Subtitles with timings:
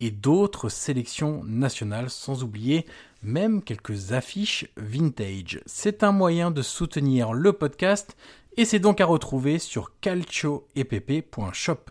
[0.00, 2.86] et d'autres sélections nationales, sans oublier
[3.22, 5.60] même quelques affiches vintage.
[5.66, 8.16] C'est un moyen de soutenir le podcast
[8.56, 11.90] et c'est donc à retrouver sur calcioepp.shop.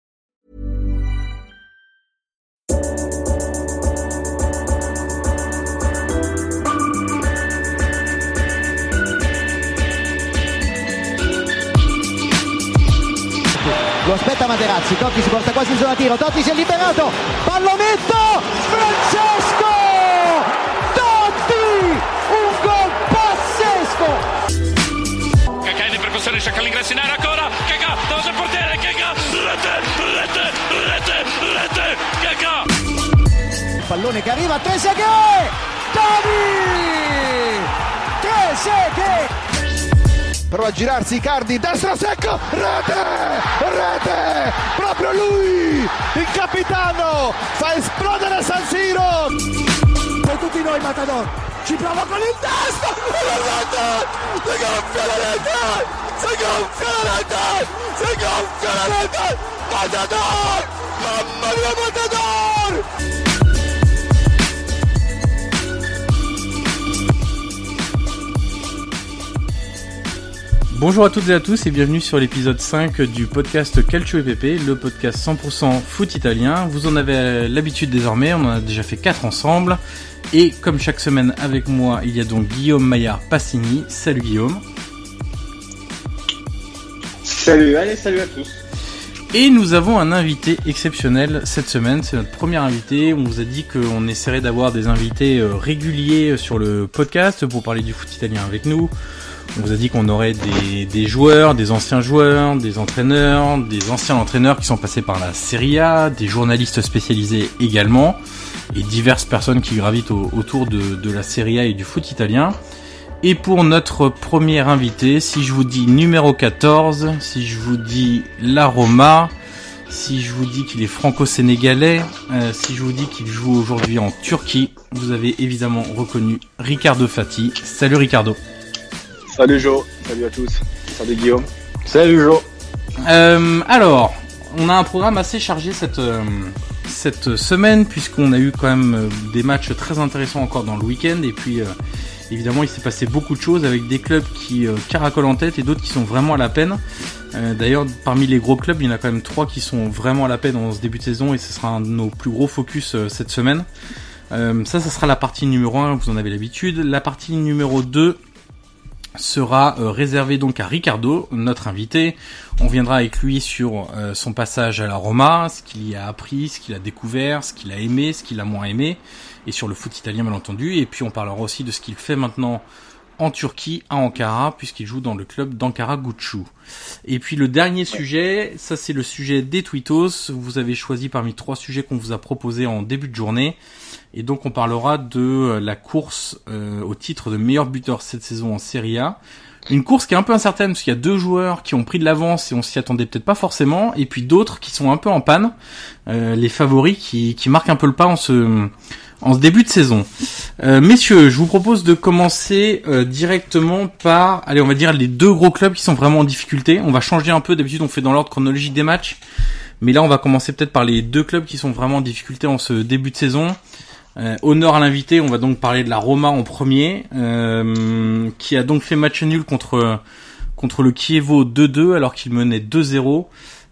[14.11, 17.09] Lo aspetta Materazzi, Totti si porta quasi in zona tiro, Totti si è liberato,
[17.45, 19.71] pallonetto, Francesco!
[20.93, 21.95] Totti!
[22.27, 24.09] Un gol pazzesco!
[25.63, 29.79] Cacà in percussione, cerca l'ingresso in area ancora, Cacà, davanti al portiere, Cacà, rete,
[30.19, 30.51] rete,
[30.89, 31.23] rete,
[31.53, 32.65] rete, Cacà!
[33.87, 35.51] Pallone che arriva, Trezeguet!
[35.93, 37.59] Totti!
[38.19, 39.30] Trezeguet!
[40.51, 42.93] Prova a girarsi Icardi, destro secco, rete,
[43.71, 49.27] rete, proprio lui, il capitano, fa esplodere San Siro.
[50.21, 51.25] Per tutti noi Matador,
[51.63, 52.93] ci prova con il testo,
[54.43, 55.85] si gonfia la rete,
[56.17, 59.37] si gonfia la rete, si gonfia la rete,
[59.71, 60.67] Matador,
[60.99, 63.30] mamma mia Matador.
[70.81, 74.65] Bonjour à toutes et à tous et bienvenue sur l'épisode 5 du podcast Calcio EPP,
[74.65, 76.65] le podcast 100% foot italien.
[76.65, 79.77] Vous en avez l'habitude désormais, on en a déjà fait 4 ensemble.
[80.33, 83.83] Et comme chaque semaine avec moi, il y a donc Guillaume Maillard Passini.
[83.89, 84.59] Salut Guillaume.
[87.23, 88.49] Salut, allez, salut à tous.
[89.35, 93.13] Et nous avons un invité exceptionnel cette semaine, c'est notre premier invité.
[93.13, 97.61] On vous a dit qu'on essaierait d'avoir des invités euh, réguliers sur le podcast pour
[97.61, 98.89] parler du foot italien avec nous.
[99.57, 103.91] On vous a dit qu'on aurait des, des, joueurs, des anciens joueurs, des entraîneurs, des
[103.91, 108.15] anciens entraîneurs qui sont passés par la Serie A, des journalistes spécialisés également,
[108.75, 112.53] et diverses personnes qui gravitent autour de, de, la Serie A et du foot italien.
[113.23, 118.23] Et pour notre premier invité, si je vous dis numéro 14, si je vous dis
[118.41, 119.29] la Roma,
[119.89, 122.01] si je vous dis qu'il est franco-sénégalais,
[122.31, 127.05] euh, si je vous dis qu'il joue aujourd'hui en Turquie, vous avez évidemment reconnu Ricardo
[127.07, 127.53] Fati.
[127.63, 128.35] Salut Ricardo.
[129.41, 130.61] Salut Jo, salut à tous.
[130.85, 131.43] Salut Guillaume.
[131.83, 132.43] Salut Jo.
[133.09, 134.13] Euh, alors,
[134.59, 136.21] on a un programme assez chargé cette, euh,
[136.85, 140.83] cette semaine puisqu'on a eu quand même euh, des matchs très intéressants encore dans le
[140.83, 141.65] week-end et puis euh,
[142.29, 145.57] évidemment il s'est passé beaucoup de choses avec des clubs qui euh, caracolent en tête
[145.57, 146.77] et d'autres qui sont vraiment à la peine.
[147.57, 150.25] D'ailleurs parmi les gros clubs il y en a quand même trois qui sont vraiment
[150.25, 152.29] à la peine en ce début de saison et ce sera un de nos plus
[152.29, 153.63] gros focus cette semaine.
[154.29, 156.79] ça, ça sera la partie numéro 1, vous en avez l'habitude.
[156.79, 158.17] La partie numéro 2,
[159.15, 162.15] sera euh, réservé donc à Ricardo, notre invité.
[162.59, 166.07] On viendra avec lui sur euh, son passage à la Roma, ce qu'il y a
[166.07, 168.97] appris, ce qu'il a découvert, ce qu'il a aimé, ce qu'il a moins aimé,
[169.47, 170.75] et sur le foot italien bien entendu.
[170.75, 172.61] Et puis on parlera aussi de ce qu'il fait maintenant
[173.19, 176.39] en Turquie, à Ankara, puisqu'il joue dans le club d'Ankara Gucci.
[177.05, 180.31] Et puis le dernier sujet, ça c'est le sujet des tweetos.
[180.31, 183.57] Vous avez choisi parmi trois sujets qu'on vous a proposés en début de journée.
[184.13, 188.23] Et donc on parlera de euh, la course euh, au titre de meilleur buteur cette
[188.23, 189.19] saison en Serie A.
[189.69, 191.83] Une course qui est un peu incertaine parce qu'il y a deux joueurs qui ont
[191.83, 194.91] pris de l'avance et on s'y attendait peut-être pas forcément, et puis d'autres qui sont
[194.91, 195.53] un peu en panne,
[196.07, 198.67] euh, les favoris qui, qui marquent un peu le pas en ce,
[199.21, 200.03] en ce début de saison.
[200.63, 205.51] messieurs, je vous propose de commencer directement par, allez, on va dire les deux gros
[205.51, 206.81] clubs qui sont vraiment en difficulté.
[206.83, 209.19] On va changer un peu, d'habitude on fait dans l'ordre chronologique des matchs,
[209.79, 212.47] mais là on va commencer peut-être par les deux clubs qui sont vraiment en difficulté
[212.47, 213.55] en ce début de saison.
[214.17, 218.57] Euh, honneur à l'invité, on va donc parler de la Roma en premier, euh, qui
[218.57, 219.99] a donc fait match nul contre
[220.55, 223.25] contre le Kievo 2-2 alors qu'il menait 2-0.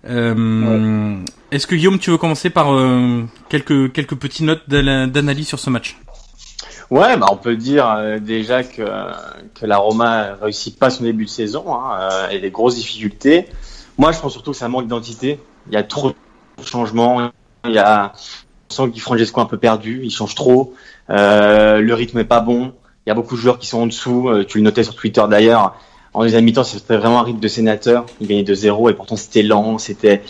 [0.08, 1.18] Euh,
[1.52, 5.70] Est-ce que Guillaume, tu veux commencer par euh, quelques quelques petites notes d'analyse sur ce
[5.70, 5.98] match?
[6.90, 8.84] Ouais, bah on peut dire euh, déjà que
[9.54, 13.48] que la Roma réussit pas son début de saison, hein, euh, et des grosses difficultés.
[13.98, 15.40] Moi, je pense surtout que ça manque d'identité.
[15.68, 17.30] Il y a trop de changements.
[17.66, 18.14] Il y a
[18.70, 20.02] sent Guy Francesco un peu perdu.
[20.04, 20.74] Il change trop.
[21.10, 22.74] Euh, le rythme est pas bon.
[23.06, 24.30] Il y a beaucoup de joueurs qui sont en dessous.
[24.48, 25.76] tu le notais sur Twitter d'ailleurs.
[26.14, 28.06] En deuxième mi-temps, c'était vraiment un rythme de sénateur.
[28.20, 29.78] Il gagnait 2-0 et pourtant c'était lent.
[29.78, 30.22] C'était,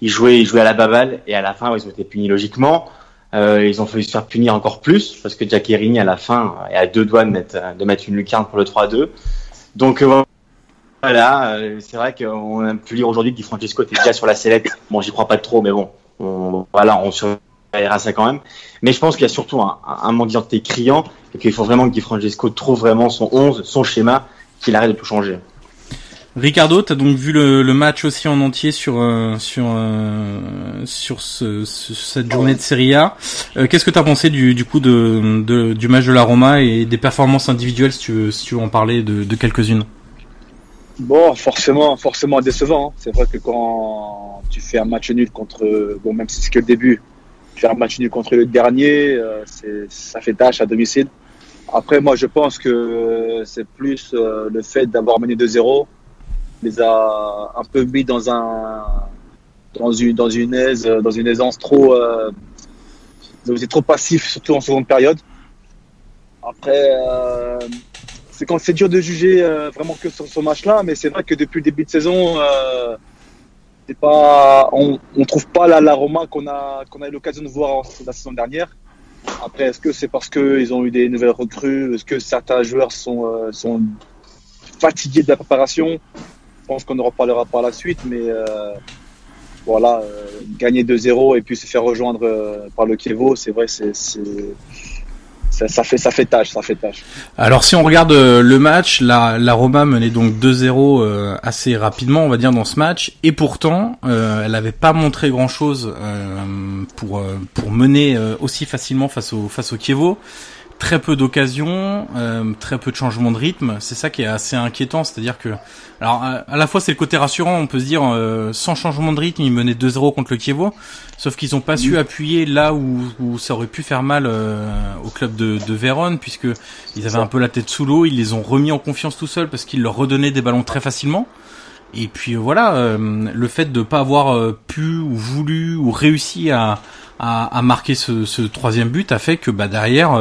[0.00, 2.28] ils jouaient, ils jouaient à la baballe et à la fin, ils ont été punis
[2.28, 2.88] logiquement.
[3.34, 6.56] Euh, ils ont fallu se faire punir encore plus parce que Giaccherini à la fin
[6.70, 9.08] est à deux doigts de mettre, de une lucarne pour le 3-2.
[9.76, 10.22] Donc euh,
[11.02, 14.26] voilà, euh, c'est vrai qu'on a pu lire aujourd'hui que Di Francesco était déjà sur
[14.26, 14.68] la sellette.
[14.90, 17.10] Bon, j'y crois pas trop, mais bon, on, voilà, on
[17.72, 18.40] ça quand même.
[18.82, 21.04] Mais je pense qu'il y a surtout un, un manque d'identité criant
[21.34, 24.28] et qu'il faut vraiment que Di Francesco trouve vraiment son 11, son schéma
[24.60, 25.38] qu'il arrête de tout changer.
[26.36, 30.40] Ricardo, tu as donc vu le, le, match aussi en entier sur euh, sur euh,
[30.84, 33.16] sur ce, ce, cette journée de Serie A.
[33.56, 36.22] Euh, Qu'est-ce que tu as pensé du, du coup de, de, du match de la
[36.22, 39.36] Roma et des performances individuelles si tu veux, si tu veux en parler de, de
[39.36, 39.84] quelques-unes?
[41.00, 42.88] Bon, forcément, forcément décevant.
[42.90, 42.94] Hein.
[42.98, 46.58] C'est vrai que quand tu fais un match nul contre, bon même si c'est que
[46.58, 47.00] le début,
[47.60, 49.44] fais un match nul contre le dernier, euh,
[49.88, 51.08] ça fait tâche à domicile.
[51.72, 55.86] Après, moi, je pense que c'est plus euh, le fait d'avoir mené 2-0
[56.62, 58.84] les a un peu mis dans un
[59.74, 62.30] dans une dans une aise dans une aisance trop euh,
[63.68, 65.18] trop passif surtout en seconde période
[66.42, 67.58] après euh,
[68.30, 71.34] c'est dur de juger euh, vraiment que sur ce match là mais c'est vrai que
[71.34, 72.96] depuis le début de saison euh,
[73.88, 77.42] c'est pas on, on trouve pas la, la Roma qu'on a qu'on a eu l'occasion
[77.42, 78.76] de voir la saison dernière.
[79.42, 81.94] Après est-ce que c'est parce que ils ont eu des nouvelles recrues?
[81.94, 83.80] Est-ce que certains joueurs sont euh, sont
[84.78, 85.98] fatigués de la préparation?
[86.62, 88.74] Je pense qu'on en reparlera par la suite, mais euh,
[89.64, 90.26] voilà, euh,
[90.58, 93.94] gagner 2-0 et puis se faire rejoindre par le Kievo, c'est vrai, c'est
[95.50, 97.04] ça, fait ça fait tâche, ça fait tâche.
[97.36, 102.28] Alors si on regarde le match, la, Roma menait donc 2-0 euh, assez rapidement, on
[102.28, 106.44] va dire dans ce match, et pourtant euh, elle n'avait pas montré grand chose euh,
[106.96, 107.22] pour
[107.54, 110.18] pour mener aussi facilement face au face au Kievo
[110.78, 113.76] très peu d'occasions, euh, très peu de changements de rythme.
[113.80, 115.50] C'est ça qui est assez inquiétant, c'est-à-dire que,
[116.00, 119.12] alors à, la fois c'est le côté rassurant, on peut se dire euh, sans changement
[119.12, 120.72] de rythme, ils menaient 2-0 contre le Kievo,
[121.16, 124.70] sauf qu'ils n'ont pas su appuyer là où, où, ça aurait pu faire mal euh,
[125.04, 126.46] au club de, de Vérone, puisque
[126.96, 129.26] ils avaient un peu la tête sous l'eau, ils les ont remis en confiance tout
[129.26, 131.26] seuls parce qu'ils leur redonnaient des ballons très facilement.
[131.94, 136.80] Et puis voilà, euh, le fait de pas avoir pu ou voulu ou réussi à,
[137.18, 140.12] à, à marquer ce, ce, troisième but a fait que bah, derrière,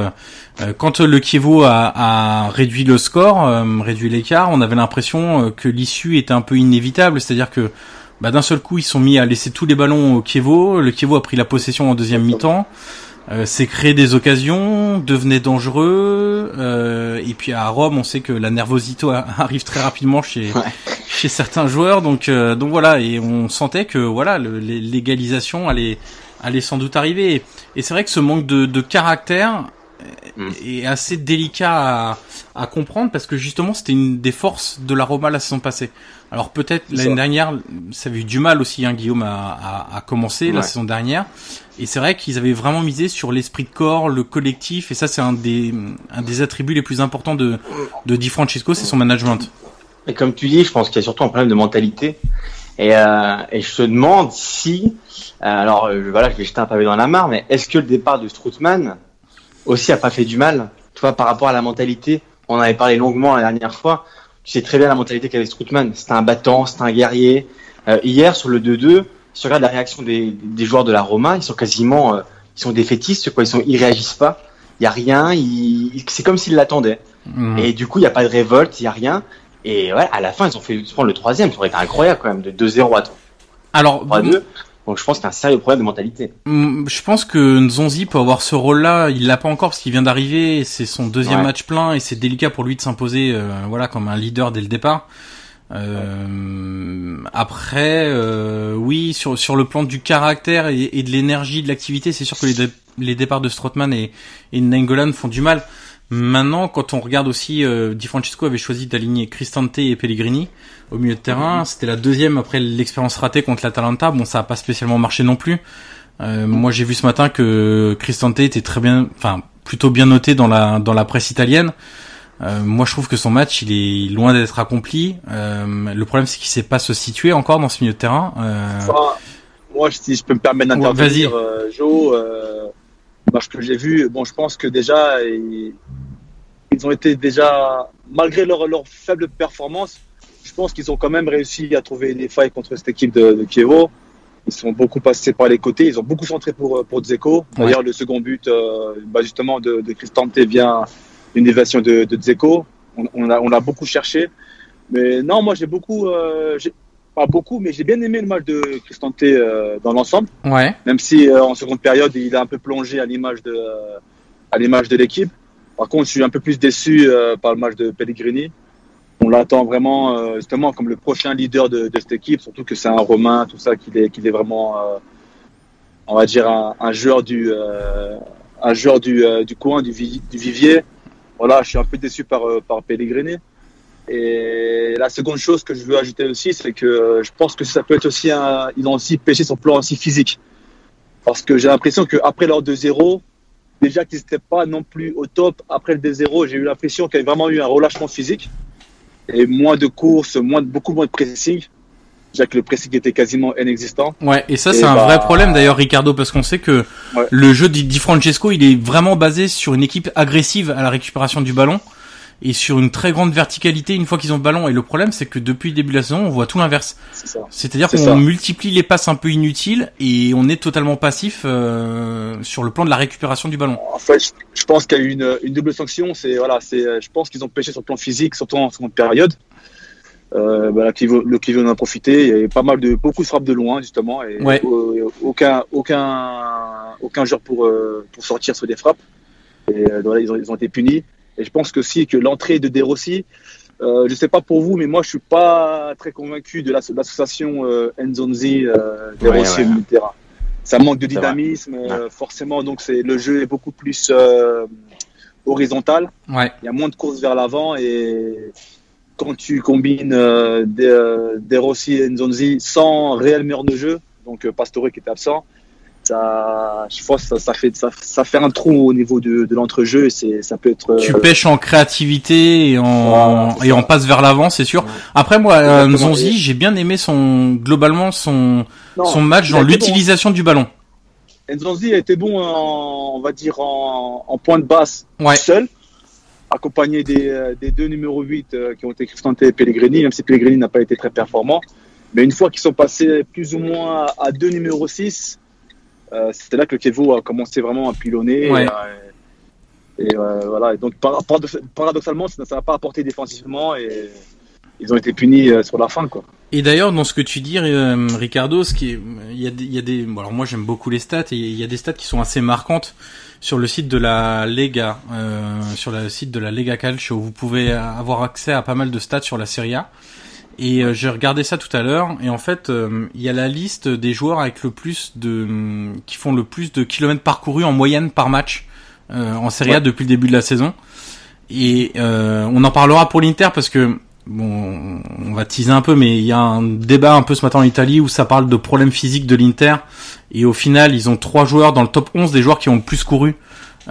[0.59, 3.47] euh, quand le Kievo a, a, réduit le score,
[3.83, 7.71] réduit l'écart, on avait l'impression que l'issue était un peu inévitable, c'est-à-dire que
[8.21, 10.91] bah, d'un seul coup ils sont mis à laisser tous les ballons au Kievo, le
[10.91, 12.67] Kievo a pris la possession en deuxième mi-temps.
[13.29, 16.53] Euh, c'est créer des occasions, devenait dangereux.
[16.57, 19.05] Euh, et puis à Rome, on sait que la nervosité
[19.37, 20.61] arrive très rapidement chez ouais.
[21.07, 22.01] chez certains joueurs.
[22.01, 25.97] Donc euh, donc voilà, et on sentait que voilà l'égalisation allait
[26.41, 27.43] allait sans doute arriver.
[27.75, 29.65] Et c'est vrai que ce manque de, de caractère
[30.35, 30.49] mm.
[30.65, 32.17] est assez délicat à,
[32.55, 35.91] à comprendre parce que justement c'était une des forces de la Roma la saison passée.
[36.31, 37.53] Alors peut-être l'année dernière,
[37.91, 40.53] ça avait eu du mal aussi, hein, Guillaume, à, à, à commencer ouais.
[40.53, 41.25] la saison dernière.
[41.79, 45.07] Et c'est vrai qu'ils avaient vraiment misé sur l'esprit de corps, le collectif, et ça
[45.07, 45.73] c'est un des,
[46.11, 47.59] un des attributs les plus importants de,
[48.05, 49.49] de Di Francesco, c'est son management.
[50.07, 52.17] Et comme tu dis, je pense qu'il y a surtout un problème de mentalité.
[52.77, 56.65] Et, euh, et je te demande si, euh, alors euh, voilà, je vais jeter un
[56.65, 58.97] pavé dans la mare, mais est-ce que le départ de Stroutman
[59.65, 62.59] aussi a pas fait du mal, tu vois, par rapport à la mentalité On en
[62.59, 64.05] avait parlé longuement la dernière fois.
[64.43, 65.91] Tu sais très bien la mentalité qu'avait Stroutman.
[65.93, 67.47] C'était un battant, c'était un guerrier.
[67.87, 69.05] Euh, hier sur le 2-2
[69.37, 72.21] si tu regardes la réaction des, des, joueurs de la Roma, ils sont quasiment, euh,
[72.55, 73.43] ils sont défaitistes, quoi.
[73.43, 74.41] Ils sont, ils réagissent pas.
[74.79, 75.31] Il y a rien.
[75.31, 76.99] Ils, c'est comme s'ils l'attendaient.
[77.27, 77.59] Mmh.
[77.59, 79.21] Et du coup, il y a pas de révolte, il y a rien.
[79.63, 81.51] Et à la fin, ils ont fait prendre le troisième.
[81.51, 83.15] Ça aurait été incroyable quand même, de 2-0 à 3.
[83.73, 84.41] Alors, 3-2.
[84.87, 86.31] Donc je pense qu'il y a un sérieux problème de mentalité.
[86.45, 89.09] Je pense que Nzonzi peut avoir ce rôle-là.
[89.09, 90.63] Il l'a pas encore parce qu'il vient d'arriver.
[90.63, 91.43] C'est son deuxième ouais.
[91.43, 94.61] match plein et c'est délicat pour lui de s'imposer, euh, voilà, comme un leader dès
[94.61, 95.09] le départ.
[95.71, 101.67] Euh, après, euh, oui, sur sur le plan du caractère et, et de l'énergie de
[101.67, 104.13] l'activité, c'est sûr que les, dé les départs de Strootman et,
[104.53, 105.63] et Nangolan font du mal.
[106.09, 110.47] Maintenant, quand on regarde aussi, euh, Di Francesco avait choisi d'aligner Cristante et Pellegrini
[110.91, 111.65] au milieu de terrain.
[111.65, 114.11] C'était la deuxième après l'expérience ratée contre l'Atalanta.
[114.11, 115.57] Bon, ça a pas spécialement marché non plus.
[116.21, 120.33] Euh, moi, j'ai vu ce matin que Cristante était très bien, enfin plutôt bien noté
[120.33, 121.73] dans la dans la presse italienne.
[122.41, 125.17] Euh, moi, je trouve que son match, il est loin d'être accompli.
[125.29, 128.33] Euh, le problème, c'est qu'il sait pas se situer encore dans ce milieu de terrain.
[128.39, 128.79] Euh,
[129.75, 131.33] moi, si je peux me permettre Ouais, d'intervenir, vas-y.
[131.35, 132.15] euh, Joe,
[133.41, 135.73] ce que j'ai vu, bon, je pense que déjà, ils,
[136.71, 139.99] ils ont été déjà, malgré leur, leur faible performance,
[140.43, 143.33] je pense qu'ils ont quand même réussi à trouver des failles contre cette équipe de,
[143.33, 143.89] de Kievo.
[144.47, 147.45] Ils sont beaucoup passés par les côtés, ils ont beaucoup centré pour, pour Dzeko.
[147.57, 150.85] D'ailleurs, le second but, euh, bah, justement, de, de Cristante vient
[151.35, 152.65] d'une évasion de, de Dzeko.
[152.95, 154.29] On, on a, on a beaucoup cherché.
[154.89, 156.57] Mais non, moi, j'ai beaucoup, euh,
[157.17, 160.75] pas beaucoup, mais j'ai bien aimé le match de Cristante euh, dans l'ensemble, ouais.
[160.85, 163.97] même si euh, en seconde période, il a un peu plongé à l'image de, euh,
[164.51, 165.31] à l'image de l'équipe.
[165.75, 168.51] Par contre, je suis un peu plus déçu euh, par le match de Pellegrini.
[169.19, 172.87] On l'attend vraiment justement comme le prochain leader de, de cette équipe, surtout que c'est
[172.87, 174.75] un Romain, tout ça, qu'il est, qu'il est vraiment,
[176.05, 177.51] on va dire, un, un joueur du,
[178.69, 180.83] un joueur du, du coin, du, vi- du vivier.
[181.39, 183.37] Voilà, je suis un peu déçu par, par Pellegrini.
[184.09, 187.65] Et la seconde chose que je veux ajouter aussi, c'est que euh, je pense que
[187.65, 190.39] ça peut être aussi un, ils ont aussi pêché sur le plan aussi physique.
[191.25, 193.19] Parce que j'ai l'impression qu'après leur 2-0,
[193.81, 197.17] déjà qu'ils n'étaient pas non plus au top, après le 2-0, j'ai eu l'impression qu'il
[197.19, 198.49] y avait vraiment eu un relâchement physique.
[199.27, 201.61] Et moins de courses, moins beaucoup moins de pressing.
[202.33, 204.15] Déjà que le pressing était quasiment inexistant.
[204.21, 207.25] Ouais, et ça c'est un bah- vrai problème d'ailleurs Ricardo parce qu'on sait que Ouais.
[207.29, 211.41] le jeu Di Francesco, il est vraiment basé sur une équipe agressive à la récupération
[211.41, 211.81] du ballon
[212.41, 215.11] et sur une très grande verticalité une fois qu'ils ont le ballon et le problème
[215.11, 216.95] c'est que depuis le début de la saison, on voit tout l'inverse.
[217.49, 222.35] C'est-à-dire C'est qu'on multiplie les passes un peu inutiles et on est totalement passif euh,
[222.43, 223.77] sur le plan de la récupération du ballon.
[223.93, 226.13] En fait, je- pense qu'il y a eu une, une double sanction.
[226.13, 228.69] C'est voilà, c'est, euh, je pense qu'ils ont pêché sur le plan physique, surtout en
[228.69, 229.33] seconde période.
[230.35, 232.23] Euh, Kivo- le Kivo en a profité.
[232.23, 234.61] Il y avait pas mal de beaucoup de frappes de loin justement et Ouais.
[235.21, 236.43] aucun aucun
[237.01, 238.99] aucun joueur pour euh, pour sortir sur des frappes.
[239.73, 241.03] Et voilà, ils ont, ils ont été punis.
[241.37, 243.25] Et je pense que aussi que l'entrée de De Rossi,
[243.81, 246.93] euh, je sais pas pour vous, mais moi je suis pas très convaincu de l'asso-
[246.95, 249.67] l'association euh, Nzonzi euh, De Ouais, Rossi ouais.
[249.87, 250.11] terrain.
[250.63, 252.63] Ça manque de dynamisme, euh, forcément.
[252.63, 254.65] Donc c'est le jeu est beaucoup plus euh,
[255.45, 256.09] horizontal.
[256.27, 256.51] Ouais.
[256.61, 258.51] Il y a moins de courses vers l'avant et
[259.15, 263.99] quand tu combines euh, des, euh, des Rossi et Nzonzi sans réel meilleur de jeu,
[264.25, 265.45] donc euh, Pastore qui était absent,
[266.07, 269.45] ça, je pense que ça, ça fait ça, ça fait un trou au niveau de,
[269.45, 270.95] de l'entrejeu c'est ça peut être.
[270.97, 274.83] Tu euh, pêches en créativité et en Voilà, et en passe vers l'avant, c'est sûr.
[274.83, 274.89] Ouais.
[275.15, 278.65] Après moi, euh, Et- j'ai bien aimé son globalement son
[278.97, 279.67] non, son match dans bon.
[279.67, 280.67] l'utilisation du ballon.
[281.49, 285.35] Nzonzi a été bon en, on va dire en, en point de basse Ouais.
[285.37, 285.67] seul,
[286.49, 290.23] accompagné des, des deux numéros 8 euh, qui ont été Cristante et Pellegrini, même si
[290.23, 291.61] Pellegrini n'a pas été très performant.
[292.13, 295.39] Mais une fois qu'ils sont passés plus ou moins à deux numéros 6,
[296.13, 298.51] euh, c'était là que Kevo a commencé vraiment à pilonner.
[298.51, 298.65] Ouais.
[298.67, 299.09] euh,
[299.99, 300.73] et euh, voilà.
[300.73, 304.09] Et donc par- paradox- paradoxalement, ça n'a pas apporté défensivement et
[304.79, 306.07] ils ont été punis euh, sur la fin.
[306.07, 306.23] Quoi.
[306.51, 308.99] Et d'ailleurs, dans ce que tu dis, euh, Ricardo, ce qui est,
[309.31, 311.25] il y a des, il y a des, bon, alors moi j'aime beaucoup les stats
[311.31, 312.95] et il y a des stats qui sont assez marquantes
[313.41, 317.19] sur le site de la Lega, euh, sur le site de la Lega Calcio.
[317.19, 319.89] Vous pouvez avoir accès à pas mal de stats sur la Serie A.
[320.59, 323.33] Et euh, j'ai regardé ça tout à l'heure et en fait, euh, il y a
[323.33, 325.47] la liste des joueurs avec le plus de,
[326.05, 328.65] qui font le plus de kilomètres parcourus en moyenne par match
[329.11, 329.81] euh, en Serie A Ouais.
[329.81, 330.73] depuis le début de la saison.
[331.49, 335.95] Et euh, on en parlera pour l'Inter parce que bon, on va teaser un peu,
[335.95, 338.49] mais il y a un débat un peu ce matin en Italie où ça parle
[338.49, 339.75] de problèmes physiques de l'Inter.
[340.31, 342.75] Et au final, ils ont trois joueurs dans le top 11 des joueurs qui ont
[342.75, 343.35] le plus couru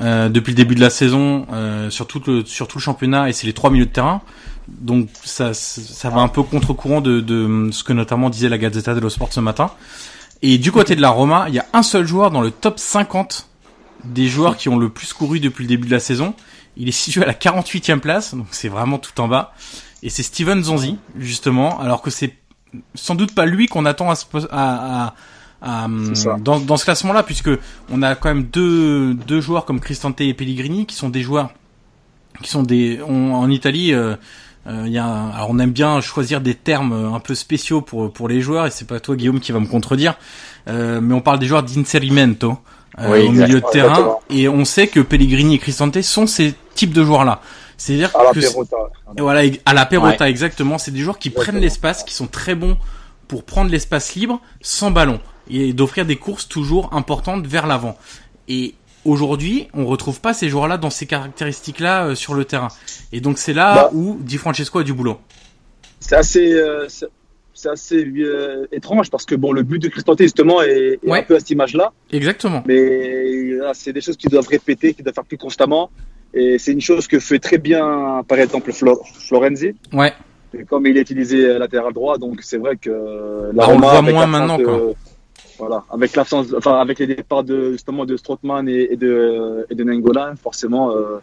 [0.03, 3.31] euh, depuis le début de la saison euh, sur, tout le, sur tout le championnat,
[3.31, 4.21] et c'est les trois milieux de terrain.
[4.69, 8.95] Donc ça, ça va un peu contre-courant de, de ce que notamment disait la Gazzetta
[8.95, 9.71] dello Sport ce matin.
[10.43, 12.79] Et du côté de la Roma, il y a un seul joueur dans le top
[12.79, 13.49] 50
[14.05, 16.35] des joueurs qui ont le plus couru depuis le début de la saison.
[16.77, 19.55] Il est situé à la 48e place, donc c'est vraiment tout en bas.
[20.03, 22.35] Et c'est Steven Zonzi, justement, alors que c'est
[22.95, 24.15] sans doute pas lui qu'on attend à,
[24.51, 25.15] à,
[25.63, 25.89] à-
[26.39, 27.49] dans, dans ce classement-là, puisque
[27.91, 31.51] on a quand même deux, deux joueurs comme Cristante et Pellegrini qui sont des joueurs
[32.43, 33.95] qui sont des on- en Italie.
[33.95, 34.17] euh,
[34.67, 37.35] euh, il y a un- alors on aime bien choisir des termes euh, un peu
[37.35, 40.15] spéciaux pour pour les joueurs et c'est pas toi Guillaume qui va me contredire,
[40.69, 42.59] euh, mais on parle des joueurs d'inserimento
[42.99, 44.21] euh, Oui, au milieu de terrain Exactement.
[44.31, 47.41] et on sait que Pellegrini et Cristante sont ces types de joueurs là.
[47.79, 50.79] C'est-à-dire À la que et voilà, à la Perota, exactement.
[50.79, 51.53] C'est des joueurs qui Exactement.
[51.53, 52.79] prennent l'espace, qui sont très bons
[53.29, 55.21] pour prendre l'espace libre sans ballon
[55.51, 57.99] et d'offrir des courses toujours importantes vers l'avant.
[58.49, 58.75] Et
[59.09, 62.69] aujourd'hui, on retrouve pas ces joueurs-là dans ces caractéristiques-là euh, sur le terrain.
[63.13, 63.91] Et donc c'est là Bah.
[63.93, 65.19] où Di Francesco a du boulot.
[66.01, 67.07] C'est assez, euh, c'est-
[67.55, 71.21] c'est assez euh, étrange parce que bon, le but de Cristante justement est, est Ouais.
[71.21, 71.93] un peu à cette image-là.
[72.13, 72.63] Exactement.
[72.67, 75.91] Mais c'est des choses qu'ils doivent répéter, qu'ils doivent faire plus constamment.
[76.35, 79.75] Et c'est une chose que fait très bien, par exemple, Flo- Florenzi.
[79.93, 80.13] Ouais.
[80.59, 83.75] Et comme il est utilisé latéral droit, donc c'est vrai que euh, Bah, on le
[83.87, 84.93] Roma, voit moins maintenant, de- quoi.
[85.59, 89.75] Voilà, avec l'absence, enfin avec les départs de justement de Strootman et, et de et
[89.75, 91.19] de Nengolan, forcément, euh,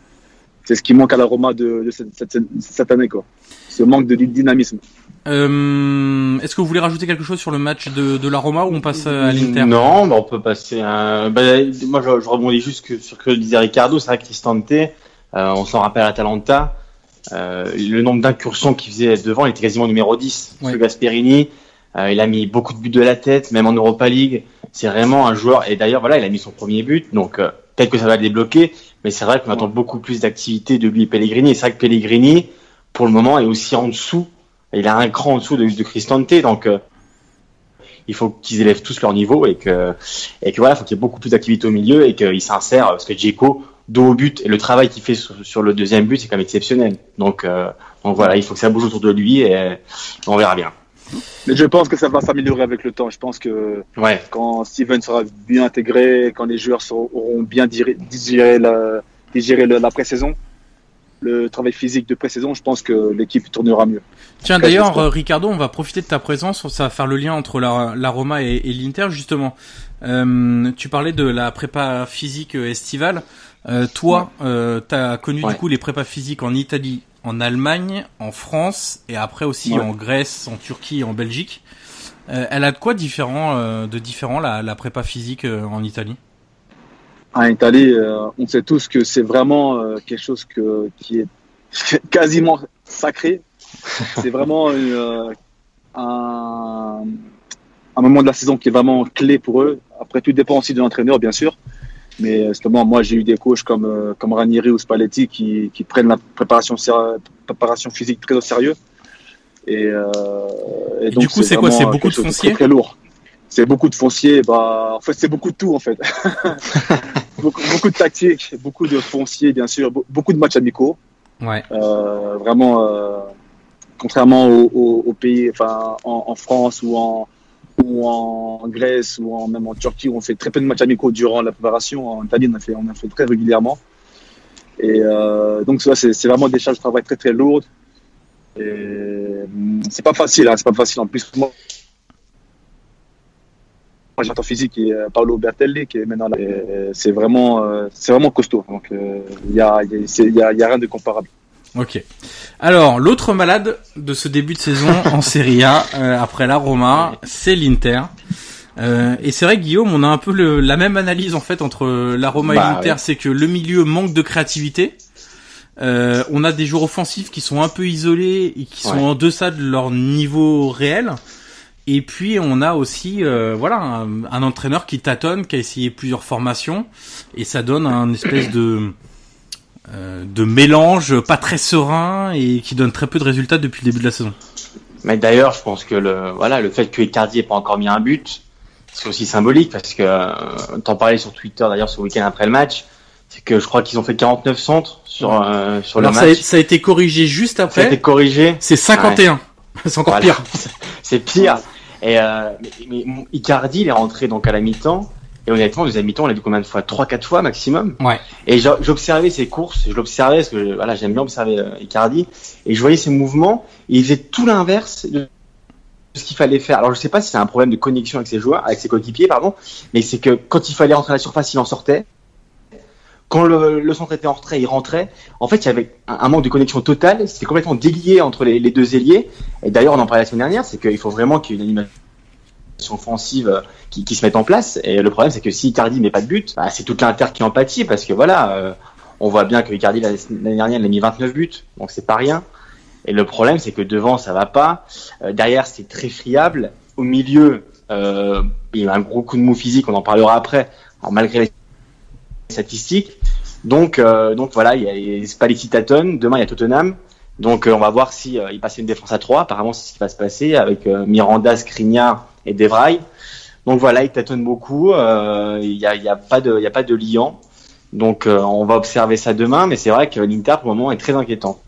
[0.66, 3.24] c'est ce qui manque à la Roma de, de cette, cette, cette année, quoi.
[3.70, 4.78] Ce manque de dynamisme.
[5.28, 8.66] Euh, Est-ce que vous voulez rajouter quelque chose sur le match de, de la Roma
[8.66, 9.66] ou on passe à l'Inter?
[9.66, 11.30] Non, bah, on peut passer à...
[11.30, 11.42] bah,
[11.88, 14.00] moi, je, je rebondis juste que, sur ce que disait Ricardo.
[14.00, 14.88] C'est vrai que Cristante, euh,
[15.34, 16.75] on s'en rappelle à Atalanta,
[17.32, 20.58] euh, le nombre d'incursions qu'il faisait devant, il était quasiment numéro 10.
[20.62, 20.74] Ouais.
[20.74, 21.46] Ce Gasperini, euh,
[21.96, 24.44] il a mis beaucoup de buts de la tête, même en Europa League.
[24.72, 25.70] C'est vraiment un joueur.
[25.70, 28.16] Et d'ailleurs, voilà, il a mis son premier but, donc euh, peut-être que ça va
[28.16, 28.74] le débloquer.
[29.04, 31.52] Mais c'est vrai qu'on attend beaucoup plus d'activité de lui et Pellegrini.
[31.52, 32.48] Et c'est vrai que Pellegrini,
[32.94, 34.28] pour le moment, est aussi en dessous.
[34.74, 36.80] Il a un cran en dessous de, de Cristante, donc euh,
[38.08, 39.94] il faut qu'ils élèvent tous leur niveau et que
[40.42, 42.88] et que voilà, faut qu'il y ait beaucoup plus d'activité au milieu et qu'il s'insère
[42.88, 46.06] parce que Djeko dos au but et le travail qu'il fait sur, sur le deuxième
[46.06, 46.98] but c'est quand même exceptionnel.
[47.20, 47.70] Donc euh,
[48.04, 49.76] donc voilà, il faut que ça bouge autour de lui et
[50.26, 50.74] on verra bien.
[51.48, 53.10] Mais je pense que ça va s'améliorer avec le temps.
[53.10, 54.22] Je pense que Ouais.
[54.29, 59.01] quand Steven sera bien intégré, quand les joueurs seront- auront bien digéré la,
[59.34, 60.34] digéré la pré-saison,
[61.22, 64.01] le travail physique de pré-saison, je pense que l'équipe tournera mieux.
[64.43, 67.34] Tiens, d'ailleurs, euh, Ricardo, on va profiter de ta présence, ça va faire le lien
[67.34, 69.55] entre la, la Roma et, et l'Inter, justement.
[70.03, 73.24] Euh, tu parlais de la prépa physique euh, estivale.
[73.70, 75.53] Euh, toi, euh, t'as connu Ouais.
[75.53, 79.80] du coup les prépas physiques en Italie, en Allemagne, en France, et après aussi Ouais.
[79.80, 81.63] en Grèce, en Turquie en Belgique.
[82.30, 85.84] Euh, elle a de quoi différent, euh, de différent la, la prépa physique euh, en
[85.84, 86.15] Italie?
[87.34, 87.94] En Italie,
[88.38, 91.27] on sait tous que c'est vraiment quelque chose que, qui est
[92.12, 93.42] quasiment sacré.
[94.18, 94.70] C'est vraiment
[95.96, 97.03] un,
[97.96, 99.80] un moment de la saison qui est vraiment clé pour eux.
[100.00, 101.58] Après, tout dépend aussi de l'entraîneur, bien sûr.
[102.20, 105.72] Mais euh, justement, moi, j'ai eu des coachs comme, euh, comme Ranieri ou Spalletti qui,
[105.74, 106.75] qui prennent la préparation,
[107.46, 108.75] préparation physique très au sérieux.
[109.65, 110.08] Et, euh,
[111.01, 112.98] et du coup, c'est quoi C'est beaucoup de foncier très, très lourd.
[113.50, 114.41] C'est beaucoup de foncier.
[114.41, 115.97] Bah, en fait, c'est beaucoup de tout, en fait.
[117.41, 120.97] beaucoup, beaucoup de tactique, beaucoup de foncier, bien sûr, be- beaucoup de matchs amicaux.
[121.41, 121.63] Ouais.
[121.71, 123.17] Euh, vraiment, euh,
[123.97, 127.28] contrairement aux, aux- aux pays, enfin, en, en France ou en,
[127.82, 130.82] ou en Grèce ou en, même en Turquie, où on fait très peu de matchs
[130.82, 132.08] amicaux durant la préparation.
[132.08, 133.78] En Italie, on en fait, très régulièrement.
[134.80, 137.66] Et euh, donc, c'est vraiment des charges de travail très très lourdes.
[138.58, 141.02] Et hum, c'est pas facile, hein, c'est pas facile.
[141.02, 141.52] En plus, moi,
[144.16, 146.38] moi, un physique est euh, Paolo Bertelli, qui est maintenant là.
[146.40, 148.64] Et, euh, C'est vraiment, euh, vraiment costaud.
[148.70, 151.30] Donc, il y, a, il y, a, y y a rien de comparable.
[151.76, 152.04] Ok.
[152.63, 157.13] Alors, l'autre malade de ce début de saison en Serie A, euh, après la Roma,
[157.23, 158.02] c'est l'Inter.
[158.80, 161.62] Euh, et c'est vrai, Guillaume, on a un peu le- la même analyse en fait
[161.62, 162.97] entre la Roma et Bah, l'Inter, ouais.
[162.97, 164.97] c'est que le milieu manque de créativité.
[165.82, 169.02] Euh, on a des joueurs offensifs qui sont un peu isolés et qui sont Ouais.
[169.02, 171.12] en deçà de leur niveau réel.
[171.86, 175.89] Et puis on a aussi euh, voilà un, un entraîneur qui tâtonne, qui a essayé
[175.89, 176.86] plusieurs formations
[177.36, 178.93] et ça donne un espèce de euh,
[179.91, 184.00] de mélange pas très serein et qui donne très peu de résultats depuis le début
[184.00, 184.34] de la saison.
[185.04, 187.88] Mais d'ailleurs, je pense que le voilà, le fait que Icardi ait pas encore mis
[187.89, 188.41] un but,
[188.93, 190.34] c'est aussi symbolique parce que euh,
[190.84, 192.86] t'en parlais sur Twitter d'ailleurs ce week-end après le match,
[193.28, 196.24] c'est que je crois qu'ils ont fait 49 centres sur euh, sur Alors le ça
[196.24, 196.39] a, match.
[196.39, 198.00] ça a été corrigé juste Ça a été après.
[198.00, 198.56] corrigé.
[198.60, 199.39] C'est 51.
[199.86, 200.26] C'est encore Voilà.
[200.36, 200.43] pire.
[201.04, 201.58] c'est pire.
[202.02, 202.52] Et euh,
[202.89, 205.12] mais, mais Icardi, il est rentré donc à la mi-temps.
[205.45, 206.82] Et honnêtement, deuxième mi-temps, on l'a vu combien de fois?
[206.82, 207.95] Trois, quatre fois maximum.
[207.99, 208.19] Ouais.
[208.47, 212.27] Et j'observais ses courses, je l'observais parce que voilà, j'aime bien observer euh, Icardi.
[212.65, 213.65] Et je voyais ses mouvements.
[213.89, 215.27] Et il faisait tout l'inverse de
[216.13, 216.77] ce qu'il fallait faire.
[216.77, 218.88] Alors je sais pas si c'est un problème de connexion avec ses joueurs, avec ses
[218.88, 219.53] coéquipiers, pardon.
[219.93, 222.06] Mais c'est que quand il fallait rentrer à la surface, il en sortait.
[223.27, 225.12] Quand le, le centre était en retrait, il rentrait.
[225.39, 227.27] En fait, il y avait un, un manque de connexion totale.
[227.27, 229.27] C'était complètement délié entre les, les deux ailiers.
[229.63, 231.63] Et d'ailleurs, on en parlait la semaine dernière, c'est qu'il faut vraiment qu'il y ait
[231.63, 232.03] une animation
[232.91, 234.80] offensive euh, qui, se mette en place.
[234.84, 237.28] Et le problème, c'est que si Icardi met pas de but, bah, c'est toute l'Inter
[237.34, 238.74] qui en pâtit parce que voilà, euh,
[239.19, 242.15] on voit bien que Icardi l'année dernière, il a mis 29 buts, donc c'est pas
[242.15, 242.43] rien.
[243.06, 244.86] Et le problème, c'est que devant, ça va pas.
[245.24, 246.72] Euh, derrière, c'est très friable.
[246.98, 250.69] Au milieu, il y a un gros coup de mou physique, on en parlera après.
[251.12, 251.52] Malgré les
[252.50, 253.12] statistiques.
[253.65, 256.17] Donc, donc voilà, il y a, Spalletti tâtonne.
[256.17, 256.96] Demain, il y a Tottenham.
[257.39, 259.41] Donc, on va voir si il passe une défense à 3.
[259.41, 262.99] Apparemment, c'est ce qui va se passer avec Miranda, Skriniar et Devray.
[263.65, 264.91] Donc voilà, il tâtonne beaucoup.
[264.93, 267.39] Euh, il y a, y a pas de, il a pas de liant.
[267.93, 269.67] Donc, euh, on va observer ça demain.
[269.67, 271.60] Mais c'est vrai que l'Inter, pour le moment, est très inquiétant.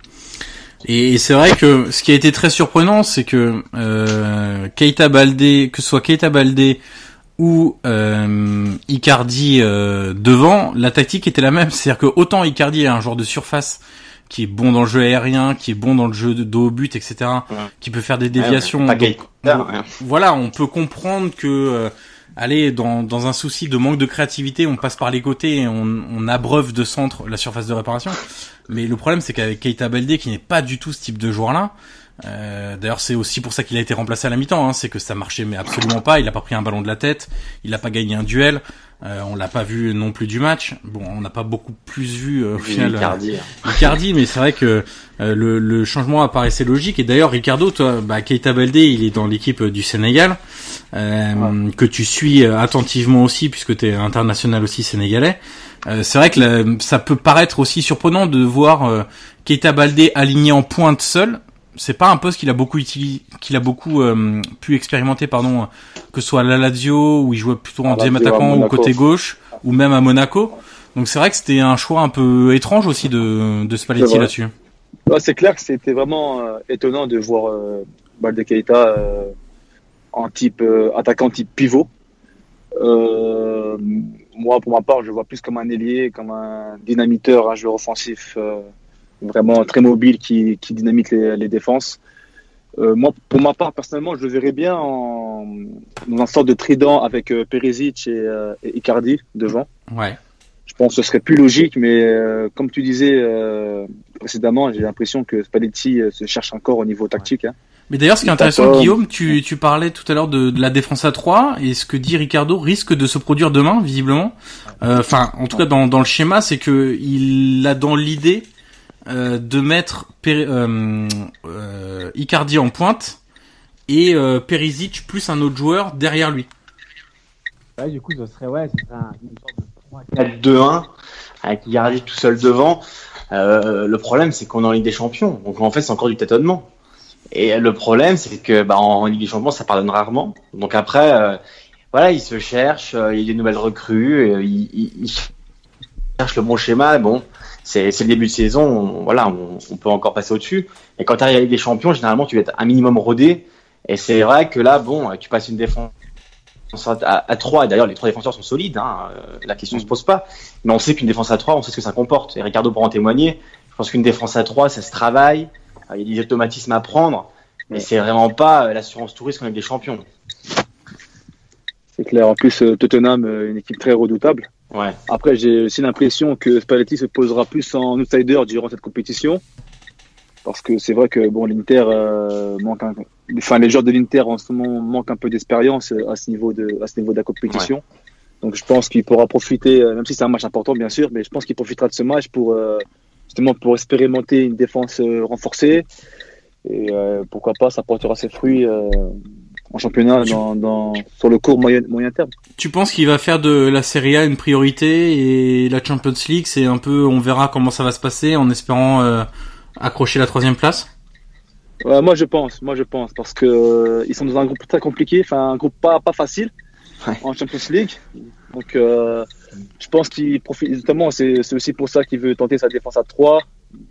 [0.88, 5.69] Et c'est vrai que ce qui a été très surprenant, c'est que euh, Keita Baldé,
[5.71, 6.79] que ce soit Keita Baldé
[7.38, 11.69] ou euh, Icardi euh, devant, la tactique était la même.
[11.71, 13.79] C'est-à-dire que autant Icardi est un joueur de surface
[14.36, 16.65] qui est bon dans le jeu aérien, qui est bon dans le jeu de dos
[16.65, 17.32] au but, etc.,
[17.80, 18.86] qui peut faire des déviations.
[18.86, 19.80] Pas Donc, ouais.
[20.02, 21.89] voilà, on peut comprendre que, euh,
[22.36, 25.67] allez, dans, dans un souci de manque de créativité, on passe par les côtés et
[25.69, 28.12] on, on abreuve de centre la surface de réparation.
[28.67, 31.32] Mais le problème, c'est qu'avec Keita Baldé, qui n'est pas du tout ce type de
[31.32, 31.71] joueur-là,
[32.23, 34.67] euh, d'ailleurs, c'est aussi pour ça qu'il a été remplacé à la mi-temps.
[34.69, 36.19] Hein, c'est que ça marchait mais absolument pas.
[36.19, 37.28] Il a pas pris un ballon de la tête.
[37.63, 38.62] Il a pas gagné un duel.
[39.04, 40.75] Euh, on l'a pas vu non plus du match.
[40.86, 42.95] Bon, on n'a pas beaucoup plus vu euh, au final.
[42.95, 43.34] euh, Icardi.
[43.65, 44.86] Icardi, mais c'est vrai que
[45.19, 46.97] euh, le, le changement apparaissait logique.
[46.97, 50.38] Et d'ailleurs, Ricardo, toi, bah, Keita Baldé, il est dans l'équipe du Sénégal,
[50.93, 55.39] euh, que tu suis attentivement aussi, puisque tu es international aussi sénégalais.
[55.88, 59.04] Euh, c'est vrai que ça peut paraître aussi surprenant de voir euh,
[59.43, 61.41] Keita Baldé aligné en pointe seul.
[61.77, 65.67] C'est pas un poste qu'il a beaucoup utilisé, qu'il a beaucoup euh, pu expérimenter, pardon,
[66.13, 68.93] que ce soit à la Lazio où il jouait plutôt en deuxième attaquant ou côté
[68.93, 70.51] gauche, ou même à Monaco.
[70.95, 74.47] Donc c'est vrai que c'était un choix un peu étrange aussi de, de Spalletti là-dessus.
[75.09, 77.85] Ouais, c'est clair que c'était vraiment euh, étonnant de voir euh,
[78.19, 79.25] Balde Keita euh,
[80.11, 80.63] en type
[80.95, 81.88] attaquant type pivot.
[84.38, 87.75] Moi, pour ma part, je vois plus comme un ailier, comme un dynamiteur, un joueur
[87.75, 88.38] offensif
[89.27, 91.99] vraiment très mobile qui, qui dynamite les, les défenses.
[92.77, 95.47] Euh, moi, pour ma part, personnellement, je le verrais bien en,
[96.07, 99.65] dans un sorte de trident avec euh, Perisic et, euh, et Icardi devant.
[99.95, 100.17] Ouais.
[100.65, 103.15] Je pense que ce serait plus logique, mais euh, comme tu disais
[104.19, 107.45] précédemment, j'ai l'impression que Spalletti se cherche encore au niveau tactique.
[107.45, 107.53] hein.
[107.89, 108.79] Mais d'ailleurs, ce qui est intéressant.
[108.79, 111.85] Guillaume, tu, tu parlais tout à l'heure de, de la défense à 3 et ce
[111.85, 114.33] que dit Ricardo risque de se produire demain, visiblement.
[114.81, 118.43] Enfin, en tout cas, dans, dans le schéma, c'est que il a dans l'idée
[119.08, 121.08] euh, de mettre Péri- euh,
[121.46, 123.20] euh, Icardi en pointe
[123.88, 126.48] et euh, Perisic plus un autre joueur derrière lui.
[127.78, 130.86] Ouais, du coup, ce serait, ouais, ce serait un- une sorte de 4-2-1
[131.44, 132.82] avec Icardi tout seul devant.
[133.32, 135.41] Euh, le problème, c'est qu'on est en Ligue des Champions.
[135.46, 136.70] Donc en fait, c'est encore du tâtonnement.
[137.32, 140.34] Et le problème, c'est que bah, en Ligue des Champions, ça pardonne rarement.
[140.54, 141.38] Donc après, euh,
[141.91, 145.12] voilà, il se cherche, euh, il y a des nouvelles recrues, euh, il, il- il
[146.20, 146.98] cherche le bon schéma.
[147.00, 147.24] Bon,
[147.65, 150.67] c'est le début de saison, on- voilà, on, on peut encore passer au-dessus.
[150.99, 153.45] Et quand tu arrives Ligue des Champions, généralement, tu vas être un minimum rodé.
[153.88, 155.91] Et c'est vrai que là, bon, tu passes une défense
[156.86, 159.86] à, à 3, et d'ailleurs les trois défenseurs sont solides, hein, euh, la question se
[159.86, 160.25] pose pas,
[160.65, 162.71] mais on sait qu'une défense à 3, on sait ce que ça comporte, et Ricardo
[162.71, 163.39] pourra en témoigner,
[163.71, 165.47] je pense qu'une défense à 3, ça se travaille,
[165.91, 167.32] euh, il y a des automatismes à prendre,
[167.69, 169.99] mais c'est vraiment pas euh, l'assurance touriste qu'on a des champions.
[171.95, 172.27] C'est clair.
[172.27, 174.49] En plus, euh, Tottenham, euh, une équipe très redoutable.
[174.73, 174.91] Ouais.
[175.10, 179.41] Après, j'ai aussi l'impression que Spalletti se posera plus en outsider durant cette compétition.
[180.43, 182.93] Parce que c'est vrai que bon, l'Inter euh, manque un...
[183.38, 186.53] enfin les joueurs de l'Inter en ce moment manquent un peu d'expérience à ce niveau
[186.53, 187.81] de à ce niveau de la compétition.
[188.43, 191.23] Donc je pense qu'il pourra profiter, même si c'est un match important bien sûr, mais
[191.23, 192.77] je pense qu'il profitera de ce match pour euh,
[193.27, 195.84] justement pour expérimenter une défense renforcée
[196.69, 198.89] et euh, pourquoi pas ça portera ses fruits euh,
[199.75, 202.29] en championnat dans, dans sur le court moyen moyen terme.
[202.57, 206.47] Tu penses qu'il va faire de la Serie A une priorité et la Champions League,
[206.47, 209.23] c'est un peu, on verra comment ça va se passer en espérant euh,
[209.79, 210.88] accrocher la troisième place?
[211.83, 214.65] Ouais, moi je pense, moi je pense, parce que euh, ils sont dans un groupe
[214.65, 216.49] très compliqué, enfin un groupe pas pas facile
[217.05, 217.13] Ouais.
[217.23, 217.91] en Champions League.
[218.53, 219.25] Donc euh,
[219.79, 223.03] je pense qu'il profite justement, c'est aussi pour ça qu'il veut tenter sa défense à
[223.03, 223.41] 3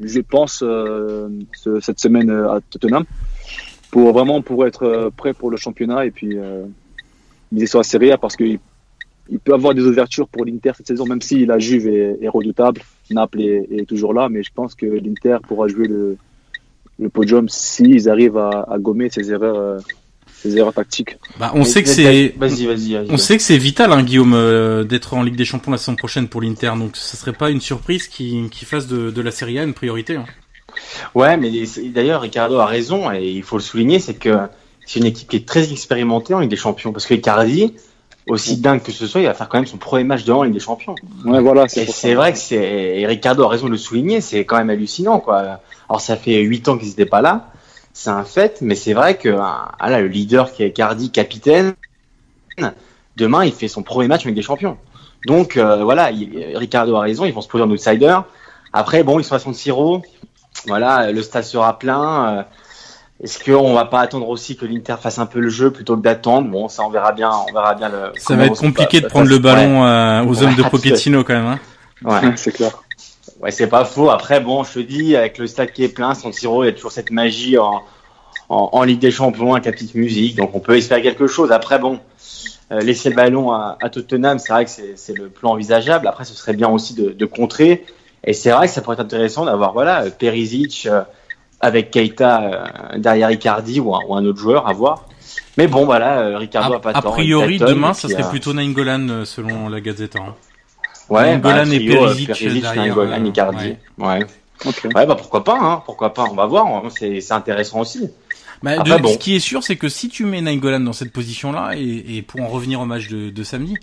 [0.01, 3.05] je pense ce- cette semaine à Tottenham
[3.95, 6.65] pour vraiment pour être euh, prêt pour le championnat et puis euh,
[7.53, 8.59] miser sur la Serie A parce qu'il
[9.31, 12.29] il peut avoir des ouvertures pour l'Inter cette saison, même si la Juve est, est
[12.29, 12.81] redoutable,
[13.11, 16.17] Naples est, est toujours là, mais je pense que l'Inter pourra jouer le,
[16.99, 19.79] le podium s'ils arrivent à, à gommer ces erreurs, euh,
[20.43, 21.17] ces erreurs tactiques.
[21.39, 22.95] Bah, on sait que c'est, Vas-y, vas-y.
[22.95, 23.07] vas-y.
[23.11, 25.95] on sait que c'est vital, hein, Guillaume, euh, d'être en Ligue des Champions la saison
[25.95, 26.73] prochaine pour l'Inter.
[26.77, 29.73] Donc, ce serait pas une surprise qui, qui fasse de, de la Serie A une
[29.73, 30.17] priorité.
[30.17, 30.27] hein.
[31.15, 31.51] Ouais, mais
[31.87, 34.39] d'ailleurs, Ricardo a raison, et il faut le souligner, c'est que
[34.87, 36.93] c'est une équipe qui est très expérimentée en Ligue des Champions.
[36.93, 37.75] Parce que Icardi,
[38.27, 40.43] aussi dingue que ce soit, il va faire quand même son premier match devant en
[40.45, 40.95] Ligue des Champions.
[41.25, 44.57] Ouais, voilà, Et c'est vrai que c'est, Ricardo a raison de le souligner, c'est quand
[44.57, 45.61] même hallucinant, quoi.
[45.89, 47.51] Alors, ça fait huit ans qu'ils n'étaient pas là.
[47.93, 51.75] C'est un fait, mais c'est vrai que, ah là, le leader qui est Icardi, capitaine,
[53.17, 54.77] demain, il fait son premier match en Ligue des Champions.
[55.27, 58.19] Donc, euh, voilà, il- Ricardo a raison, ils vont se poser en outsider.
[58.73, 60.03] Après, bon, ils sont à San Siro.
[60.67, 62.39] Voilà, le stade sera plein.
[62.39, 62.43] Euh,
[63.23, 66.03] Est-ce qu'on va pas attendre aussi que l'Inter fasse un peu le jeu plutôt que
[66.03, 66.49] d'attendre?
[66.49, 68.13] Bon, ça, on verra bien, on verra bien le.
[68.19, 70.63] Ça va être compliqué de prendre le ballon euh, aux Ouais, hommes de.
[70.63, 71.47] Pochettino quand même.
[71.47, 71.59] Hein.
[72.05, 72.33] Ouais.
[72.37, 72.73] c'est clair.
[73.41, 74.11] Ouais, c'est pas faux.
[74.11, 76.71] Après, bon, je te dis, avec le stade qui est plein, San Siro, il y
[76.71, 77.83] a toujours cette magie en,
[78.49, 80.37] en, en Ligue des Champions avec la petite musique.
[80.37, 81.53] Donc, on peut espérer quelque chose.
[81.53, 82.01] Après, bon,
[82.73, 86.07] euh, laisser le ballon à, à Tottenham, c'est vrai que c'est c'est le plan envisageable.
[86.07, 87.85] Après, ce serait bien aussi de, de contrer.
[88.27, 91.03] Et c'est vrai que ça pourrait être intéressant d'avoir voilà Perisic euh,
[91.61, 95.07] avec Keita euh, derrière Icardi ou un, ou un autre joueur à voir.
[95.57, 97.95] Mais bon, voilà, euh, Ricardo A, a pas a tort, priori, il tâtonne, demain, et
[97.95, 100.17] ça serait euh, plutôt Nainggolan selon la Gazette.
[100.17, 100.35] Hein.
[101.09, 103.77] ouais, Nainggolan bah, et trio, Perisic Perisic, derrière, Nainggolan, euh, Icardi.
[103.99, 104.21] Ouais.
[104.65, 104.89] Ok.
[104.95, 108.11] Ouais, bah pourquoi pas, hein, pourquoi pas, on va voir, hein, c'est c'est intéressant aussi.
[108.63, 109.09] Bah, Après, de- bon.
[109.13, 112.23] Ce qui est sûr, c'est que si tu mets Nainggolan dans cette position-là, et, et
[112.23, 113.77] pour en revenir au match de, de samedi,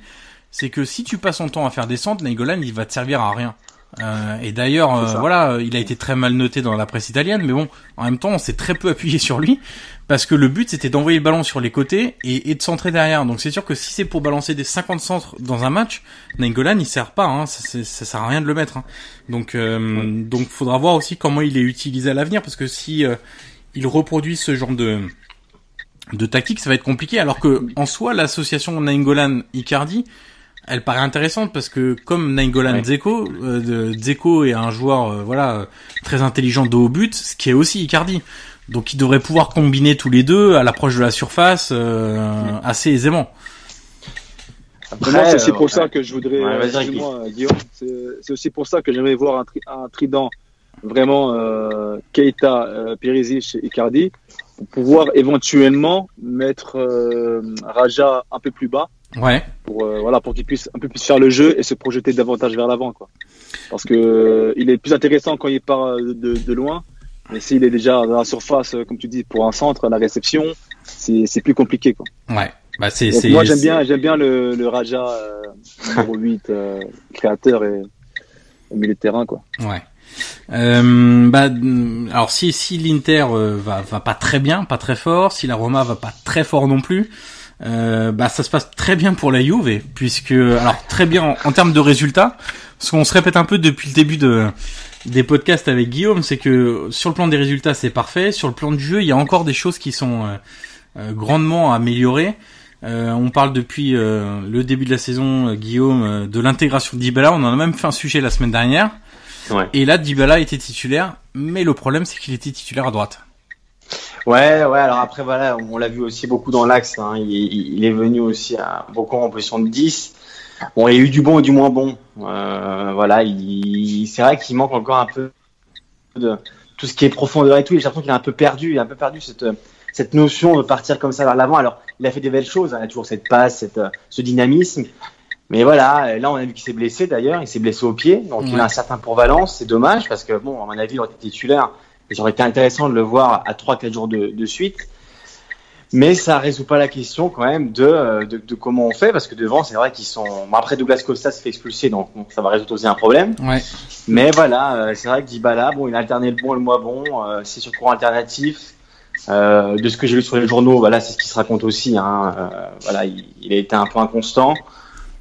[0.49, 3.21] c'est que si tu passes ton temps à faire descendre, Nainggolan, il va te servir
[3.21, 3.55] à rien.
[3.99, 7.41] Euh, et d'ailleurs, euh, voilà, il a été très mal noté dans la presse italienne,
[7.43, 9.59] mais bon, en même temps, on s'est très peu appuyé sur lui
[10.11, 12.91] parce que le but c'était d'envoyer le ballon sur les côtés et, et de centrer
[12.91, 13.25] derrière.
[13.25, 16.03] Donc c'est sûr que si c'est pour balancer des 50 centres dans un match,
[16.37, 18.75] Nainggolan il sert pas, hein, ça, ça sert à rien de le mettre.
[18.75, 18.83] Hein.
[19.29, 23.05] Donc euh, donc faudra voir aussi comment il est utilisé à l'avenir parce que si
[23.05, 23.15] euh,
[23.73, 24.99] il reproduit ce genre de
[26.11, 27.17] de tactique, ça va être compliqué.
[27.17, 30.03] Alors que en soi, l'association Nainggolan Icardi,
[30.67, 32.81] elle paraît intéressante parce que comme Nainggolan Ouais.
[32.81, 35.65] Dzeko, euh, Dzeko est un joueur euh, voilà euh,
[36.03, 38.21] très intelligent de haut but, ce qui est aussi Icardi.
[38.69, 42.91] Donc ils devraient pouvoir combiner tous les deux à l'approche de la surface euh, assez
[42.91, 43.31] aisément.
[45.11, 48.67] Moi, c'est aussi euh, pour ça que je voudrais, Ouais, excuse-moi, Guillaume, c'est aussi pour
[48.67, 50.29] ça que j'aimerais voir un, tri- un trident
[50.83, 54.11] vraiment euh, Keita, euh, Perisic et Icardi
[54.57, 59.43] pour pouvoir éventuellement mettre euh, Raja un peu plus bas Ouais.
[59.65, 62.13] pour euh, voilà pour qu'il puisse un peu plus faire le jeu et se projeter
[62.13, 63.09] davantage vers l'avant quoi.
[63.69, 66.83] Parce que euh, il est plus intéressant quand il part euh, de, de loin,
[67.29, 70.43] mais s'il est déjà dans la surface, comme tu dis, pour un centre, la réception,
[70.83, 72.05] c'est plus compliqué quoi.
[72.29, 72.51] Ouais.
[72.79, 75.41] Bah c'est moi j'aime bien j'aime bien le, le Raja euh,
[75.89, 76.79] numéro 8 euh,
[77.13, 77.81] créateur et
[78.69, 79.43] au milieu de terrain quoi.
[79.59, 79.81] Ouais.
[80.51, 85.31] Euh, bah, mm, alors si si l'Inter va va pas très bien, pas très fort,
[85.31, 87.09] si la Roma va pas très fort non plus,
[87.63, 91.35] euh, bah ça se passe très bien pour la Juve puisque alors très bien en,
[91.43, 92.37] en termes de résultats,
[92.79, 94.47] ce qu'on se répète un peu depuis le début de
[95.05, 98.53] des podcasts avec Guillaume, c'est que sur le plan des résultats c'est parfait, sur le
[98.53, 100.37] plan du jeu il y a encore des choses qui sont euh,
[100.97, 102.35] euh, grandement améliorées.
[102.83, 107.01] Euh, on parle depuis euh, le début de la saison, euh, Guillaume, de l'intégration de
[107.01, 107.31] Dybala.
[107.31, 108.89] On en a même fait un sujet la semaine dernière.
[109.51, 109.69] Ouais.
[109.73, 113.21] Et là, Dybala était titulaire, mais le problème c'est qu'il était titulaire à droite.
[114.25, 114.79] Ouais, ouais.
[114.79, 116.99] Alors après, voilà, on l'a vu aussi beaucoup dans l'axe.
[116.99, 117.15] Hein.
[117.17, 120.13] Il, est venu aussi à, beaucoup en position de 10.
[120.75, 121.97] Bon, il y a eu du bon et du moins bon.
[122.19, 125.31] Euh, voilà, il, c'est vrai qu'il manque encore un peu
[126.15, 126.37] de
[126.77, 127.73] tout ce qui est profondeur et tout.
[127.73, 129.45] J'ai l'impression qu'il a un peu perdu, il a un peu perdu cette
[129.91, 131.55] cette notion de partir comme ça vers l'avant.
[131.55, 132.73] Alors, il a fait des belles choses.
[132.73, 132.79] hein.
[132.81, 134.85] Il a toujours cette passe, cette, ce dynamisme.
[135.49, 137.41] Mais voilà, là, on a vu qu'il s'est blessé d'ailleurs.
[137.41, 138.17] Il s'est blessé au pied.
[138.17, 139.57] Donc, il a un certain pour Valence.
[139.57, 141.71] C'est dommage parce que, bon, à mon avis, il aurait été titulaire.
[142.11, 144.87] Et ça aurait été intéressant de le voir à 3-4 jours de, de suite.
[145.93, 149.11] Mais ça résout pas la question quand même de, euh, de, de comment on fait
[149.11, 150.23] parce que devant, c'est vrai qu'ils sont.
[150.49, 153.35] Bon, après, Douglas Costa se fait expulser, donc bon, ça va résoudre aussi un problème.
[153.41, 153.61] Ouais.
[154.07, 156.61] Mais voilà, euh, c'est vrai que Dybala, bon, il a alterné le bon et le
[156.61, 157.03] moins bon.
[157.25, 158.73] euh, c'est sur courant alternatif.
[159.27, 161.63] Euh, de ce que j'ai lu sur les journaux, voilà, c'est ce qui se raconte
[161.65, 161.97] aussi.
[161.97, 164.53] Hein, euh, voilà, il, il a été un peu inconstant.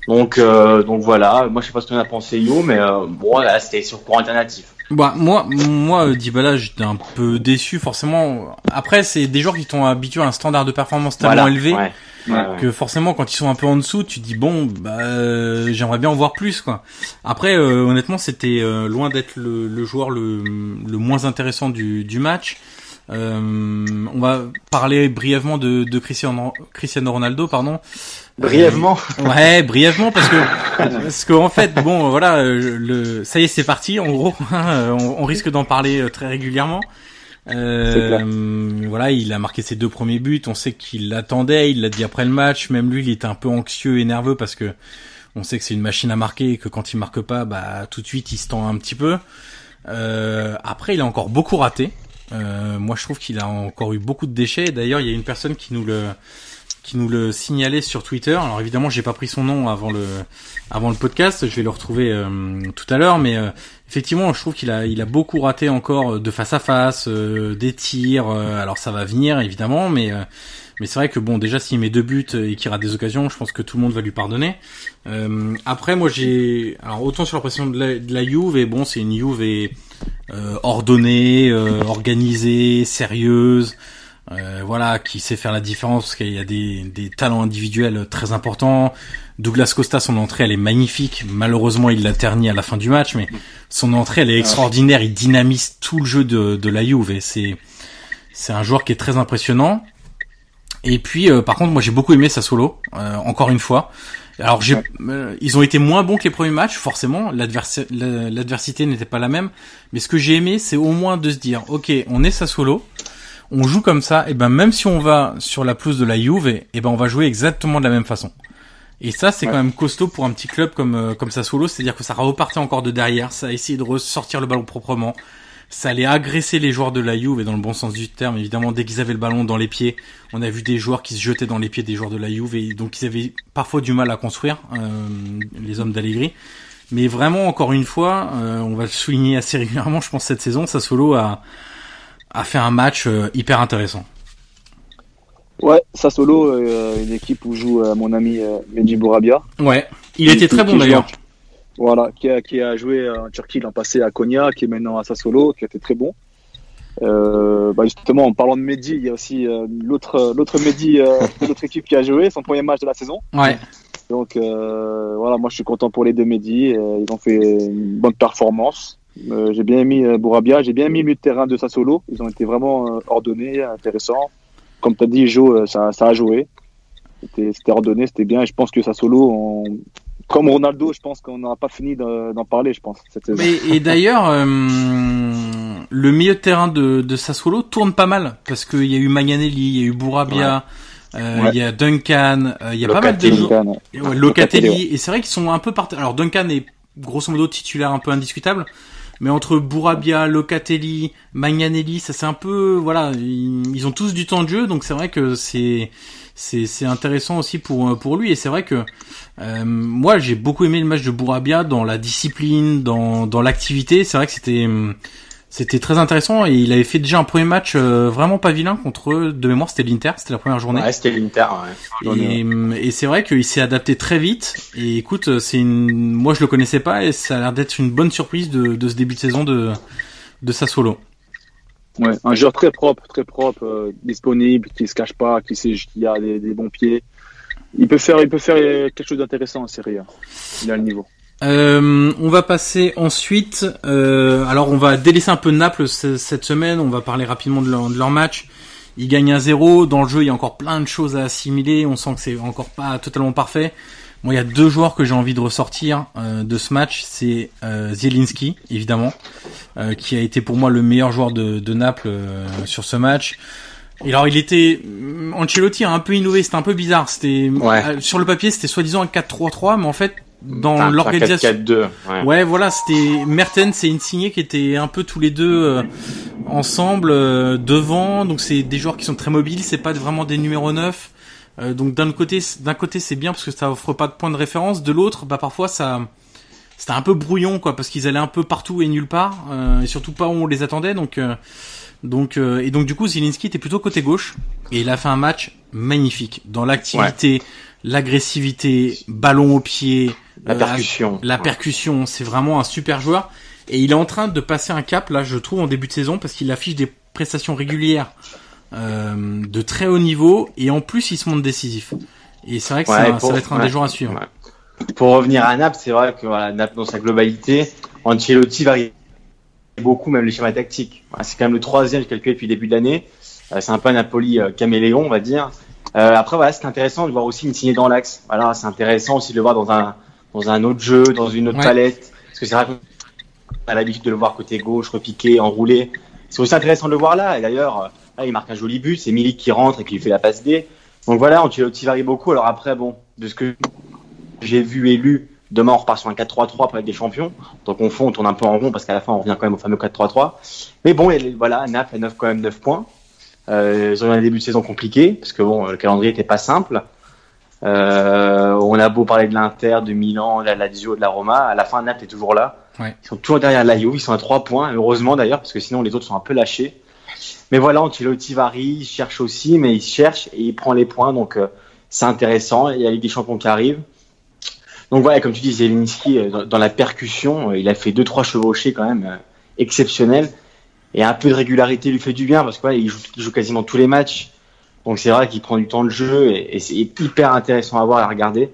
[0.07, 1.48] Donc, euh, donc voilà.
[1.50, 4.18] Moi, je sais pas ce qu'on a pensé Yo, mais bon, là, c'était sur courant
[4.18, 4.72] alternatif.
[4.90, 8.57] Bah moi, moi euh, Dybala, j'étais un peu déçu forcément.
[8.72, 11.72] Après, c'est des joueurs qui t'ont habitué à un standard de performance tellement Voilà, élevé
[11.74, 11.92] ouais,
[12.29, 12.57] ouais, ouais.
[12.61, 15.98] que forcément, quand ils sont un peu en dessous, tu dis bon, bah euh, j'aimerais
[15.98, 16.83] bien en voir plus quoi.
[17.22, 22.03] Après, euh, honnêtement, c'était euh, loin d'être le, le joueur le, le moins intéressant du,
[22.05, 22.57] du match.
[23.11, 27.81] Euh, on va parler brièvement de, de Cristiano, Cristiano Ronaldo, pardon.
[28.40, 28.98] Brièvement.
[29.18, 30.37] Ouais, brièvement parce que
[30.79, 34.00] parce qu'en fait, bon, voilà, le ça y est, c'est parti.
[34.00, 36.81] En gros, hein, on, on risque d'en parler euh, très régulièrement.
[37.48, 40.42] Euh, voilà, il a marqué ses deux premiers buts.
[40.46, 41.70] On sait qu'il l'attendait.
[41.70, 42.70] Il l'a dit après le match.
[42.70, 44.72] Même lui, il était un peu anxieux et nerveux parce que
[45.37, 47.87] on sait que c'est une machine à marquer et que quand il marque pas, bah
[47.90, 49.18] tout de suite, il se tend un petit peu.
[49.88, 51.90] Euh, après, il a encore beaucoup raté.
[52.33, 54.70] Euh, moi, je trouve qu'il a encore eu beaucoup de déchets.
[54.70, 56.05] D'ailleurs, il y a une personne qui nous le
[56.90, 58.35] qui nous le signalait sur Twitter.
[58.35, 60.05] Alors évidemment, j'ai pas pris son nom avant le
[60.72, 61.46] avant le podcast.
[61.48, 63.50] Je vais le retrouver euh, tout à l'heure, mais euh,
[63.88, 67.55] effectivement, je trouve qu'il a il a beaucoup raté encore de face à face, euh,
[67.55, 68.29] des tirs.
[68.29, 70.24] euh, alors ça va venir évidemment, mais euh,
[70.81, 73.29] mais c'est vrai que bon, déjà s'il met deux buts et qu'il rate des occasions,
[73.29, 74.57] je pense que tout le monde va lui pardonner.
[75.07, 78.85] Euh, après, moi j'ai alors autant sur l'impression de la, de la Juve, et bon,
[78.85, 79.70] c'est une Juve et,
[80.33, 83.76] euh, ordonnée, euh, organisée, sérieuse.
[84.33, 88.06] Euh, voilà, qui sait faire la différence parce qu'il y a des, des talents individuels
[88.09, 88.94] très importants.
[89.40, 91.24] Douglas Costa, son entrée, elle est magnifique.
[91.28, 93.26] Malheureusement, il l'a terni à la fin du match, mais
[93.70, 95.02] son entrée, elle est extraordinaire.
[95.02, 97.18] Il dynamise tout le jeu de, de la Juve.
[97.20, 97.56] C'est,
[98.33, 99.83] c'est un joueur qui est très impressionnant.
[100.85, 103.90] Et puis, euh, par contre, moi j'ai beaucoup aimé Sassuolo, euh, encore une fois.
[104.38, 107.33] Alors, j'ai, euh, ils ont été moins bons que les premiers matchs, forcément.
[107.33, 109.50] L'adversi- la- L'adversité n'était pas la même.
[109.92, 112.87] Mais ce que j'ai aimé, c'est au moins de se dire, ok, on est Sassuolo,
[113.50, 116.18] on joue comme ça, et ben même si on va sur la pelouse de la
[116.20, 118.32] Juve, et ben on va jouer exactement de la même façon.
[119.00, 119.52] Et ça, c'est Ouais.
[119.52, 122.58] quand même costaud pour un petit club comme euh, comme Sassuolo, c'est-à-dire que ça repartait
[122.58, 125.14] encore de derrière, ça a essayé de ressortir le ballon proprement,
[125.70, 128.36] ça allait agresser les joueurs de la Juve et dans le bon sens du terme,
[128.36, 129.96] évidemment dès qu'ils avaient le ballon dans les pieds,
[130.34, 132.28] on a vu des joueurs qui se jetaient dans les pieds des joueurs de la
[132.28, 134.78] Juve et donc ils avaient parfois du mal à construire euh,
[135.60, 136.32] les hommes d'Allegri.
[136.92, 140.42] Mais vraiment, encore une fois, euh, on va le souligner assez régulièrement, je pense cette
[140.42, 141.40] saison, Sassuolo a
[142.32, 144.04] a fait un match euh, hyper intéressant.
[145.62, 148.40] Ouais, Sassuolo, euh, une équipe où joue euh, mon ami
[148.72, 149.42] Mehdi Bourabia.
[149.58, 151.06] Ouais, il était très bon d'ailleurs.
[151.76, 154.98] Voilà, qui a, qui a joué en Turquie l'an passé à Konya, qui est maintenant
[154.98, 156.14] à Sassuolo, qui a été très bon.
[157.02, 161.00] Euh, bah justement, en parlant de Mehdi, il y a aussi euh, l'autre l'autre Mehdi
[161.00, 163.20] euh, de l'autre équipe qui a joué son premier match de la saison.
[163.32, 163.58] Ouais.
[164.08, 166.70] Donc voilà, moi je suis content pour les deux Mehdi.
[166.70, 168.98] Ils ont fait une bonne performance.
[169.31, 172.03] Euh, j'ai bien aimé euh, Bourabia, j'ai bien aimé le milieu de terrain de Sassuolo.
[172.11, 174.31] Ils ont été vraiment euh, ordonnés, intéressants.
[174.81, 176.46] Comme tu as dit, Jo, euh, ça, ça a joué.
[177.35, 178.42] C'était ordonné, c'était bien.
[178.42, 179.64] Et je pense que Sassuolo, on...
[180.27, 183.29] comme Ronaldo, je pense qu'on n'aura pas fini d'en parler, je pense, cette.
[183.29, 184.33] Mais, et d'ailleurs,
[185.90, 189.09] le milieu de terrain de, de Sassuolo tourne pas mal parce qu'il y a eu
[189.09, 190.64] Magnanelli, il y a eu Bourabia,
[191.12, 191.51] Ouais.
[191.53, 193.31] il y a Duncan, il y a pas mal de.
[193.31, 193.79] Duncan, ouais.
[193.92, 194.94] Locatelli, Locatelli.
[194.94, 195.88] Et c'est vrai qu'ils sont un peu part...
[195.96, 196.64] Alors Duncan est
[196.96, 198.64] grosso modo titulaire un peu indiscutable.
[199.20, 204.44] Mais entre Bourabia, Locatelli, Magnanelli, ça c'est un peu, voilà, ils, ont tous du temps
[204.44, 205.90] de jeu, donc c'est vrai que c'est
[206.35, 208.30] c'est intéressant aussi pour pour lui.
[208.33, 208.85] Et c'est vrai que
[209.40, 214.04] euh, moi j'ai beaucoup aimé le match de Bourabia dans la discipline, dans dans l'activité.
[214.04, 214.66] C'est vrai que c'était
[215.50, 218.76] c'était très intéressant et il avait fait déjà un premier match euh, vraiment pas vilain
[218.76, 219.32] contre eux.
[219.32, 220.80] De mémoire, c'était l'Inter, c'était la première journée.
[220.80, 221.46] Ouais, c'était l'Inter.
[222.04, 222.18] Ouais.
[222.18, 224.70] Et, et c'est vrai qu'il s'est adapté très vite.
[224.76, 227.90] Et écoute, c'est une, moi je le connaissais pas et ça a l'air d'être une
[227.90, 229.72] bonne surprise de, de ce début de saison de
[230.42, 230.98] de Sassuolo.
[231.98, 235.72] Ouais, un joueur très propre, très propre, euh, disponible, qui se cache pas, qui sait
[235.72, 237.02] qui a des, des bons pieds.
[237.76, 240.06] Il peut faire, il peut faire quelque chose d'intéressant en Serie A.
[240.64, 241.06] Il a le niveau.
[241.42, 243.66] Euh, on va passer ensuite.
[243.85, 246.81] Euh, alors on va délaisser un peu Naples ce- cette semaine.
[246.81, 248.48] On va parler rapidement de leur, de leur match.
[248.98, 249.87] Ils gagnent 1-0.
[249.87, 251.87] Dans le jeu, il y a encore plein de choses à assimiler.
[251.87, 253.72] On sent que c'est encore pas totalement parfait.
[254.22, 257.03] Moi, il y a deux joueurs que j'ai envie de ressortir euh, de ce match.
[257.07, 259.14] C'est euh, Zielinski, évidemment,
[259.79, 262.96] euh, qui a été pour moi le meilleur joueur de, de Naples euh, sur ce
[262.96, 263.38] match.
[264.05, 264.83] Et alors, il était
[265.35, 266.42] Ancelotti a un peu innové.
[266.42, 267.09] C'était un peu bizarre.
[267.09, 267.83] C'était Ouais.
[268.00, 271.50] sur le papier, c'était soi-disant un 4-3-3, mais en fait, dans l'organisation.
[271.50, 271.88] 4-4-2.
[272.09, 272.22] Ouais.
[272.22, 275.83] Ouais, voilà, c'était Mertens et Insigne qui étaient un peu tous les deux euh,
[276.46, 278.24] ensemble euh, devant.
[278.24, 281.11] Donc c'est des joueurs qui sont très mobiles, c'est pas vraiment des numéros 9.
[281.59, 284.31] Euh, donc d'un côté, d'un côté c'est bien parce que ça offre pas de point
[284.31, 284.83] de référence.
[284.83, 286.00] De l'autre, bah parfois ça,
[286.81, 289.83] c'était un peu brouillon quoi, parce qu'ils allaient un peu partout et nulle part, euh,
[289.83, 290.94] et surtout pas où on les attendait.
[290.94, 291.37] Donc euh,
[292.03, 294.35] donc euh, et donc du coup Zielinski était plutôt côté gauche
[294.72, 297.42] et il a fait un match magnifique dans l'activité,
[297.85, 300.12] l'agressivité, ballon au pied,
[300.46, 301.18] La percussion.
[301.22, 301.42] la Ouais.
[301.42, 303.31] percussion, c'est vraiment un super joueur.
[303.68, 305.92] Et il est en train de passer un cap, là, je trouve, en début de
[305.92, 308.12] saison, parce qu'il affiche des prestations régulières
[308.72, 311.92] euh, de très haut niveau, et en plus, il se montre décisif.
[312.46, 313.88] Et c'est vrai que Ouais, ça, pour- ça va être un ouais, des joueurs à
[313.88, 314.14] suivre.
[314.96, 317.70] Pour revenir à Naples, c'est vrai que voilà, Naples dans sa globalité,
[318.05, 318.92] Ancelotti varie
[319.83, 321.05] beaucoup même les schémas tactiques.
[321.22, 323.07] C'est quand même le troisième, j'ai calculé depuis le début de l'année.
[323.53, 325.50] Euh, c'est un peu un Napoli euh, caméléon, on va dire.
[325.96, 328.22] Euh, après, voilà, c'est intéressant de voir aussi une signée dans l'axe.
[328.29, 329.96] Voilà, c'est intéressant aussi de le voir dans un,
[330.34, 331.64] dans un autre jeu, dans une autre Ouais.
[331.64, 332.12] palette.
[332.28, 332.78] Parce que c'est vrai qu'on
[333.66, 335.90] a l'habitude de le voir côté gauche, repiqué, enroulé.
[336.28, 337.38] C'est aussi intéressant de le voir là.
[337.38, 338.96] Et d'ailleurs, là, il marque un joli but.
[338.96, 340.66] C'est Milik qui rentre et qui lui fait la passe D.
[341.06, 342.30] Donc voilà, Ancelotti varie beaucoup.
[342.32, 343.56] Alors après, bon, de ce que
[344.42, 347.32] j'ai vu et lu, demain on repart sur un 4-3-3 pour être des champions.
[347.64, 349.36] Donc on fond, on tourne un peu en rond parce qu'à la fin on revient
[349.38, 350.32] quand même au fameux 4-3-3.
[350.84, 352.86] Mais bon, et voilà, Naples a 9, quand même 9 points.
[353.48, 356.22] Euh, ils ont eu un début de saison compliqué parce que bon, le calendrier était
[356.22, 356.82] pas simple.
[357.62, 361.37] Euh, on a beau parler de l'Inter, de Milan, de la Lazio, de la Roma,
[361.37, 362.57] à la fin Naples est toujours là.
[362.79, 362.96] Ouais.
[363.05, 365.61] Ils sont toujours derrière la Juve, ils sont à 3 points, heureusement d'ailleurs parce que
[365.61, 366.81] sinon les autres sont un peu lâchés.
[367.52, 371.13] Mais voilà, Ancelotti varie, il cherche aussi, mais il cherche et il prend les points,
[371.13, 371.48] donc euh,
[371.90, 372.71] c'est intéressant.
[372.71, 373.81] Il y a la Ligue des Champions qui arrive.
[374.90, 377.92] Donc voilà, comme tu dis, Zelinski, euh, dans, dans la percussion, euh, il a fait
[377.92, 379.17] deux trois chevauchés quand même euh,
[379.58, 380.31] exceptionnels.
[380.94, 383.23] Et un peu de régularité lui fait du bien parce que voilà, il, joue, il
[383.23, 384.33] joue quasiment tous les matchs.
[384.90, 387.84] Donc c'est vrai qu'il prend du temps de jeu et, et c'est hyper intéressant à
[387.84, 388.50] voir et à regarder.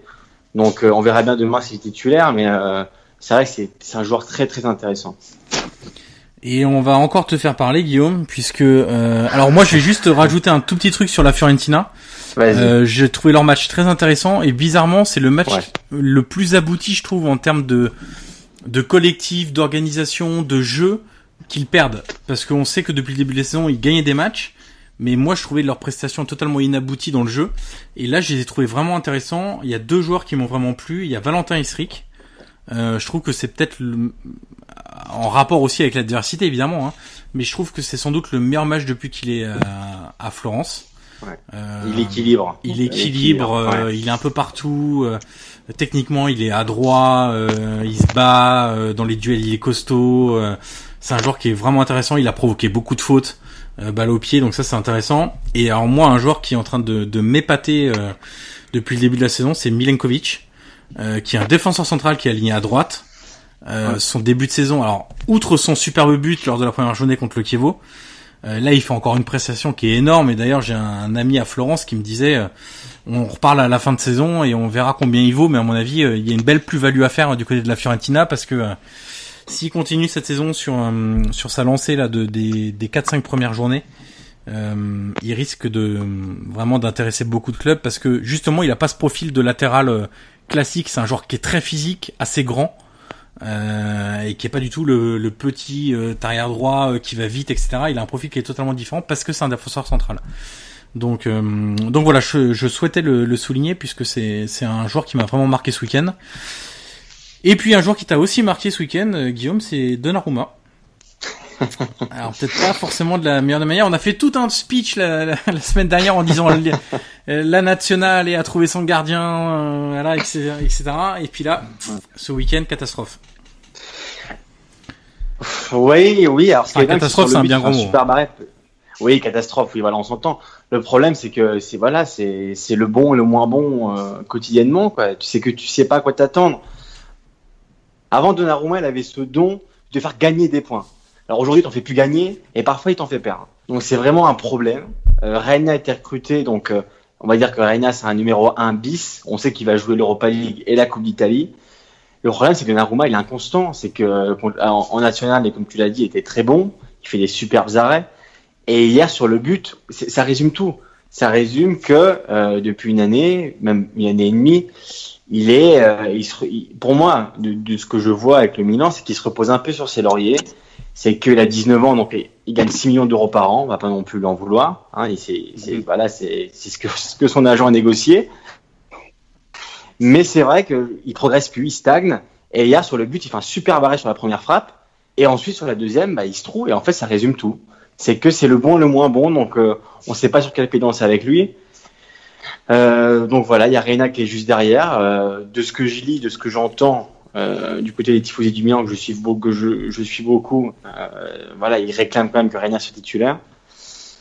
[0.55, 2.85] Donc euh, on verra bien demain s'il est titulaire, mais euh,
[3.21, 5.17] c'est vrai que c'est c'est un joueur très très intéressant.
[6.43, 10.11] Et on va encore te faire parler, Guillaume, puisque euh, alors moi, je vais juste
[10.13, 11.91] rajouter un tout petit truc sur la Fiorentina.
[12.37, 15.49] Euh, J'ai trouvé leur match très intéressant et bizarrement, c'est le match
[15.91, 17.93] le plus abouti, je trouve, en termes de
[18.67, 21.01] de collectif, d'organisation, de jeu
[21.49, 22.03] qu'ils perdent.
[22.27, 24.53] Parce qu'on sait que depuis le début de la saison, ils gagnaient des matchs.
[24.99, 27.53] Mais moi, je trouvais leur prestation totalement inaboutie dans le jeu.
[27.97, 29.61] Et là, je les ai trouvés vraiment intéressants.
[29.63, 31.05] Il y a deux joueurs qui m'ont vraiment plu.
[31.05, 32.07] Il y a Valentin Isric.
[32.73, 33.77] Euh, je trouve que c'est peut-être
[35.11, 36.89] en rapport aussi avec l'adversité, évidemment.
[36.89, 36.93] Hein.
[37.35, 39.57] Mais je trouve que c'est sans doute le meilleur match depuis qu'il est euh,
[40.19, 40.89] à Florence.
[41.23, 41.39] Ouais.
[41.55, 42.59] Euh, il équilibre.
[42.65, 43.53] Il équilibre.
[43.53, 45.05] Euh, il est un peu partout.
[45.05, 45.19] Euh,
[45.77, 47.35] techniquement, il est adroit.
[47.85, 49.45] il se bat dans les duels.
[49.45, 50.41] Il est costaud.
[51.01, 52.17] c'est un joueur qui est vraiment intéressant.
[52.17, 53.39] Il a provoqué beaucoup de fautes
[53.81, 55.35] euh, balle au pied, donc ça c'est intéressant.
[55.55, 58.13] Et alors moi, un joueur qui est en train de, de m'épater euh,
[58.73, 60.49] depuis le début de la saison, c'est Milenkovic,
[60.99, 63.05] euh, qui est un défenseur central qui est aligné à droite.
[63.69, 67.17] Euh, Son début de saison, alors outre son superbe but lors de la première journée
[67.17, 67.81] contre le Kievo,
[68.45, 70.31] euh, là il fait encore une prestation qui est énorme.
[70.31, 72.41] Et d'ailleurs j'ai un, ami à Florence qui me disait,
[73.07, 75.63] on reparle à la fin de saison et on verra combien il vaut, mais à
[75.63, 78.25] mon avis il y a une belle plus-value à faire du côté de la Fiorentina
[78.27, 78.63] parce que
[79.47, 83.55] s'il continue cette saison sur euh, sur sa lancée là de des des 4-5 premières
[83.55, 83.85] journées,
[84.49, 86.01] euh, il risque de
[86.49, 89.89] vraiment d'intéresser beaucoup de clubs parce que justement il a pas ce profil de latéral
[89.89, 90.07] euh,
[90.49, 90.89] classique.
[90.89, 92.77] C'est un joueur qui est très physique, assez grand.
[93.43, 97.27] Euh, et qui est pas du tout le, le petit euh, arrière droit qui va
[97.27, 97.69] vite, etc.
[97.91, 100.21] Il a un profil qui est totalement différent parce que c'est un défenseur central.
[100.95, 105.27] Donc, donc voilà, je, je souhaitais le, le souligner puisque c'est un joueur qui m'a
[105.27, 106.15] vraiment marqué ce week-end.
[107.49, 110.57] Et puis un joueur qui t'a aussi marqué ce week-end, euh, Guillaume, c'est Donnarumma.
[112.11, 113.87] Alors peut-être pas forcément de la meilleure des manières.
[113.87, 116.73] On a fait tout un speech la, semaine dernière en disant euh,
[117.45, 120.91] la nationale et a trouvé son gardien, euh, voilà, etc.,
[121.21, 121.63] Et puis là,
[122.17, 123.21] ce week-end, catastrophe.
[125.71, 126.53] Oui, oui.
[126.53, 127.79] Alors catastrophe, c'est un bien gros mot.
[127.79, 128.07] Super
[129.01, 129.71] Oui, catastrophe.
[129.77, 130.41] Oui, voilà, on s'entend.
[130.73, 133.95] Le problème, c'est que c'est voilà, c'est le bon et le moins bon
[134.27, 134.91] quotidiennement.
[134.91, 135.15] Quoi.
[135.15, 136.61] Tu sais que tu sais pas à quoi t'attendre.
[138.11, 139.61] Avant Donnarumma, il avait ce don
[139.93, 140.87] de faire gagner des points.
[141.29, 143.49] Alors aujourd'hui, il t'en fait plus gagner et parfois il t'en fait perdre.
[143.69, 144.87] Donc c'est vraiment un problème.
[145.23, 146.83] Euh, Reina a été recruté, donc euh,
[147.21, 149.23] on va dire que Reina c'est un numéro 1 bis.
[149.27, 151.51] On sait qu'il va jouer l'Europa League et la Coupe d'Italie.
[152.23, 153.73] Le problème, c'est que Donnarumma, il est inconstant.
[153.73, 156.73] C'est que euh, en, national, et comme tu l'as dit, il était très bon.
[157.05, 158.09] Il fait des superbes arrêts.
[158.67, 160.75] Et hier sur le but, ça résume tout.
[161.09, 164.67] Ça résume que euh, depuis une année, même une année et demie,
[165.29, 169.05] il est, euh, il pour moi, de, ce que je vois avec le Milan, c'est
[169.05, 170.39] qu'il se repose un peu sur ses lauriers.
[170.95, 172.17] C'est qu'il a 19 ans, donc
[172.47, 173.65] il gagne 6 millions d'euros par an.
[173.65, 174.89] On va pas non plus l'en vouloir.
[174.95, 178.31] Hein, c'est, c'est, voilà, c'est, c'est ce que, ce que son agent a négocié.
[180.01, 182.21] Mais c'est vrai qu'il progresse plus, il stagne.
[182.53, 184.73] Et hier, sur le but, il fait un super barré sur la première frappe.
[185.17, 186.69] Et ensuite, sur la deuxième, bah, il se trouve.
[186.69, 187.59] Et en fait, ça résume tout.
[187.97, 189.31] C'est que c'est le bon, le moins bon.
[189.31, 191.55] Donc, euh, on ne sait pas sur quelle pédance avec lui.
[192.71, 194.99] Euh, donc voilà, il y a Reina qui est juste derrière.
[194.99, 198.53] Euh, de ce que je lis, de ce que j'entends euh, du côté des tifosi
[198.53, 200.73] du Milan, que je suis, que je, je suis beaucoup,
[201.59, 203.39] voilà, ils réclament quand même que Reina soit titulaire.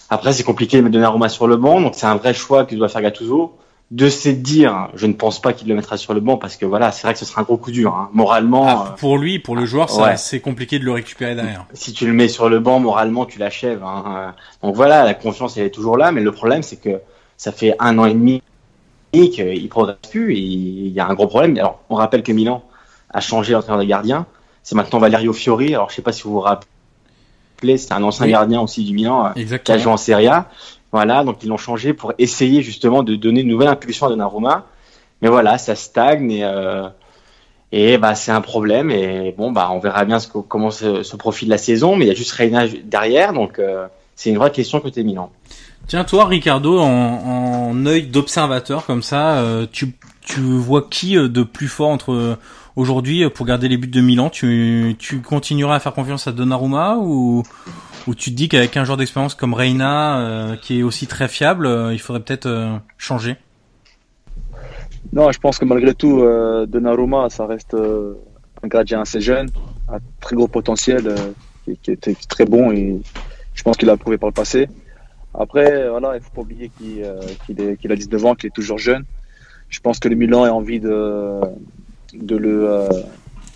[0.10, 2.76] Après, c'est compliqué de mettre Donnarumma sur le banc, donc c'est un vrai choix que
[2.76, 3.58] doit faire Gattuso.
[3.92, 6.66] De se dire, je ne pense pas qu'il le mettra sur le banc parce que
[6.66, 8.10] voilà, c'est vrai que ce sera un gros coup dur, hein.
[8.14, 8.68] moralement.
[8.68, 11.68] Ah, pour lui, pour le joueur, c'est compliqué de le récupérer derrière.
[11.74, 13.84] Si tu le mets sur le banc, moralement, tu l'achèves.
[13.84, 14.34] Hein.
[14.64, 17.00] Donc voilà, la confiance elle est toujours là, mais le problème c'est que
[17.38, 18.42] ça fait un an et demi
[19.12, 21.58] qu'il progresse plus et il y a un gros problème.
[21.58, 22.64] Alors, on rappelle que Milan
[23.10, 24.26] a changé l'entraîneur des gardiens.
[24.64, 25.74] C'est maintenant Valerio Fiori.
[25.74, 29.32] Alors, je sais pas si vous vous rappelez, c'est un ancien gardien aussi du Milan
[29.38, 30.50] euh, qui a joué en Serie A.
[30.92, 34.66] Voilà, donc ils l'ont changé pour essayer justement de donner une nouvelle impulsion à Donnarumma.
[35.22, 36.88] Mais voilà, ça stagne et, euh,
[37.72, 38.92] et bah, c'est un problème.
[38.92, 41.96] Et bon, bah, on verra bien ce comment se, se, profile la saison.
[41.96, 45.32] Mais il y a juste Reina derrière, donc euh, c'est une vraie question côté Milan.
[45.88, 51.30] Tiens, toi, Ricardo, en, en œil d'observateur comme ça, euh, tu, tu vois qui euh,
[51.30, 52.38] de plus fort entre euh,
[52.76, 54.32] aujourd'hui pour garder les buts de Milan?
[54.32, 57.44] Tu, tu continueras à faire confiance à Donnarumma ou,
[58.08, 61.70] ou tu te dis qu'avec un joueur d'expérience comme Reina, qui est aussi très fiable,
[61.92, 63.36] il faudrait peut-être changer?
[65.14, 66.26] Non, je pense que malgré tout,
[66.68, 69.50] Donnarumma, ça reste un gardien assez jeune,
[69.88, 71.14] un très gros potentiel,
[71.84, 73.00] qui, était très bon et
[73.54, 74.68] je pense qu'il a prouvé par le passé.
[75.38, 79.04] Après, voilà, il faut pas oublier qu'il euh, a 19 ans, qu'il est toujours jeune.
[79.70, 81.42] Je pense que le Milan a envie de,
[82.14, 82.90] de, le, euh,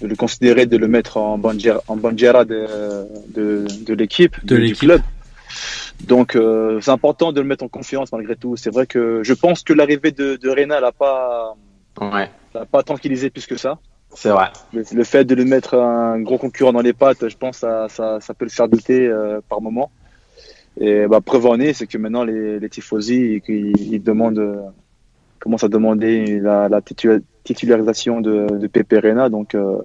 [0.02, 2.68] de le considérer, de le mettre en bandiera, en de,
[3.34, 5.02] de, de l'équipe, du club.
[6.02, 8.56] Donc, euh, c'est important de le mettre en confiance malgré tout.
[8.56, 11.56] C'est vrai que je pense que l'arrivée de, de Reina n'a pas,
[12.00, 12.30] ouais.
[12.72, 13.80] pas tranquillisé plus que ça.
[14.16, 14.48] C'est vrai.
[14.74, 17.88] Le, le fait de lui mettre un gros concurrent dans les pattes, je pense, ça,
[17.90, 19.92] ça, ça peut le faire douter euh, par moment.
[20.80, 24.62] Et bah, preuve en est, c'est que maintenant les, les tifosi, ils, ils demandent, euh,
[25.40, 29.30] commencent à demander la, la titu- titularisation de, de Pepe Reina.
[29.30, 29.78] Donc, euh,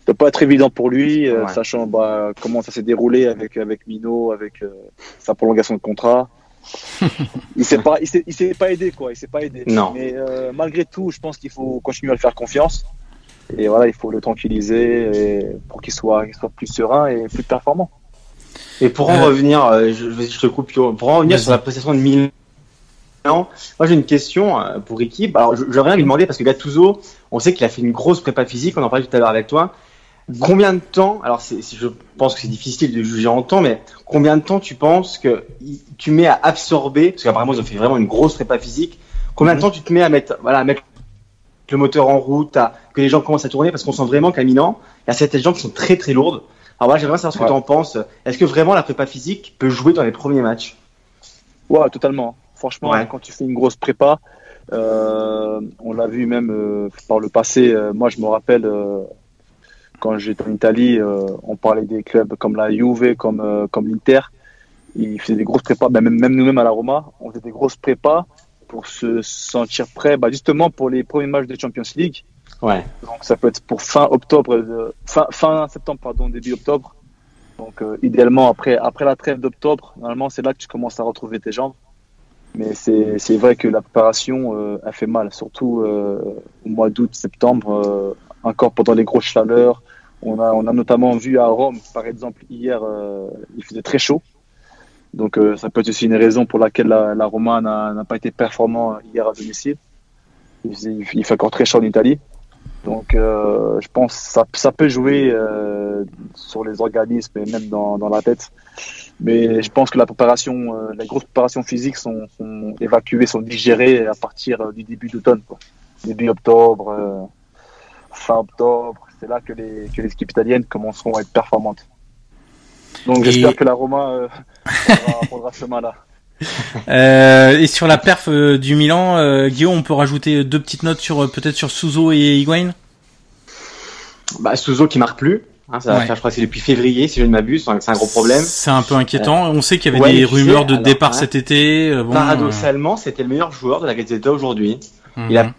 [0.00, 3.56] ça doit pas être évident pour lui, euh, sachant bah, comment ça s'est déroulé avec
[3.56, 4.70] avec Mino, avec euh,
[5.18, 6.28] sa prolongation de contrat.
[7.56, 9.64] il s'est pas, il s'est, il s'est pas aidé quoi, il s'est pas aidé.
[9.66, 9.92] Non.
[9.94, 10.14] Mais
[10.52, 12.84] malgré tout, je pense qu'il faut continuer à le faire confiance.
[13.56, 17.26] Et voilà, il faut le tranquilliser et pour qu'il soit, qu'il soit plus serein et
[17.28, 17.90] plus performant.
[18.80, 21.58] Et pour en Euh, revenir, euh, je, je te coupe, pour en revenir sur la
[21.58, 22.30] prestation de Milan,
[23.24, 23.48] moi
[23.86, 25.30] j'ai une question euh, pour Ricky.
[25.34, 27.00] Alors rien lui demander parce que Gattuso,
[27.30, 29.28] on sait qu'il a fait une grosse prépa physique, on en parlait tout à l'heure
[29.28, 29.74] avec toi.
[30.38, 34.36] Combien de temps, alors je pense que c'est difficile de juger en temps, mais combien
[34.36, 35.44] de temps tu penses que
[35.98, 39.00] tu mets à absorber, parce qu'apparemment ils ont fait vraiment une grosse prépa physique,
[39.34, 40.82] combien de temps tu te mets à mettre, voilà, à mettre
[41.70, 44.32] le moteur en route, à, que les gens commencent à tourner, parce qu'on sent vraiment
[44.32, 46.42] qu'à Milan, il y a certaines gens qui sont très très lourdes.
[46.80, 47.48] Alors voilà, j'aimerais savoir ce que Ouais.
[47.50, 47.98] tu en penses.
[48.24, 50.76] Est-ce que vraiment la prépa physique peut jouer dans les premiers matchs?
[51.68, 52.36] Ouais, totalement.
[52.54, 53.06] Franchement, Ouais.
[53.10, 54.18] quand tu fais une grosse prépa,
[54.72, 57.70] euh, on l'a vu même euh, par le passé.
[57.70, 58.66] euh, moi, je me rappelle
[59.98, 60.98] quand j'étais en Italie,
[61.42, 64.20] on parlait des clubs comme la Juve, comme comme l'Inter.
[64.96, 67.76] Ils faisaient des grosses prépas, même même nous-mêmes à la Roma, on faisait des grosses
[67.76, 68.24] prépas
[68.68, 72.24] pour se sentir prêt, bah, justement pour les premiers matchs de Champions League.
[72.62, 72.84] Ouais.
[73.02, 76.94] Donc ça peut être pour fin octobre, fin, fin septembre, pardon, début octobre.
[77.58, 81.02] Donc euh, idéalement après après la trêve d'octobre, normalement c'est là que tu commences à
[81.02, 81.74] retrouver tes jambes.
[82.54, 87.14] Mais c'est vrai que la préparation euh, a fait mal, surtout euh, au mois d'août,
[87.14, 89.82] septembre, euh, encore pendant les grosses chaleurs.
[90.22, 93.98] On a on a notamment vu à Rome, par exemple hier, euh, il faisait très
[93.98, 94.20] chaud.
[95.14, 98.30] Donc ça peut être aussi une raison pour laquelle la, la Roma n'a pas été
[98.30, 99.76] performant hier à domicile.
[100.64, 102.20] Il fait encore très chaud en Italie.
[102.84, 106.04] Donc, euh, je pense que ça, ça peut jouer euh,
[106.34, 108.50] sur les organismes et même dans, dans la tête.
[109.20, 113.42] Mais je pense que la préparation, euh, les grosses préparations physiques sont, sont évacuées, sont
[113.42, 115.42] digérées à partir euh, du début d'automne.
[116.04, 117.22] Début octobre, euh,
[118.12, 119.06] fin octobre.
[119.20, 121.86] C'est là que les, que les équipes italiennes commenceront à être performantes.
[123.06, 124.28] Donc, Et- j'espère que la Roma euh,
[124.86, 125.94] prendra, prendra ce chemin-là.
[126.88, 130.82] Euh, et sur la perf euh, du Milan, euh, Guillaume, on peut rajouter deux petites
[130.82, 132.72] notes sur peut-être sur Suzo et Higuain?
[134.40, 135.42] Bah, Souzo qui marque plus.
[135.72, 136.06] Hein, ça va Ouais.
[136.06, 138.42] faire, je crois, que c'est depuis février, si je ne m'abuse, c'est un gros problème.
[138.44, 139.50] C'est un peu inquiétant.
[139.50, 141.18] On sait qu'il y avait Ouais, des rumeurs sais, de alors, départ ouais.
[141.18, 141.94] cet été.
[142.02, 144.78] bon, Paradoxalement, c'était le meilleur joueur de la Gazzetta aujourd'hui.
[145.28, 145.52] il a- mhm.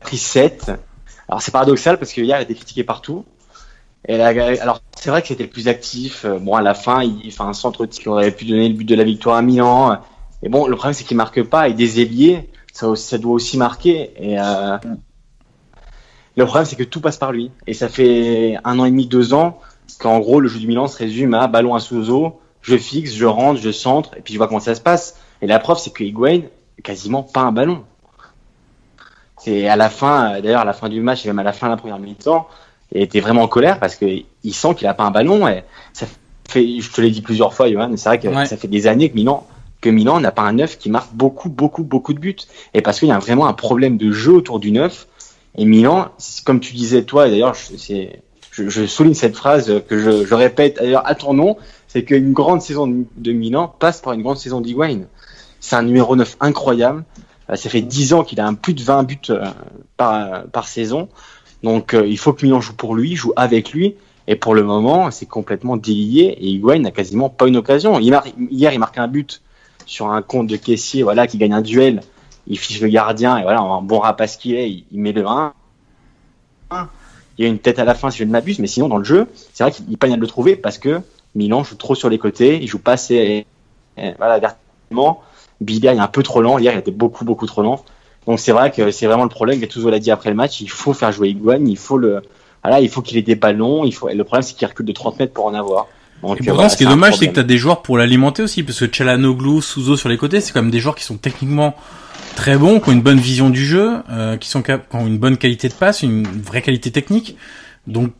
[0.00, 0.70] pris 7.
[1.28, 3.24] Alors c'est paradoxal parce que hier il a été critiqué partout.
[4.08, 6.24] Et alors c'est vrai que c'était le plus actif.
[6.24, 8.84] Euh, Bon à la fin il fait un centre qui aurait pu donner le but
[8.84, 9.98] de la victoire à Milan.
[10.42, 13.56] Et bon le problème c'est qu'il marque pas et des ailiers ça, ça doit aussi
[13.56, 14.12] marquer.
[14.16, 14.76] Et euh,
[16.36, 17.50] le problème c'est que tout passe par lui.
[17.66, 19.58] Et ça fait un an et demi, deux ans
[19.98, 23.24] qu'en gros le jeu du Milan se résume à ballon à Souzo, je fixe, je
[23.24, 25.18] rentre, je centre et puis je vois comment ça se passe.
[25.42, 26.42] Et la preuve c'est que Higuain
[26.82, 27.84] quasiment pas un ballon.
[29.38, 31.52] C'est à la fin, euh, d'ailleurs à la fin du match et même à la
[31.52, 32.48] fin de la première mi-temps,
[32.94, 35.64] il était vraiment en colère parce que il sent qu'il a pas un ballon et
[35.92, 36.06] ça
[36.48, 38.46] fait, je te l'ai dit plusieurs fois, Johan, c'est vrai que Ouais.
[38.46, 39.46] ça fait des années que Milan,
[39.80, 42.36] que Milan n'a pas un neuf qui marque beaucoup, beaucoup, beaucoup de buts
[42.74, 45.06] et parce qu'il y a vraiment un problème de jeu autour du neuf
[45.58, 46.08] et Milan,
[46.44, 48.06] comme tu disais toi, et d'ailleurs je-
[48.52, 51.56] je, je souligne cette phrase que je, je répète d'ailleurs à ton nom,
[51.88, 55.00] c'est qu'une grande saison de, de Milan passe par une grande saison d'Higuain.
[55.60, 57.04] C'est un numéro 9 incroyable.
[57.50, 59.44] Euh, Ça fait 10 ans qu'il a un plus de 20 buts euh,
[59.96, 61.08] par, par saison.
[61.66, 63.96] Donc euh, il faut que Milan joue pour lui, joue avec lui.
[64.28, 66.36] Et pour le moment, c'est complètement délié.
[66.40, 67.98] Et Higuain n'a quasiment pas une occasion.
[67.98, 68.22] Hier,
[68.72, 69.42] il marque un but
[69.84, 72.02] sur un compte de caissier, voilà, qui gagne un duel.
[72.46, 75.52] Il fiche le gardien et voilà, un bon rapace qu'il est, il, met le 1.
[76.70, 78.98] Il y a une tête à la fin si je ne m'abuse, mais sinon dans
[78.98, 81.00] le jeu, c'est vrai qu'il peine à le trouver parce que
[81.34, 83.44] Milan joue trop sur les côtés, il joue pas assez,
[83.96, 85.20] et- voilà, verticalement.
[85.60, 86.58] Bilia est un peu trop lent.
[86.58, 87.84] Hier, il était beaucoup, beaucoup trop lent.
[88.26, 89.60] Donc c'est vrai que c'est vraiment le problème.
[89.60, 92.22] Gattuso l'a dit après le match, il faut faire jouer Iguane, il faut le,
[92.62, 93.84] voilà, il faut qu'il ait des ballons.
[93.84, 95.86] Il faut, le problème c'est qu'il recule de 30 mètres pour en avoir.
[96.22, 98.42] Et euh, pourtant, ce qui est dommage, c'est que tu as des joueurs pour l'alimenter
[98.42, 101.18] aussi, parce que Chalanoglu, Souzo sur les côtés, c'est quand même des joueurs qui sont
[101.18, 101.76] techniquement
[102.36, 105.18] très bons, qui ont une bonne vision du jeu, euh, qui, sont, qui ont une
[105.18, 107.36] bonne qualité de passe, une vraie qualité technique.
[107.86, 108.12] Donc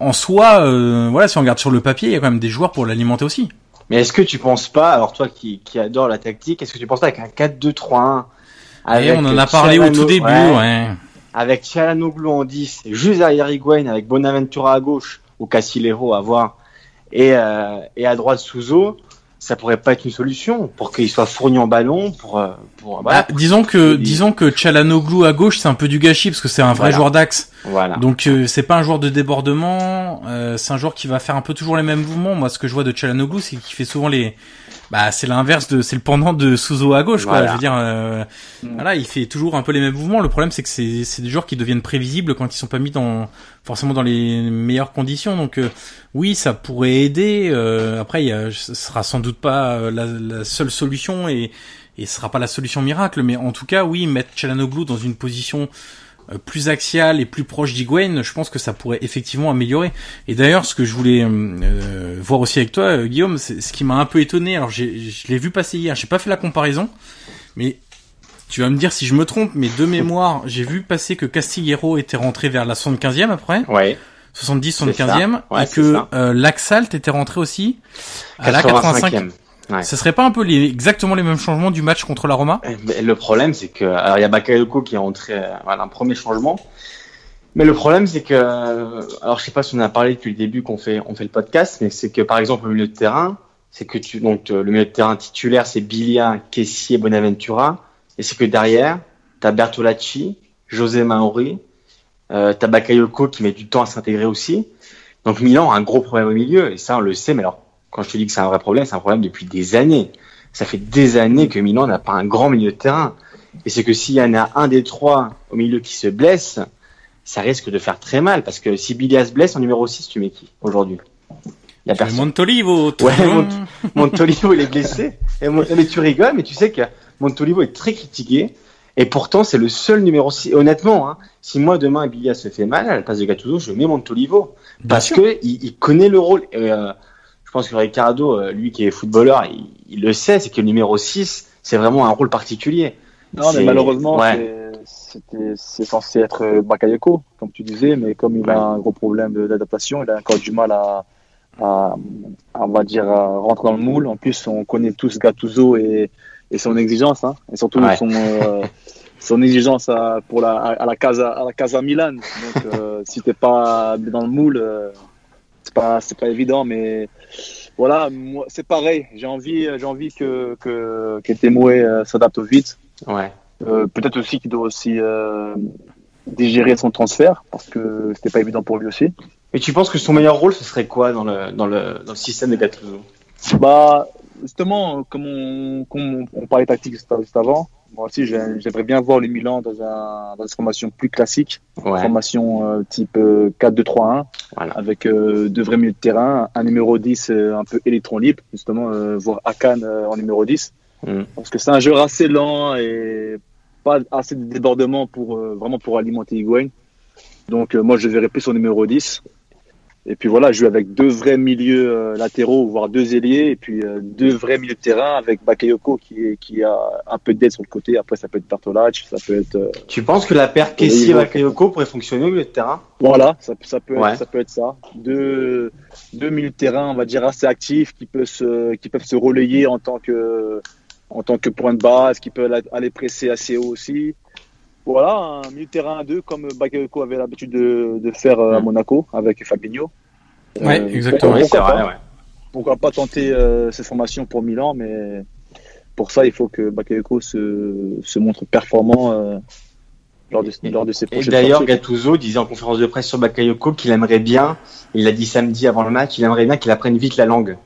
[0.00, 2.40] en soi, euh, voilà, si on regarde sur le papier, il y a quand même
[2.40, 3.48] des joueurs pour l'alimenter aussi.
[3.90, 6.78] Mais est-ce que tu penses pas, alors toi qui, qui adore la tactique, est-ce que
[6.78, 8.24] tu penses pas qu'un 4-2-3-1
[9.00, 10.88] et on en a parlé au tout début, ouais.
[11.34, 16.56] Avec Chalanoglu en 10, juste derrière Higuain, avec Bonaventura à gauche, ou Casillero à voir,
[17.12, 18.96] et, euh, et à droite Souzo,
[19.38, 23.02] ça pourrait pas être une solution pour qu'il soit fourni en ballon pour euh, pour,
[23.02, 26.48] bah, disons que disons que Chalanoglu à gauche c'est un peu du gâchis parce que
[26.48, 27.96] c'est un vrai joueur d'axe voilà.
[27.96, 31.36] donc euh, c'est pas un joueur de débordement euh, c'est un joueur qui va faire
[31.36, 33.74] un peu toujours les mêmes mouvements moi ce que je vois de Chalanoglu c'est qu'il
[33.74, 34.34] fait souvent les
[34.90, 37.46] bah c'est l'inverse de c'est le pendant de Souzo à gauche quoi.
[37.46, 38.24] Je veux dire euh,
[38.62, 40.20] voilà, il fait toujours un peu les mêmes mouvements.
[40.20, 42.78] Le problème c'est que c'est c'est des joueurs qui deviennent prévisibles quand ils sont pas
[42.78, 43.28] mis dans
[43.64, 45.36] forcément dans les meilleures conditions.
[45.36, 45.68] Donc euh,
[46.14, 47.50] oui, ça pourrait aider.
[47.52, 51.28] Euh, après il y a, ce sera sans doute pas euh, la, la seule solution
[51.28, 51.50] et
[51.98, 54.96] et ce sera pas la solution miracle, mais en tout cas, oui, mettre Chalanoglu dans
[54.96, 55.68] une position
[56.44, 59.92] plus axiale et plus proche d'Higuain, je pense que ça pourrait effectivement améliorer.
[60.26, 63.72] Et d'ailleurs, ce que je voulais euh, voir aussi avec toi, euh, Guillaume, c'est ce
[63.72, 64.56] qui m'a un peu étonné.
[64.56, 66.90] Alors, j'ai, je l'ai vu passer hier, j'ai pas fait la comparaison,
[67.56, 67.78] mais
[68.48, 71.26] tu vas me dire si je me trompe, mais de mémoire, j'ai vu passer que
[71.26, 73.98] Castillero était rentré vers la 75e après, Ouais.
[74.34, 75.44] 70, C'est 75e, ça.
[75.50, 77.78] Ouais, et que euh, Laxalt était rentré aussi
[78.38, 79.12] à la 85.
[79.12, 79.30] 85e.
[79.70, 79.82] Ouais.
[79.82, 82.60] Ce serait pas un peu les, exactement les mêmes changements du match contre la Roma?
[82.86, 85.82] Mais le problème, c'est que alors il y a Bakayoko qui est rentré, euh, voilà,
[85.82, 86.58] un premier changement.
[87.54, 90.14] Mais le problème, c'est que, euh, alors je sais pas si on en a parlé
[90.14, 92.70] depuis le début qu'on fait, on fait le podcast, mais c'est que par exemple au
[92.70, 93.36] milieu de terrain,
[93.70, 97.84] c'est que tu, donc euh, le milieu de terrain titulaire, c'est Bilia, Kessier, Bonaventura,
[98.16, 99.00] et c'est que derrière,
[99.40, 101.58] t'as Bertolacci, José Maori,
[102.30, 104.66] euh, t'as Bakayoko qui met du temps à s'intégrer aussi.
[105.24, 107.62] Donc Milan a un gros problème au milieu, et ça on le sait, mais alors
[107.90, 110.10] quand je te dis que c'est un vrai problème, c'est un problème depuis des années.
[110.52, 113.14] Ça fait des années que Milan n'a pas un grand milieu de terrain.
[113.64, 116.58] Et c'est que s'il y en a un des trois au milieu qui se blesse,
[117.24, 118.42] ça risque de faire très mal.
[118.44, 120.98] Parce que si Bilia se blesse en numéro 6, tu mets qui aujourd'hui?
[121.86, 122.16] Il y a personne.
[122.18, 123.12] Montolivo, Ouais.
[123.26, 123.48] Mont-
[123.94, 125.18] Montolivo, il est blessé.
[125.40, 126.82] Et mais tu rigoles, mais tu sais que
[127.20, 128.54] Montolivo est très critiqué.
[128.96, 130.50] Et pourtant, c'est le seul numéro 6.
[130.50, 133.58] Et honnêtement, hein, si moi demain Bilia se fait mal à la place de Gattuso,
[133.58, 134.54] je mets Montolivo.
[134.80, 135.16] Bien Parce sûr.
[135.16, 136.42] que il, il connaît le rôle.
[136.54, 136.92] Euh,
[137.48, 140.60] je pense que Ricardo, euh, lui qui est footballeur, il, il le sait, c'est que
[140.60, 142.94] le numéro 6, c'est vraiment un rôle particulier.
[143.34, 144.54] Non, mais malheureusement, ouais.
[144.84, 149.32] c'est- censé être euh, Bakayoko, comme tu disais, mais comme il a un gros problème
[149.48, 151.06] d'adaptation, il a encore du mal à,
[151.58, 151.96] à,
[152.52, 154.08] à, on va dire, à rentrer dans le moule.
[154.08, 156.10] En plus, on connaît tous Gattuso et,
[156.50, 157.96] et son exigence, hein, et surtout Ouais.
[157.96, 158.62] son, euh,
[159.20, 162.12] son exigence à, pour la, à, la Casa, à la Casa Milan.
[162.12, 164.58] Donc, euh, si t'es pas dans le moule,
[165.68, 167.08] c'est pas, c'est pas évident, mais
[167.76, 169.06] voilà, moi, c'est pareil.
[169.14, 172.78] J'ai envie, j'ai envie que, que, que Temoué, euh, s'adapte vite.
[173.06, 173.30] Ouais.
[173.66, 175.54] Euh, peut-être aussi qu'il doit aussi euh,
[176.26, 179.12] digérer son transfert parce que c'était pas évident pour lui aussi.
[179.52, 182.12] Et tu penses que son meilleur rôle, ce serait quoi dans le, dans le, dans
[182.12, 183.00] le système de Gattuso
[183.58, 184.08] Bah
[184.40, 189.00] justement, comme on, comme on, on parlait tactique juste avant, moi aussi j'ai- j'aimerais bien
[189.00, 192.00] voir le Milan dans, un, dans une formation plus classique, Ouais.
[192.00, 194.24] formation euh, type euh, 4-2-3-1
[194.56, 194.72] Voilà.
[194.74, 198.42] avec euh, deux vrais milieux de terrain, un numéro 10 euh, un peu électron libre
[198.52, 200.72] justement, euh, voir Akan euh, en numéro 10
[201.06, 201.22] Mm.
[201.36, 203.36] parce que c'est un jeu assez lent et
[203.84, 206.66] pas assez de débordement pour euh, vraiment pour alimenter Higuain.
[207.48, 209.22] Donc euh, moi je verrais plus au numéro 10.
[210.10, 213.82] Et puis voilà, jouer avec deux vrais milieux euh, latéraux, voire deux ailiers, et puis
[213.84, 216.74] euh, deux vrais milieux de terrain avec Bakayoko qui, est- qui a
[217.06, 217.98] un peu d'aide sur le côté.
[217.98, 219.56] Après, ça peut être Bartolacci, ça peut être.
[219.56, 222.80] euh, Tu penses que la paire Oui, Kessie-Bakayoko pourrait fonctionner au milieu de terrain?
[223.00, 224.12] Voilà, ça, peut- ça, peut Ouais.
[224.12, 224.76] être, ça peut être ça.
[224.94, 225.72] Deux,
[226.14, 229.14] deux milieux de terrain, on va dire, assez actifs, qui peuvent se, qui peuvent se
[229.16, 230.62] relayer en tant que,
[231.10, 234.14] en tant que point de base, qui peuvent aller presser assez haut aussi.
[234.90, 238.54] Voilà, un milieu de terrain à deux, comme Bakayoko avait l'habitude de, de faire euh,
[238.56, 238.64] à Mm.
[238.64, 239.90] Monaco avec Fabinho.
[240.60, 241.32] Ouais, Euh, exactement.
[241.32, 241.94] pourquoi- Oui, c'est pourquoi vrai, pas ouais.
[242.52, 245.24] pourquoi pas tenter euh, cette formation pour Milan, mais
[245.94, 249.38] pour ça, il faut que Bakayoko se, se montre performant euh,
[250.30, 251.64] lors, de, lors de ses Et d'ailleurs.
[251.66, 254.56] Gattuso disait en conférence de presse sur Bakayoko qu'il aimerait bien,
[254.94, 257.58] il l'a dit samedi avant le match, il aimerait bien qu'il apprenne vite la langue.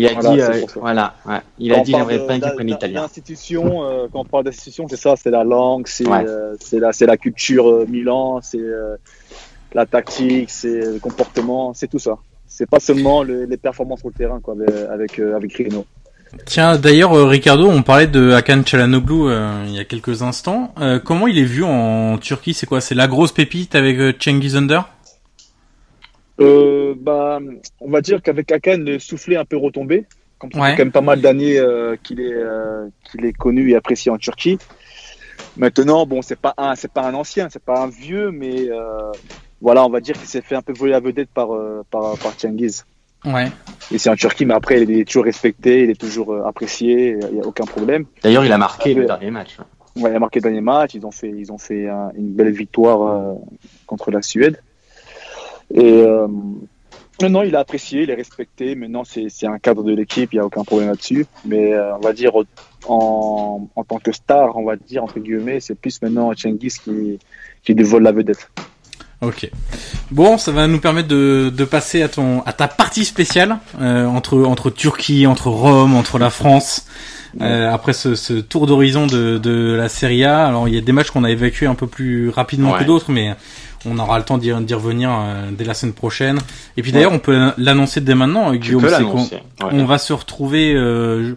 [0.00, 1.34] Il a Voilà, dit, euh, voilà, ouais.
[1.58, 3.02] il a Quand dit, on il parle aimerait bien de- qu'il apprenne d'in- l'italien.
[3.02, 6.24] D'institution, euh, quand on parle d'institution, c'est ça, c'est la langue, c'est Ouais.
[6.26, 8.94] euh, c'est la, c'est la culture euh, Milan, c'est euh,
[9.74, 12.16] la tactique, c'est le comportement, c'est tout ça.
[12.46, 15.84] C'est pas seulement le- les performances sur le terrain quoi, avec avec, euh, avec Rino.
[16.44, 20.74] Tiens, d'ailleurs, Ricardo, on parlait de Hakan Çalhanoğlu euh, il y a quelques instants.
[20.78, 22.52] Euh, comment il est vu en Turquie?
[22.54, 22.80] C'est quoi?
[22.82, 24.82] C'est la grosse pépite avec euh, Cengiz Under?
[26.40, 27.40] Euh, bah,
[27.80, 30.06] on va dire qu'avec Akan, le soufflet est un peu retombé.
[30.38, 30.70] Comme ça Ouais.
[30.70, 34.10] fait quand même pas mal d'années euh, qu'il est, euh, qu'il est connu et apprécié
[34.12, 34.56] en Turquie.
[35.56, 39.10] Maintenant, bon, c'est pas un, c'est pas un ancien, c'est pas un vieux, mais euh,
[39.60, 42.16] voilà, on va dire qu'il s'est fait un peu voler la vedette par, euh, par,
[42.18, 42.84] par Cengiz.
[43.24, 43.46] Ouais.
[43.90, 47.34] Et c'est en Turquie, mais après, il est toujours respecté, il est toujours apprécié, il
[47.34, 48.04] n'y a aucun problème.
[48.22, 49.56] D'ailleurs, il a marqué le dernier match.
[49.96, 50.94] Ouais, il a marqué le dernier match.
[50.94, 53.34] Ils ont fait, ils ont fait un- une belle victoire euh,
[53.86, 54.60] contre la Suède.
[55.74, 56.26] Et euh,
[57.28, 58.74] Non, il a apprécié, il est respecté.
[58.74, 61.26] Maintenant, c'est c'est un cadre de l'équipe, il n'y a aucun problème là-dessus.
[61.44, 62.32] Mais euh, on va dire,
[62.86, 67.18] en, en tant que star, on va dire, entre guillemets, c'est plus maintenant Cengiz qui,
[67.64, 68.48] qui dévole la vedette.
[69.20, 69.50] Ok.
[70.12, 74.06] Bon, ça va nous permettre de, de passer à ton à ta partie spéciale euh,
[74.06, 76.86] entre entre Turquie, entre Rome, entre la France.
[77.42, 80.80] Euh, après ce, ce tour d'horizon de, de la Serie A, alors il y a
[80.80, 83.34] des matchs qu'on a évacués un peu plus rapidement que d'autres, mais
[83.86, 86.38] on aura le temps d'y d'y revenir euh, dès la semaine prochaine.
[86.76, 88.80] Et puis d'ailleurs, on peut l'annoncer dès maintenant, euh, Guillaume.
[89.10, 89.68] ouais.
[89.72, 91.36] On va se retrouver euh,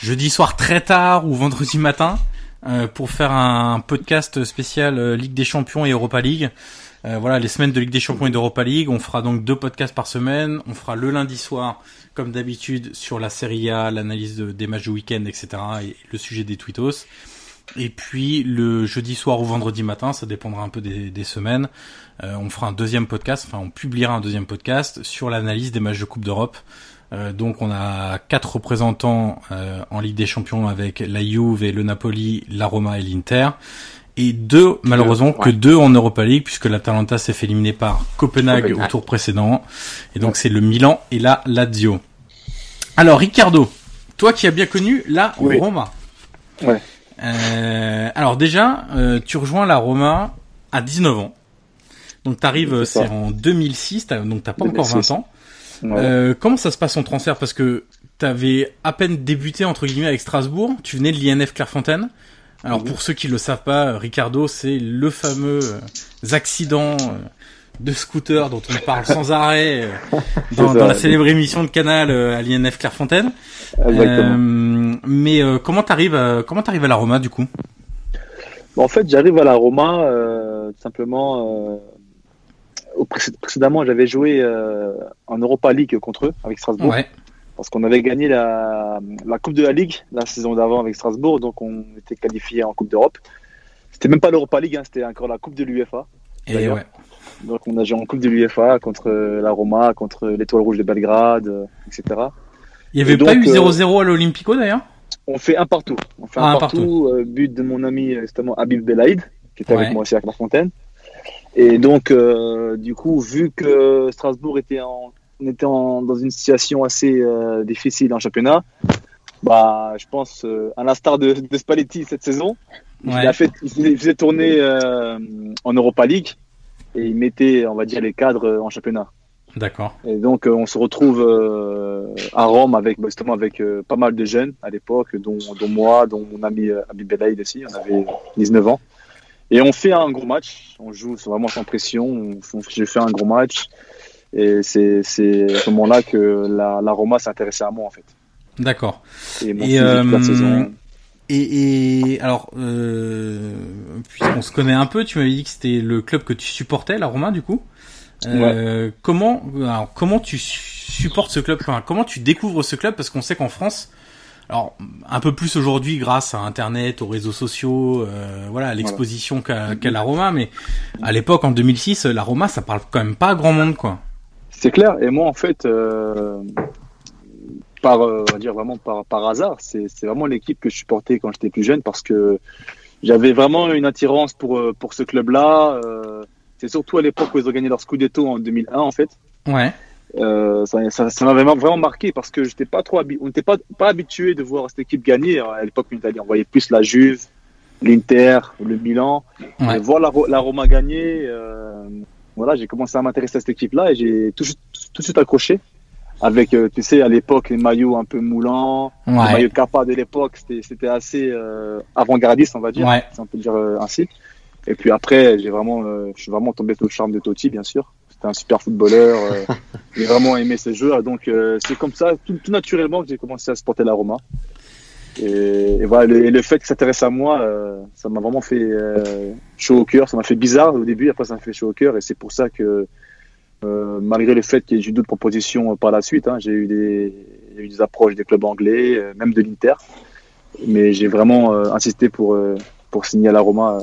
[0.00, 2.18] je- jeudi soir très tard ou vendredi matin
[2.66, 6.50] euh, pour faire un podcast spécial euh, Ligue des Champions et Europa League.
[7.06, 8.90] Euh, voilà, les semaines de Ligue des Champions et d'Europa League.
[8.90, 10.60] On fera donc deux podcasts par semaine.
[10.66, 11.80] On fera le lundi soir,
[12.12, 15.48] comme d'habitude, sur la Serie A, l'analyse de- des matchs du week-end, etc.
[15.82, 17.06] et le sujet des tweetos.
[17.76, 21.68] Et puis le jeudi soir ou vendredi matin, ça dépendra un peu des, des semaines.
[22.24, 25.80] euh, on fera un deuxième podcast, enfin on publiera un deuxième podcast sur l'analyse des
[25.80, 26.56] matchs de Coupe d'Europe.
[27.12, 31.72] Euh, donc on a quatre représentants euh, en Ligue des Champions avec la Juve et
[31.72, 33.50] le Napoli, la Roma et l'Inter.
[34.16, 38.64] Et deux, malheureusement, que deux en Europa League, puisque l'Atalanta s'est fait éliminer par Copenhague,
[38.64, 38.84] Copenhague.
[38.84, 39.62] au tour précédent.
[40.14, 42.00] Et donc c'est le Milan et la Lazio.
[42.96, 43.70] Alors Ricardo,
[44.16, 45.58] toi qui as bien connu la Oui.
[45.58, 45.92] Roma.
[46.62, 46.82] Ouais.
[47.22, 50.34] Euh, alors déjà, euh, tu rejoins la Roma
[50.72, 51.34] à 19 ans.
[52.24, 55.08] Donc t'arrives, C'est en 2006, t'as- donc t'as pas encore 2006.
[55.08, 55.28] 20 ans.
[55.82, 55.98] Ouais.
[55.98, 57.36] Euh, comment ça se passe en transfert?
[57.36, 57.84] Parce que
[58.18, 62.10] t'avais à peine débuté entre guillemets avec Strasbourg, tu venais de l'INF Clairefontaine.
[62.62, 62.84] Alors Mhm.
[62.84, 65.80] pour ceux qui le savent pas, Ricardo, c'est le fameux euh,
[66.34, 67.16] accident euh,
[67.80, 70.18] de scooter dont on parle sans arrêt euh,
[70.52, 73.32] dans, ça, dans la célèbre émission de Canal euh, à l'INF Clairefontaine.
[73.78, 77.46] Euh, mais euh, comment t'arrives à, comment t'arrives à la Roma du coup?
[78.76, 80.06] En fait, j'arrive à la Roma
[80.76, 81.80] tout simplement.
[83.40, 84.44] Précédemment, j'avais joué
[85.26, 86.90] en Europa League contre eux avec Strasbourg.
[86.90, 87.06] Ouais.
[87.60, 91.40] parce qu'on avait gagné la, la Coupe de la Ligue la saison d'avant avec Strasbourg,
[91.40, 93.18] donc on était qualifié en Coupe d'Europe.
[93.90, 96.06] C'était même pas l'Europa League, hein, c'était encore la Coupe de l'UEFA.
[96.46, 96.86] Et ouais.
[97.44, 100.82] Donc on a joué en Coupe de l'UEFA contre la Roma, contre l'Étoile Rouge de
[100.82, 102.20] Belgrade, euh, etc.
[102.92, 104.80] Il y avait pas eu euh, 0-0 à l'Olympico d'ailleurs?
[105.26, 105.96] On fait un partout.
[106.20, 109.22] On fait Ah, un un partout, euh, but de mon ami euh, justement Habib Belaïd,
[109.56, 109.80] qui était Ouais.
[109.82, 110.70] avec moi aussi à Clairefontaine.
[111.56, 116.84] Et donc, euh, du coup, vu que Strasbourg était en, était en, dans une situation
[116.84, 118.62] assez euh, difficile en championnat,
[119.42, 122.56] bah, je pense, euh, à l'instar de, de Spalletti cette saison,
[123.04, 123.26] il, Ouais.
[123.26, 125.18] a fait, il faisait- il tourner euh,
[125.64, 126.28] en Europa League
[126.94, 129.08] et il mettait, on va dire, les cadres euh, en championnat.
[129.56, 129.96] D'accord.
[130.06, 134.14] Et donc, euh, on se retrouve euh, à Rome avec bah, justement avec pas mal
[134.14, 138.06] de jeunes à l'époque, dont, dont moi, dont mon ami Habib Belaïd aussi, on avait
[138.36, 138.80] 19 ans.
[139.50, 143.00] Et on fait un gros match, on joue vraiment sans pression, on, on- j'ai fait
[143.00, 143.64] un gros match.
[144.32, 148.04] Et c'est à ce moment-là que la, la Roma s'est intéressée à moi en fait.
[148.60, 149.02] D'accord.
[149.44, 150.70] Et mon Et, euh, saison.
[151.32, 153.52] Et, et alors, euh,
[154.08, 156.98] puisqu'on se connaît un peu, tu m'avais dit que c'était le club que tu supportais,
[156.98, 157.62] la Roma, du coup.
[158.26, 161.58] Euh, Comment, alors, comment tu su- supportes ce club?
[161.60, 162.94] Enfin, Comment tu découvres ce club?
[162.96, 163.90] Parce qu'on sait qu'en France,
[164.48, 164.76] alors
[165.08, 169.76] un peu plus aujourd'hui grâce à Internet, aux réseaux sociaux, euh, voilà, à l'exposition qu'a
[169.76, 170.50] qu'a la Roma, mais
[171.02, 174.00] à l'époque, en 2006, la Roma, ça parle quand même pas à grand monde, quoi.
[174.50, 174.96] C'est clair.
[175.00, 176.42] Et moi, en fait, euh,
[177.80, 180.76] par, euh, on va dire vraiment par, par hasard, c'est c'est vraiment l'équipe que je
[180.76, 182.38] supportais quand j'étais plus jeune parce que
[183.02, 185.80] j'avais vraiment une attirance pour, euh, pour ce club-là.
[185.84, 186.24] Euh,
[186.58, 189.10] c'est surtout à l'époque où ils ont gagné leur Scudetto en 2001, en fait.
[189.46, 189.72] Ouais.
[190.16, 193.56] Euh, ça ça, ça m'avait vraiment marqué parce que j'étais pas trop on n'était pas,
[193.78, 195.38] pas habitué de voir cette équipe gagner.
[195.38, 197.22] À l'époque en Italie, on voyait plus la Juve,
[197.80, 199.24] l'Inter, le Milan.
[199.60, 199.76] Ouais.
[199.76, 201.88] Et voir la, la Roma gagner, euh,
[202.36, 205.60] voilà, j'ai commencé à m'intéresser à cette équipe-là et j'ai tout, tout de suite accroché.
[206.22, 209.32] Avec, euh, tu sais, à l'époque, les maillots un peu moulants, les Ouais.
[209.32, 213.02] maillots Kappa de l'époque, c'était c'était assez euh, avant-gardiste, on va dire, Ouais.
[213.12, 214.06] si on peut dire euh, ainsi.
[214.66, 217.48] Et puis après, j'ai vraiment, euh, je suis vraiment tombé sous le charme de Totti,
[217.48, 217.94] bien sûr.
[218.10, 219.16] C'était un super footballeur.
[219.32, 219.44] euh,
[219.96, 221.02] j'ai vraiment aimé ce joueur.
[221.02, 224.18] Donc euh, c'est comme ça, tout, tout naturellement, que j'ai commencé à supporter la Roma.
[225.20, 228.20] Et, et voilà, le, et le fait que ça s'intéresse à moi, euh, ça m'a
[228.20, 230.08] vraiment fait euh, chaud au cœur.
[230.08, 231.96] Ça m'a fait bizarre au début, après ça m'a fait chaud au cœur.
[231.96, 232.86] Et c'est pour ça que,
[233.64, 236.38] euh, malgré le fait qu'il y ait eu d'autres propositions euh, par la suite, hein,
[236.38, 237.12] j'ai eu des,
[237.56, 239.74] eu approches des clubs anglais, euh, même de l'Inter.
[240.66, 242.36] Mais j'ai vraiment euh, insisté pour,
[242.90, 243.78] pour signer à la Roma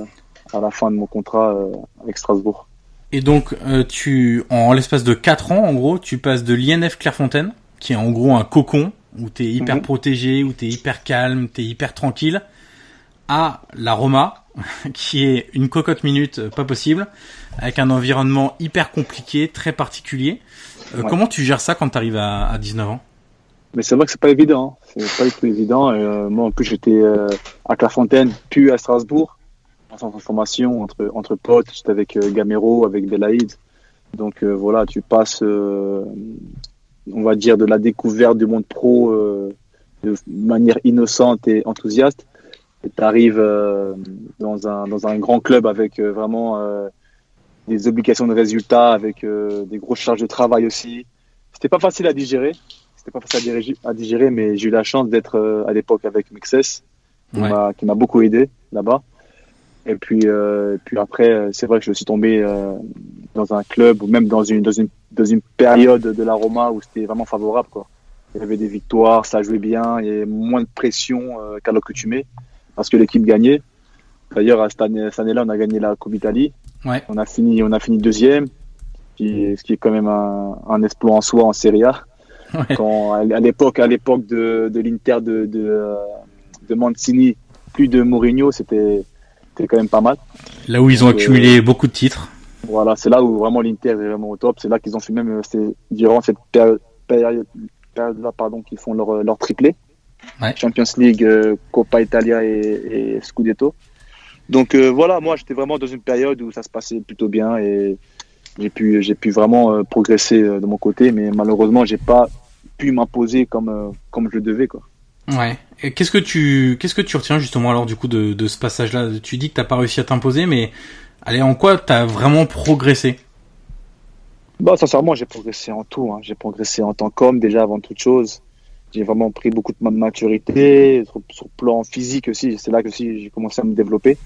[0.53, 1.57] à la fin de mon contrat
[2.03, 2.67] avec Strasbourg.
[3.11, 3.55] Et donc,
[3.87, 7.95] tu, en l'espace de 4 ans, en gros, tu passes de l'INF Clairefontaine, qui est
[7.95, 9.81] en gros un cocon, où t'es hyper Mhm.
[9.81, 12.41] protégé, où t'es hyper calme, t'es hyper tranquille,
[13.27, 14.45] à la Roma,
[14.93, 17.07] qui est une cocotte minute euh, pas possible,
[17.57, 20.41] avec un environnement hyper compliqué, très particulier.
[20.95, 21.09] Euh, Ouais.
[21.09, 22.99] Comment tu gères ça quand tu arrives à, à 19 ans?
[23.75, 24.77] Mais c'est vrai que c'est pas évident.
[24.79, 24.93] hein.
[24.97, 25.91] C'est pas du tout évident.
[25.91, 27.27] Euh, moi, en plus, j'étais euh,
[27.67, 29.37] à Clairefontaine, puis à Strasbourg,
[29.91, 31.67] en centre de formation, entre, entre potes.
[31.73, 33.51] J'étais avec Gamero, avec Belaïd.
[34.15, 36.05] Donc voilà, tu passes, on
[37.23, 39.11] va dire, de la découverte du monde pro
[40.03, 42.25] de manière innocente et enthousiaste.
[42.83, 43.41] Et tu arrives
[44.39, 46.87] dans, un, dans un grand club avec euh, vraiment euh,
[47.67, 51.05] des obligations de résultats, avec euh, des grosses charges de travail aussi.
[51.53, 52.53] C'était pas facile à digérer
[53.07, 55.71] c'était pas facile à digérer, à digérer, mais j'ai eu la chance d'être euh, à
[55.71, 56.83] l'époque avec Mexes,
[57.33, 57.49] qui Ouais.
[57.49, 59.01] m'a qui m'a beaucoup aidé là-bas.
[59.85, 62.73] Et puis euh, et puis après, euh, c'est vrai que je suis tombé euh,
[63.33, 66.69] dans un club ou même dans une dans une dans une période de la Roma
[66.71, 67.87] où c'était vraiment favorable quoi.
[68.35, 71.59] Il y avait des victoires, ça jouait bien, il y avait moins de pression euh,
[71.63, 71.71] qu'à
[72.77, 73.61] l'accoutumée parce que l'équipe gagnait.
[74.35, 76.51] D'ailleurs, à cette année, cette année-là, on a gagné la Coupe Italie.
[76.85, 77.01] Ouais.
[77.09, 80.07] On a fini, on a fini deuxième, ce qui est, ce qui est quand même
[80.07, 82.03] un, un exploit en soi en Serie A
[82.53, 82.75] Ouais.
[82.77, 85.95] quand à l'époque à l'époque de, de l'Inter de, de, euh,
[86.69, 87.35] de Mancini
[87.73, 89.03] plus de Mourinho c'était
[89.67, 90.15] quand même pas mal
[90.69, 92.29] Là où ils ont Euh, accumulé beaucoup de titres.
[92.65, 95.11] voilà c'est là où vraiment l'Inter est vraiment au top c'est là qu'ils ont fait
[95.11, 97.45] même euh, durant cette période période,
[97.97, 99.75] là pardon qu'ils font leur leur triplé
[100.41, 100.53] Ouais.
[100.55, 103.73] Champions League euh, Coppa Italia et, et Scudetto
[104.49, 107.57] donc euh, voilà moi j'étais vraiment dans une période où ça se passait plutôt bien
[107.57, 107.97] et
[108.59, 112.27] j'ai pu j'ai pu vraiment euh, progresser euh, de mon côté mais malheureusement j'ai pas
[112.77, 114.81] pu m'imposer comme comme je le devais quoi
[115.29, 115.57] Ouais.
[115.83, 118.57] Et qu'est-ce que tu qu'est-ce que tu retiens justement alors du coup de, de ce
[118.57, 119.09] passage-là?
[119.21, 120.71] Tu dis que t'as pas réussi à t'imposer, mais
[121.21, 123.17] allez, en quoi t'as vraiment progressé?
[124.61, 126.13] Bah, sincèrement, j'ai progressé en tout.
[126.13, 126.19] hein.
[126.21, 128.41] J'ai progressé en tant qu'homme, déjà avant toute chose.
[128.97, 132.57] J'ai vraiment pris beaucoup de ma- maturité, sur, sur le plan physique aussi.
[132.57, 134.17] C'est là que aussi j'ai commencé à me développer.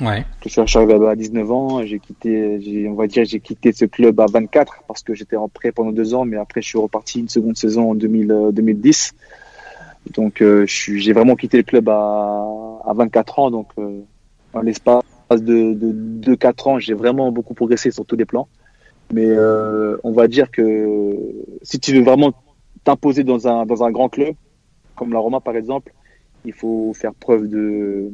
[0.00, 0.24] Ouais.
[0.46, 4.18] Je suis arrivé à 19 ans, j'ai quitté, on va dire, j'ai quitté ce club
[4.20, 7.20] à 24 parce que j'étais en prêt pendant deux ans, mais après je suis reparti
[7.20, 9.12] une seconde saison en 2000, euh, 2010.
[10.14, 12.46] Donc, euh, j'ai vraiment quitté le club à,
[12.86, 13.50] à 24 ans.
[13.50, 14.00] Donc, euh,
[14.54, 18.48] en l'espace de, de, de 4 ans, j'ai vraiment beaucoup progressé sur tous les plans.
[19.12, 21.18] Mais euh, on va dire que
[21.62, 22.32] si tu veux vraiment
[22.84, 24.34] t'imposer dans un, dans un grand club,
[24.96, 25.92] comme la Roma par exemple,
[26.44, 28.10] il faut faire preuve de,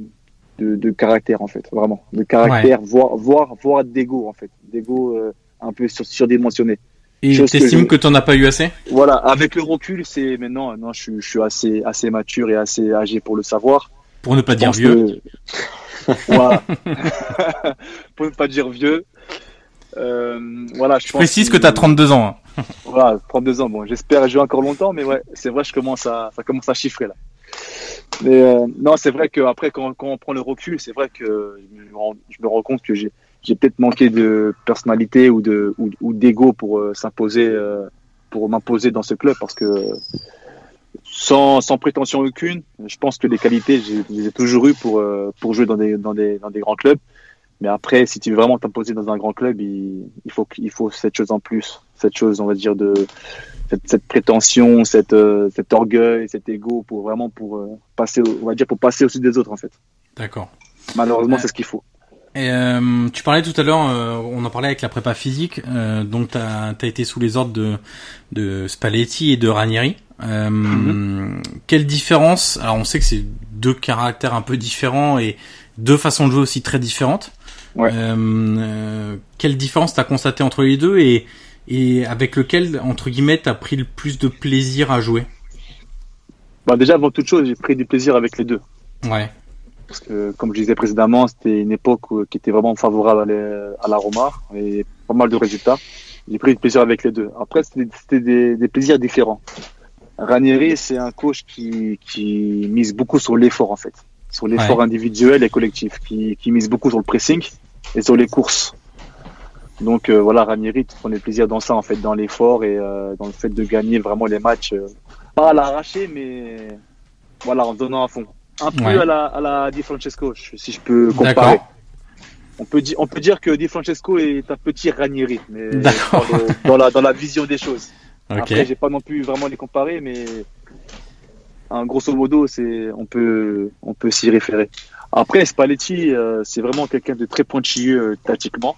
[0.59, 2.03] de, de caractère en fait, vraiment.
[2.12, 4.51] De caractère, voire, voire, voire d'ego en fait.
[4.73, 6.79] D'ego euh, un peu sur, surdimensionné.
[7.23, 8.71] Et que t'estimes je- que t'en as pas eu assez?
[8.91, 12.57] Voilà, avec le recul, c'est maintenant, non, je, suis- je suis assez, assez mature et
[12.57, 13.91] assez âgé pour le savoir.
[14.23, 15.21] Pour ne pas dire vieux.
[16.07, 16.62] que- voilà.
[18.17, 19.05] pour ne pas dire vieux.
[19.97, 22.38] Euh, voilà, je précise que t'as 32 ans.
[22.59, 22.62] hein.
[22.84, 23.68] Voilà, 32 ans.
[23.68, 26.74] Bon, j'espère jouer encore longtemps, mais ouais, c'est vrai, je commence à, ça commence à
[26.74, 27.14] chiffrer là.
[28.22, 31.59] Mais euh, non, c'est vrai qu'après, quand, quand on prend le recul, c'est vrai que
[31.76, 33.11] je me rends, je me rends compte que j'ai,
[33.47, 37.55] peut-être manqué de personnalité ou de ou, ou d'ego pour euh, s'imposer,
[38.30, 39.86] pour m'imposer dans ce club, parce que
[41.05, 45.03] sans, sans prétention aucune, je pense que les qualités, je les ai toujours eues pour
[45.40, 46.99] pour jouer dans des dans des dans des grands clubs.
[47.61, 50.71] Mais après, si tu veux vraiment t'imposer dans un grand club, il, il faut qu'il
[50.71, 52.93] faut cette chose en plus, cette chose, on va dire de
[53.71, 58.47] cette, cette prétention, cette, euh, cet orgueil, cet ego pour vraiment pour euh, passer, on
[58.47, 59.73] va dire pour passer au-dessus des autres en fait.
[60.17, 60.51] D'accord.
[60.97, 61.41] Malheureusement, Ouais.
[61.43, 61.83] c'est ce qu'il faut.
[62.35, 65.63] Et, euh, tu parlais tout à l'heure, euh, on en parlait avec la prépa physique,
[65.67, 67.77] euh, donc t'as as été sous les ordres de,
[68.33, 69.97] de Spalletti et de Ranieri.
[70.23, 71.43] Euh, Mhm.
[71.67, 75.37] Quelle différence Alors on sait que c'est deux caractères un peu différents et
[75.79, 77.33] deux façons de jouer aussi très différentes.
[77.74, 77.91] Ouais.
[77.93, 78.16] Euh,
[78.59, 81.27] euh, quelle différence t'as constaté entre les deux et,
[81.68, 85.27] et avec lequel entre guillemets t'as pris le plus de plaisir à jouer?
[86.66, 88.61] Bah, déjà avant toute chose, j'ai pris du plaisir avec les deux.
[89.05, 89.31] Ouais.
[89.87, 93.31] Parce que, comme je disais précédemment, c'était une époque où- qui était vraiment favorable
[93.81, 95.77] à, la Roma et pas mal de résultats.
[96.29, 97.31] J'ai pris du plaisir avec les deux.
[97.41, 99.41] Après, c'était c'était des, des plaisirs différents.
[100.18, 103.95] Ranieri, c'est un coach qui, qui mise beaucoup sur l'effort, en fait.
[104.37, 104.84] Sur l'effort Ouais.
[104.84, 107.43] individuel et collectif, qui, qui mise beaucoup sur le pressing
[107.95, 108.74] et sur les courses.
[109.80, 113.14] Donc euh, voilà, Ranieri, tu prenais plaisir dans ça, en fait, dans l'effort et euh,
[113.18, 114.87] dans le fait de gagner vraiment les matchs, euh,
[115.34, 116.68] pas à l'arracher, mais
[117.45, 118.26] voilà, en donnant à fond.
[118.61, 118.99] Un peu Ouais.
[118.99, 121.61] à la, à la Di Francesco, si je peux comparer.
[122.59, 125.80] On peut, dire, on peut dire que Di Francesco est un petit Ranieri, mais dans,
[125.80, 126.26] D'accord.
[126.32, 127.89] le- dans la, dans la vision des choses.
[128.28, 128.39] Ok.
[128.41, 130.24] Après, j'ai pas non plus vraiment les comparer, mais
[131.71, 134.69] un grosso modo, c'est on peut on peut s'y référer.
[135.12, 138.77] Après, Spalletti, euh, c'est vraiment quelqu'un de très pointilleux euh, tactiquement,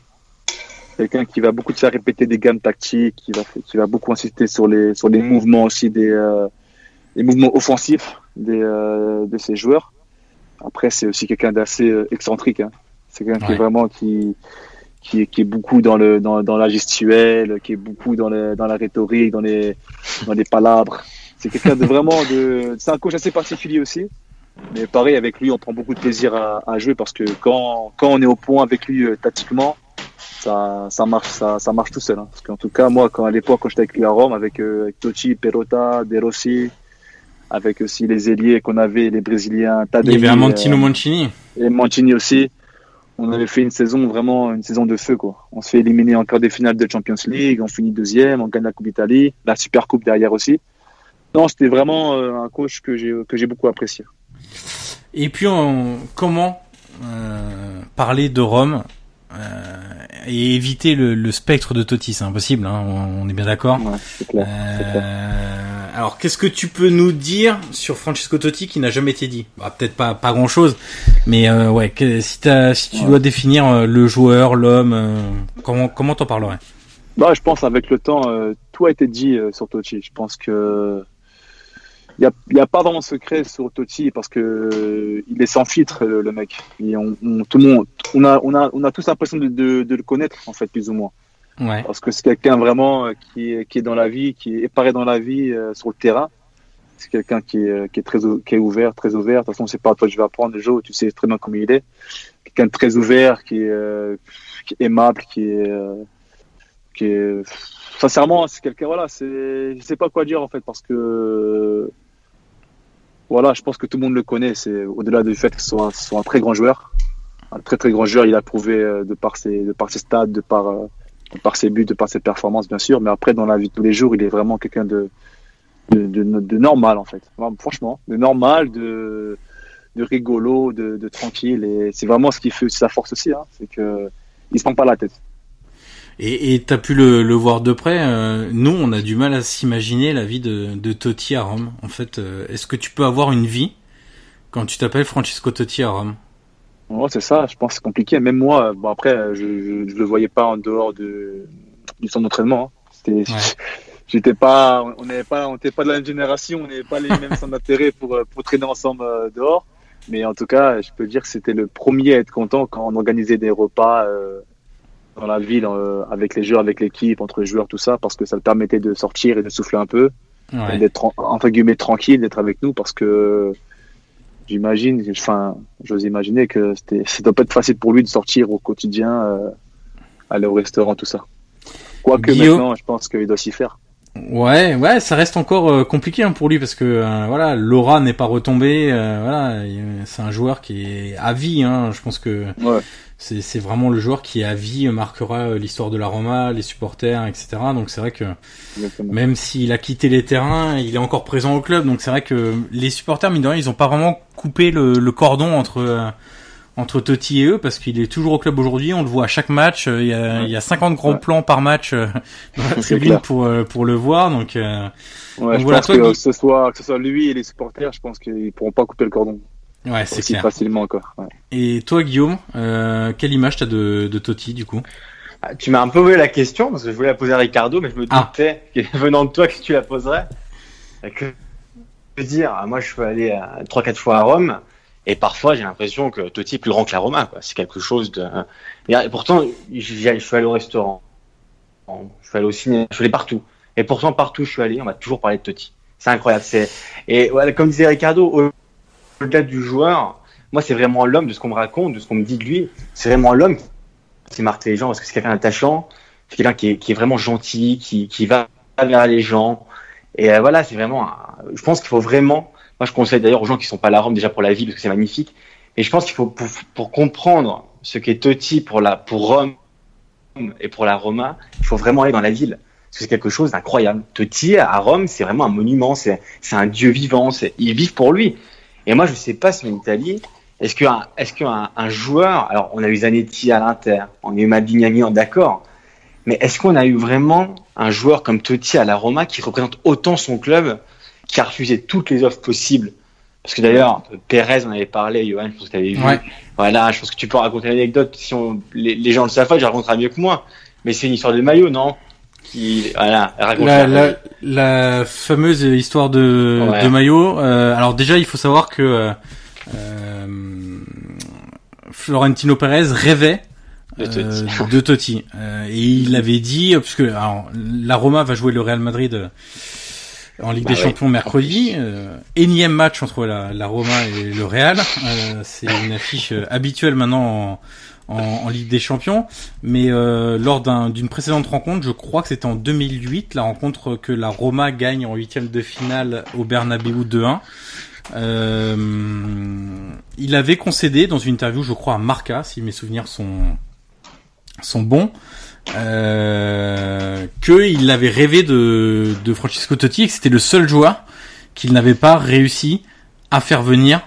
[0.96, 4.12] quelqu'un qui va beaucoup te faire répéter des gammes tactiques, qui va qui va beaucoup
[4.12, 6.46] insister sur les sur les mouvements aussi des euh,
[7.16, 9.92] les mouvements offensifs des euh, de ses joueurs.
[10.64, 12.60] Après, c'est aussi quelqu'un d'assez euh, excentrique.
[12.60, 12.70] Hein.
[13.08, 14.36] C'est quelqu'un qui est vraiment qui,
[15.00, 18.28] qui, est- qui est beaucoup dans le dans, dans la gestuelle, qui est beaucoup dans
[18.28, 19.76] le, dans la rhétorique, dans les
[20.26, 21.02] dans les palabres.
[21.38, 22.74] C'est quelqu'un de vraiment de.
[22.78, 24.06] C'est un coach assez particulier aussi.
[24.74, 27.92] Mais pareil, avec lui, on prend beaucoup de plaisir à, à jouer parce que quand,
[27.96, 29.76] quand on est au point avec lui euh, tactiquement,
[30.18, 32.18] ça, ça marche, ça, ça marche tout seul.
[32.18, 32.26] hein.
[32.30, 34.58] Parce qu'en tout cas, moi, quand à l'époque, quand j'étais avec lui à Rome, avec,
[34.58, 36.70] euh, avec Totti, Perota, De Rossi,
[37.50, 40.80] avec aussi les ailiers qu'on avait, les Brésiliens, Il Tadei, y avait un Mantino euh,
[40.80, 41.28] Mancini.
[41.60, 42.50] et Mancini aussi.
[43.20, 45.48] On avait fait une saison vraiment une saison de feu quoi.
[45.50, 48.46] On se fait éliminer en quart des finales de Champions League, on finit deuxième, on
[48.48, 50.60] gagne la Coupe d'Italie, la Super Coupe derrière aussi.
[51.34, 54.04] Non, c'était vraiment euh, un coach que j'ai que j'ai beaucoup apprécié.
[55.14, 56.62] Et puis, on- comment
[57.04, 58.82] euh, parler de Rome
[59.34, 59.36] euh,
[60.26, 62.12] et éviter le, le spectre de Totti?
[62.14, 63.78] C'est impossible, hein, on, on est bien d'accord.
[64.32, 64.42] Ouais.
[64.46, 69.28] Euh, alors, qu'est-ce que tu peux nous dire sur Francesco Totti qui n'a jamais été
[69.28, 69.46] dit?
[69.58, 70.76] Bah, Peut-être pas pas grand chose,
[71.26, 72.38] mais ouais, que, si,
[72.74, 76.58] si tu dois définir le joueur, l'homme, comment comment t'en parlerais?
[77.16, 78.22] Bah, je pense avec le temps,
[78.72, 80.00] tout a été dit sur Totti.
[80.02, 81.04] Je pense que
[82.18, 85.40] il y a, y a pas vraiment de secret sur Totti parce que euh, il
[85.40, 86.56] est sans filtre le, le mec.
[86.80, 89.46] Et on, on- tout le monde, on a on a on a tous l'impression de,
[89.48, 91.10] de, de le connaître en fait plus ou moins.
[91.60, 91.82] Ouais.
[91.82, 94.60] parce que c'est quelqu'un vraiment euh, qui est, qui est dans la vie, qui est
[94.62, 96.28] éparé dans la vie euh, sur le terrain.
[96.98, 99.40] C'est quelqu'un qui est, qui est très qui est ouvert, très ouvert.
[99.40, 101.26] De toute façon, c'est pas à toi que je vais apprendre jeu, tu sais très
[101.26, 101.82] bien comment il est.
[102.44, 104.16] Quelqu'un de très ouvert, qui est, euh,
[104.66, 105.94] qui est aimable, qui est, euh,
[106.94, 107.42] qui est,
[107.98, 111.90] sincèrement, c'est quelqu'un, voilà, c'est, je sais pas quoi dire en fait, parce que,
[113.30, 114.54] voilà, je pense que tout le monde le connaît.
[114.54, 116.92] C'est au-delà du fait que ce soit, un- ce soit un très grand joueur,
[117.52, 118.26] un très très grand joueur.
[118.26, 120.86] Il a prouvé euh, de par ses, de par ses stades, de par euh,
[121.42, 123.00] par ses buts, de par ses performances, bien sûr.
[123.00, 125.10] Mais après, dans la vie de tous les jours, il est vraiment quelqu'un de,
[125.90, 127.22] de, de, de normal, en fait.
[127.58, 129.36] Franchement, de normal, de,
[129.96, 131.64] de rigolo, de, de tranquille.
[131.64, 133.32] Et c'est vraiment ce qui fait sa force aussi.
[133.32, 134.08] Hein, c'est que
[134.52, 135.20] il se prend pas la tête.
[136.20, 137.98] Et t'as pu le, le voir de près.
[138.00, 141.72] euh, nous, on a du mal à s'imaginer la vie de, de Totti à Rome.
[141.82, 143.74] En fait, euh, est-ce que tu peux avoir une vie
[144.50, 146.16] quand tu t'appelles Francesco Totti à Rome?
[146.88, 148.18] Ouais, c'est ça, je pense que c'est compliqué.
[148.18, 151.46] Même moi, bon après, je, je, je le voyais pas en dehors de,
[152.00, 152.72] du centre d'entraînement.
[153.08, 153.12] hein.
[153.12, 153.24] Ouais.
[154.06, 157.00] j'étais pas, on n'avait pas, on n'était pas de la même génération, on n'avait pas
[157.00, 159.66] les mêmes centres d'intérêt pour, euh, pour traîner ensemble euh, dehors.
[160.08, 162.86] Mais en tout cas, je peux dire que c'était le premier à être content quand
[162.86, 164.40] on organisait des repas euh,
[165.18, 168.14] dans la ville euh, avec les joueurs, avec l'équipe, entre les joueurs, tout ça, parce
[168.16, 170.10] que ça le permettait de sortir et de souffler un peu,
[170.52, 170.78] et Ouais.
[170.78, 173.52] d'être en- entre guillemets tranquille, d'être avec nous, parce que
[174.48, 178.50] j'imagine, enfin, j'ose imaginer que c'était, ça doit pas être facile pour lui de sortir
[178.50, 179.50] au quotidien, euh,
[180.30, 181.20] aller au restaurant, tout ça.
[182.02, 183.78] Quoique Guillaume maintenant, je pense qu'il doit s'y faire.
[184.30, 188.00] Ouais, ouais, ça reste encore euh, compliqué hein, pour lui parce que euh, voilà, Laura
[188.00, 188.90] n'est pas retombée.
[188.90, 191.62] euh, voilà, il- c'est un joueur qui est à vie.
[191.62, 192.80] Hein, je pense que Ouais.
[193.20, 197.26] C'est vraiment le joueur qui à vie marquera euh, l'histoire de la Roma, les supporters,
[197.26, 197.48] etc.
[197.74, 198.24] Donc c'est vrai que
[198.76, 199.12] Exactement.
[199.12, 201.84] même s'il a quitté les terrains, il est encore présent au club.
[201.86, 204.94] Donc c'est vrai que les supporters, mine de rien, ils ont pas vraiment coupé le,
[204.94, 206.10] le cordon entre euh,
[206.76, 208.94] entre Totti et eux parce qu'il est toujours au club aujourd'hui.
[208.94, 209.88] On le voit à chaque match.
[209.88, 211.18] euh, Il y a, il y a 50 gros Ouais.
[211.18, 214.30] plans par match dans la tribune pour pour le voir.
[214.30, 214.88] Donc euh,
[215.36, 217.34] Ouais, Donc je voilà, pense toi, que, que ce soit, que ce soit lui et
[217.34, 219.40] les supporters, je pense qu'ils pourront pas couper le cordon
[219.86, 220.42] ouais, c'est clair.
[220.42, 221.00] facilement, quoi.
[221.16, 221.26] Ouais.
[221.50, 224.82] Et toi, Guillaume, euh, quelle image t'as de, de Totti du coup?
[225.42, 227.38] Ah, Tu m'as un peu volé la question parce que je voulais la poser à
[227.38, 228.30] Ricardo, mais je me Ah.
[228.32, 230.28] doutais que venant de toi que tu la poserais.
[231.14, 231.32] Que
[232.16, 234.58] je veux dire, moi je suis allé euh, trois quatre fois à Rome
[235.06, 237.26] et parfois j'ai l'impression que Totti est plus grand que la Roma.
[237.26, 237.38] quoi.
[237.40, 238.26] C'est quelque chose de.
[238.88, 241.00] Et pourtant, je suis allé au restaurant,
[241.88, 243.42] je suis allé au cinéma, je suis allé partout.
[243.76, 245.72] Et pourtant partout où je suis allé, on m'a toujours parlé de Totti.
[246.00, 246.42] C'est incroyable.
[246.44, 246.68] C'est
[247.06, 248.50] et voilà, comme disait Ricardo, au-
[249.20, 250.20] au-delà du joueur,
[250.52, 252.44] moi c'est vraiment l'homme de ce qu'on me raconte, de ce qu'on me dit de
[252.44, 252.70] lui.
[252.94, 253.56] C'est vraiment l'homme
[254.30, 255.88] qui marque les gens parce que c'est quelqu'un d'attachant,
[256.28, 258.48] c'est quelqu'un qui est, vraiment gentil, qui, va
[258.82, 259.66] vers les gens.
[260.16, 261.08] Et euh, voilà, c'est vraiment.
[261.54, 262.52] je pense qu'il faut vraiment.
[262.80, 264.52] Moi, je conseille d'ailleurs aux gens qui sont pas à la Rome déjà pour la
[264.52, 265.34] vie parce que c'est magnifique.
[265.76, 269.54] Et je pense qu'il faut pour, comprendre ce qu'est Totti pour la pour Rome
[270.60, 272.58] et pour la Roma, il faut vraiment aller dans la ville.
[272.60, 274.02] Parce que c'est quelque chose d'incroyable.
[274.14, 276.20] Totti à Rome, c'est vraiment un monument, c'est
[276.52, 278.36] un dieu vivant, ils vivent pour lui.
[278.88, 280.22] Et moi, je sais pas si en Italie,
[280.60, 284.40] est-ce qu'un est-ce qu'un un joueur, alors on a eu Zanetti à l'Inter, on a
[284.40, 285.62] eu Maldini, d'accord,
[286.24, 289.78] mais est-ce qu'on a eu vraiment un joueur comme Totti à la Roma qui représente
[289.84, 290.80] autant son club,
[291.26, 292.92] qui a refusé toutes les offres possibles?
[293.42, 296.02] Parce que d'ailleurs, Pérez, on avait parlé, Johan, je pense que tu avais vu.
[296.02, 296.20] Ouais.
[296.56, 299.48] Voilà, je pense que tu peux raconter l'anecdote si on, les, les gens le savent
[299.48, 300.46] pas, je raconterai mieux que moi.
[300.84, 301.94] Mais c'est une histoire de maillot, non?
[302.50, 306.82] Qui, voilà, raconte la, la, la fameuse histoire de, Ouais.
[306.82, 307.38] de maillot.
[307.38, 309.10] euh, alors déjà, il faut savoir que euh,
[309.74, 310.26] euh,
[311.90, 313.42] Florentino Pérez rêvait
[313.98, 314.70] De euh, Totti.
[314.70, 315.24] de Totti.
[315.34, 319.28] Euh, et il avait dit, puisque alors, la Roma va jouer le Real Madrid euh,
[320.42, 321.72] en Ligue Bah des ouais, Champions mercredi.
[321.76, 324.78] Euh, énième match entre la, la Roma et le Real.
[324.78, 327.60] Euh, c'est une affiche habituelle maintenant
[328.08, 329.26] en, en, Ligue des Champions.
[329.62, 333.96] Mais euh, lors d'un- d'une précédente rencontre, je crois que c'était en 2008, la rencontre
[333.96, 337.40] que la Roma gagne en huitième de finale au Bernabeu 2-1.
[338.16, 343.56] Euh, il avait concédé dans une interview, je crois, à Marca, si mes souvenirs sont
[344.60, 345.12] sont bons,
[345.76, 351.02] euh, qu'il avait rêvé de, de Francesco Totti et que c'était le seul joueur
[351.54, 352.82] qu'il n'avait pas réussi
[353.30, 354.00] à faire venir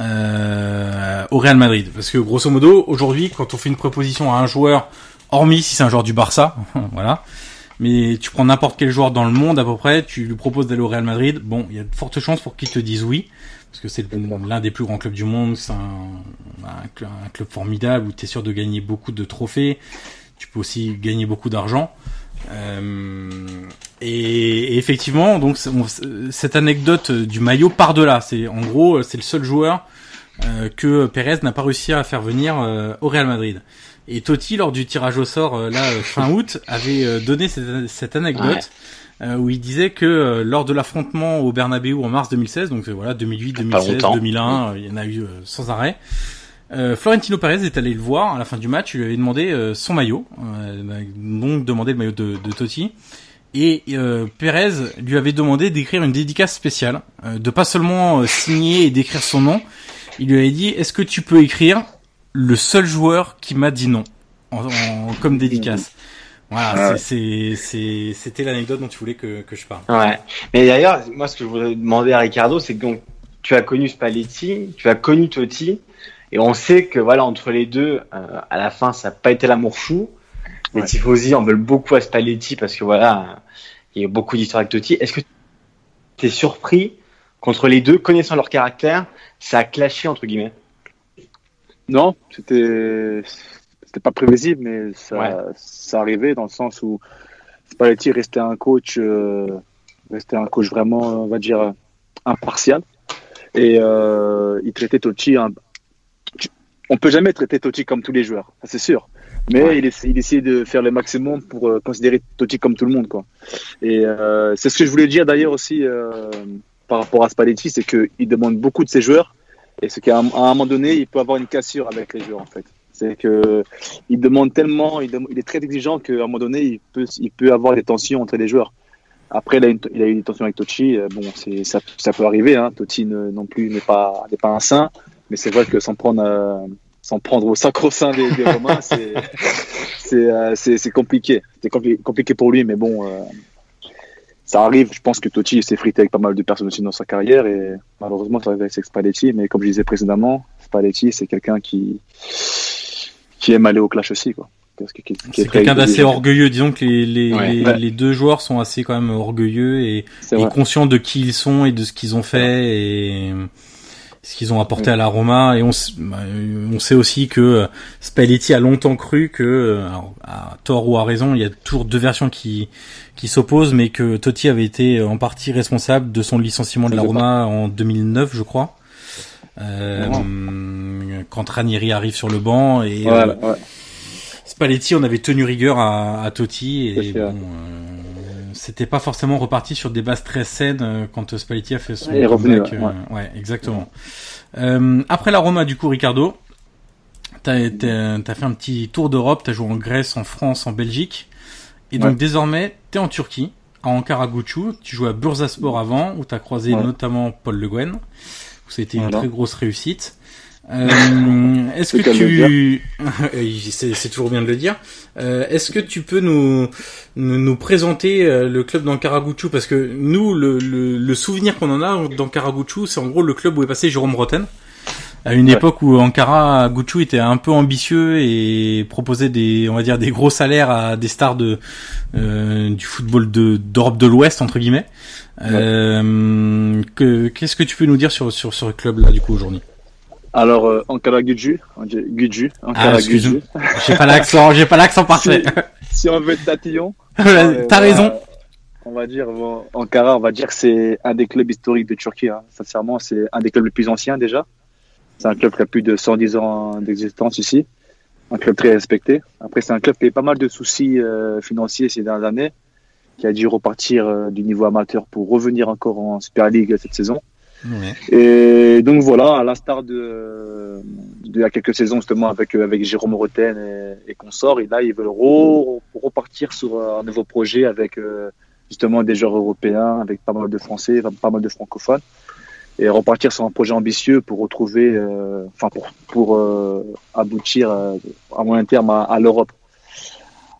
[0.00, 1.90] euh, au Real Madrid.
[1.92, 4.88] Parce que grosso modo, aujourd'hui, quand on fait une proposition à un joueur,
[5.30, 6.56] hormis si c'est un joueur du Barça,
[6.92, 7.24] voilà,
[7.80, 10.66] mais tu prends n'importe quel joueur dans le monde à peu près, tu lui proposes
[10.66, 13.04] d'aller au Real Madrid, bon, il y a de fortes chances pour qu'il te dise
[13.04, 13.28] oui,
[13.70, 18.08] parce que c'est l'un des plus grands clubs du monde, c'est un, un club formidable
[18.08, 19.78] où tu es sûr de gagner beaucoup de trophées,
[20.38, 21.90] tu peux aussi gagner beaucoup d'argent.
[22.50, 23.30] Euh,
[24.00, 25.86] et, et effectivement, donc on-
[26.30, 28.20] cette anecdote du maillot part de là.
[28.20, 29.86] C'est en gros, c'est le seul joueur
[30.44, 33.62] euh, que Pérez n'a pas réussi à faire venir euh, au Real Madrid.
[34.08, 38.16] Et Totti, lors du tirage au sort euh, là fin août, avait donné cette, cette
[38.16, 38.70] anecdote
[39.38, 43.52] où il disait que lors de l'affrontement au Bernabeu en mars 2016, donc voilà 2008,
[43.54, 44.14] Pas 2016, longtemps.
[44.14, 45.96] 2001, euh, il y en a eu sans arrêt.
[46.72, 49.16] Euh, Florentino Pérez est allé le voir à la fin du match, il lui avait
[49.16, 52.92] demandé euh, son maillot, euh, donc demandé le maillot de, de Totti.
[53.54, 58.86] Et euh, Pérez lui avait demandé d'écrire une dédicace spéciale, euh, de pas seulement signer
[58.86, 59.60] et d'écrire son nom.
[60.18, 61.82] Il lui avait dit est-ce que tu peux écrire
[62.32, 64.02] le seul joueur qui m'a dit non
[64.50, 65.92] en, en- comme dédicace?
[66.50, 66.98] Voilà, Ah ouais.
[66.98, 69.82] c'est- c'était l'anecdote dont tu voulais que, que je parle.
[69.88, 70.18] Ouais.
[70.52, 73.02] Mais d'ailleurs, moi, ce que je voudrais demander à Ricardo, c'est que donc,
[73.42, 75.80] tu as connu Spalletti, tu as connu Totti,
[76.32, 79.30] et on sait que voilà, entre les deux, euh, à la fin, ça n'a pas
[79.30, 80.10] été l'amour fou.
[80.74, 80.86] Les Ouais.
[80.86, 83.42] tifosi en veulent beaucoup à Spalletti parce que voilà,
[83.94, 84.94] il y a beaucoup d'histoires avec Totti.
[84.94, 85.20] Est-ce que
[86.16, 86.94] tu es surpris
[87.40, 89.06] qu'entre les deux, connaissant leur caractère,
[89.38, 90.52] ça a clashé entre guillemets?
[91.88, 93.22] Non, c'était
[93.84, 95.34] c'était pas prévisible, mais ça, Ouais.
[95.54, 97.00] ça arrivait dans le sens où
[97.70, 99.46] Spalletti restait un coach, euh,
[100.10, 101.72] restait un coach vraiment, on va dire,
[102.24, 102.82] impartial.
[103.54, 105.36] Et euh, il traitait Totti.
[105.36, 105.50] Un...
[106.88, 109.08] On peut jamais traiter Totti comme tous les joueurs, c'est sûr.
[109.52, 109.78] Mais Ouais.
[109.78, 112.92] il, essa- il essayait de faire le maximum pour euh, considérer Totti comme tout le
[112.92, 113.24] monde, quoi.
[113.82, 116.30] Et euh, c'est ce que je voulais dire d'ailleurs aussi euh,
[116.88, 119.34] par rapport à Spalletti, c'est qu'il demande beaucoup de ses joueurs
[119.82, 122.20] et c'est qu'à un, à un moment donné, il peut avoir une cassure avec les
[122.20, 122.64] joueurs, en fait.
[122.92, 123.62] C'est que
[124.08, 127.04] il demande tellement, il, dem- il est très exigeant qu'à un moment donné, il peut,
[127.18, 128.72] il peut avoir des tensions entre les joueurs.
[129.28, 130.96] Après, il a, une- il a eu des tensions avec Totti.
[130.96, 131.20] euh, Bon,
[131.64, 132.56] ça, ça peut arriver.
[132.56, 132.70] Hein.
[132.74, 134.90] Totti ne- non plus n'est pas, n'est pas un saint,
[135.30, 136.66] mais c'est vrai que s'en prendre, euh,
[137.02, 139.14] s'en prendre au sacro-saint des, des Romains, c'est,
[139.98, 141.42] c'est, euh, c'est, c'est compliqué.
[141.62, 143.20] C'est compli- compliqué pour lui, mais bon, euh,
[144.44, 144.90] ça arrive.
[144.92, 147.46] Je pense que Totti s'est frité avec pas mal de personnes aussi dans sa carrière
[147.46, 149.32] et malheureusement, ça arrive avec Spalletti.
[149.32, 152.00] Mais comme je disais précédemment, Spalletti, c'est quelqu'un qui,
[153.40, 154.48] qui aime aller au clash aussi, quoi.
[154.94, 156.50] Qui- qui C'est quelqu'un d'assez orgueilleux.
[156.50, 157.52] Disons que les, les, Ouais.
[157.54, 157.78] les, Ouais.
[157.78, 161.64] les deux joueurs sont assez quand même orgueilleux et, et conscients de qui ils sont
[161.64, 163.32] et de ce qu'ils ont fait et
[164.26, 165.56] ce qu'ils ont apporté à la Roma.
[165.56, 167.66] Et on, bah, euh, on sait aussi que euh,
[168.00, 171.50] Spalletti a longtemps cru que, euh, alors, à tort ou à raison, il y a
[171.50, 172.68] toujours deux versions qui
[173.14, 177.02] qui s'opposent, mais que Totti avait été en partie responsable de son licenciement de la.
[177.02, 178.76] Roma en 2009, je crois.
[179.58, 183.54] Euh, quand Ranieri arrive sur le banc et euh, ouais.
[184.44, 187.95] Spalletti, on avait tenu rigueur à, à Totti et bon, euh,
[188.66, 192.10] c'était pas forcément reparti sur des bases très saines euh, quand Spalletti a fait son
[192.10, 193.88] est revenu, ouais, euh, ouais, exactement.
[194.58, 196.36] Euh, après la Roma, du coup, Ricardo,
[197.44, 201.28] t'as fait un petit tour d'Europe, t'as joué en Grèce, en France, en Belgique,
[201.92, 202.16] et donc Ouais.
[202.16, 203.52] désormais t'es en Turquie,
[203.84, 204.72] à Ankara Gucu.
[204.82, 206.82] Tu jouais à Bursaspor avant, où t'as croisé Ouais.
[206.82, 207.98] notamment Paul Le Guen, où
[208.70, 209.18] c'était une Voilà.
[209.18, 210.16] très grosse réussite.
[210.68, 212.82] Euh, est-ce que tu,
[213.70, 214.74] c'est toujours bien de le dire.
[215.18, 216.68] Euh, est-ce que tu peux nous
[217.14, 221.56] nous, nous présenter euh, le club d'Ankara Gucu parce que nous le, le, le souvenir
[221.58, 224.46] qu'on en a d'Ankara Gucu, c'est en gros le club où est passé Jérôme Roten
[225.24, 225.54] à une Ouais.
[225.54, 230.10] époque où Ankara Gucu était un peu ambitieux et proposait des on va dire des
[230.10, 231.58] gros salaires à des stars de
[232.16, 234.86] euh, du football de d'Europe de l'Ouest entre guillemets.
[235.42, 239.34] Euh, que qu'est-ce que tu peux nous dire sur sur ce club là du coup
[239.34, 239.60] aujourd'hui?
[240.36, 243.40] Alors, euh, Ankara Guju, Guju, Ah, Ankara excuse-moi.
[243.54, 243.66] Guju.
[243.86, 245.42] J'ai pas l'accent, j'ai pas l'accent parfait.
[245.90, 248.12] Si on veut être tatillon, T'as euh, raison.
[248.84, 251.94] On va dire, bon, Ankara, on va dire que c'est un des clubs historiques de
[251.94, 252.28] Turquie.
[252.28, 252.42] Hein.
[252.50, 254.44] Sincèrement, c'est un des clubs les plus anciens déjà.
[255.16, 257.66] C'est un club qui a plus de 110 ans d'existence ici.
[258.30, 259.22] Un club très respecté.
[259.40, 262.28] Après, c'est un club qui a eu pas mal de soucis euh, financiers ces dernières
[262.28, 262.52] années,
[263.16, 266.92] qui a dû repartir euh, du niveau amateur pour revenir encore en Super League cette
[266.92, 267.22] saison.
[268.10, 270.80] Et donc voilà, à l'instar de,
[271.24, 274.66] de il y a quelques saisons justement avec avec Jérôme Roten et, et consorts, et
[274.66, 278.30] là ils veulent re- repartir sur un nouveau projet avec euh,
[278.68, 282.00] justement des joueurs européens, avec pas mal de Français, pas mal de francophones,
[282.78, 286.84] et repartir sur un projet ambitieux pour retrouver, euh, enfin pour pour euh,
[287.14, 287.96] aboutir euh,
[288.36, 289.52] à moyen terme à, l'Europe.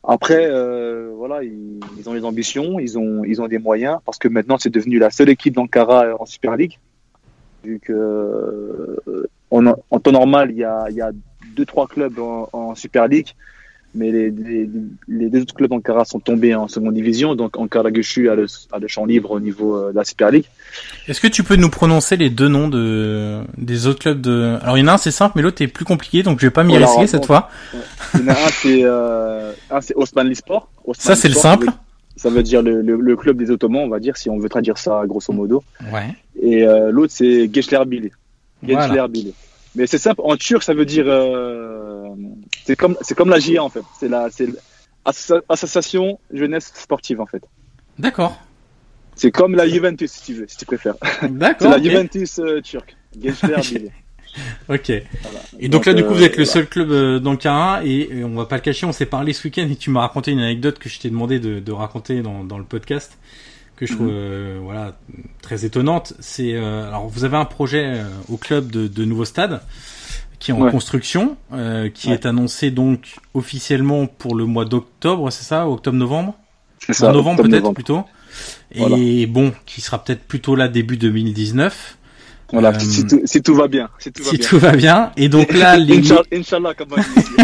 [0.08, 4.28] Après, euh, voilà, ils, ont les ambitions, ils ont, ils ont des moyens, parce que
[4.28, 6.78] maintenant c'est devenu la seule équipe d'Ankara en Super League.
[7.66, 11.10] Vu que euh, en, en temps normal, il y a, il y a
[11.56, 13.30] deux, trois clubs en, en Super League,
[13.92, 14.68] mais les, les,
[15.08, 18.46] les deux autres clubs d'Ankara sont tombés en seconde division, donc Ankara Gushu a le,
[18.70, 20.44] a le champ libre au niveau euh, de la Super League.
[21.08, 24.76] Est-ce que tu peux nous prononcer les deux noms de des autres clubs de Alors
[24.78, 26.50] il y en a un c'est simple mais l'autre est plus compliqué donc je vais
[26.52, 27.50] pas m'y risquer cette fois.
[28.14, 30.68] Il y en a un, c'est euh, un, c'est Osmanli Sport.
[30.98, 31.68] Ça, c'est le simple.
[32.16, 34.48] Ça veut dire le, le, le club des Ottomans, on va dire, si on veut
[34.48, 35.62] traduire ça grosso modo.
[35.92, 36.08] Ouais.
[36.40, 38.10] Et euh, l'autre, c'est Gençlerbili.
[38.62, 39.06] Voilà.
[39.74, 41.04] Mais c'est simple, en turc, ça veut dire.
[41.06, 42.08] euh,
[42.64, 43.82] c'est comme, c'est comme la JA en fait.
[44.00, 44.48] C'est la, c'est
[45.50, 47.42] l'association jeunesse sportive en fait.
[47.98, 48.38] D'accord.
[49.14, 50.94] C'est comme la Juventus si tu veux, si tu préfères.
[51.20, 51.70] c'est D'accord.
[51.70, 51.82] la ok.
[51.82, 52.96] Juventus euh, turque.
[54.68, 54.90] Ok.
[54.90, 55.02] Et
[55.68, 56.52] donc, Donc, là, du coup, euh, vous êtes le voilà.
[56.52, 59.44] seul club euh, d'Ankara et, et on va pas le cacher, on s'est parlé ce
[59.46, 62.44] week-end et tu m'as raconté une anecdote que je t'ai demandé de, de raconter dans,
[62.44, 63.18] dans le podcast
[63.76, 64.12] que je trouve Mhm.
[64.14, 64.96] euh, voilà
[65.42, 66.14] très étonnante.
[66.20, 69.60] C'est euh, alors vous avez un projet euh, au club de, de nouveau stade
[70.38, 70.70] qui est en Ouais.
[70.70, 72.14] construction, euh, qui Ouais.
[72.14, 76.34] est annoncé donc officiellement pour le mois d'octobre, c'est ça, octobre-novembre,
[76.78, 77.08] C'est ça.
[77.08, 78.04] en novembre peut-être plutôt.
[78.74, 78.96] Et Voilà.
[79.28, 81.96] bon, qui sera peut-être plutôt là début 2019.
[82.52, 83.88] Voilà, Euh, si, tout, si tout va bien.
[83.98, 84.48] Si tout va si bien.
[84.48, 85.10] tout va bien.
[85.16, 87.36] Et donc là, les, Inch'Allah, Inch'Allah, comme on dit.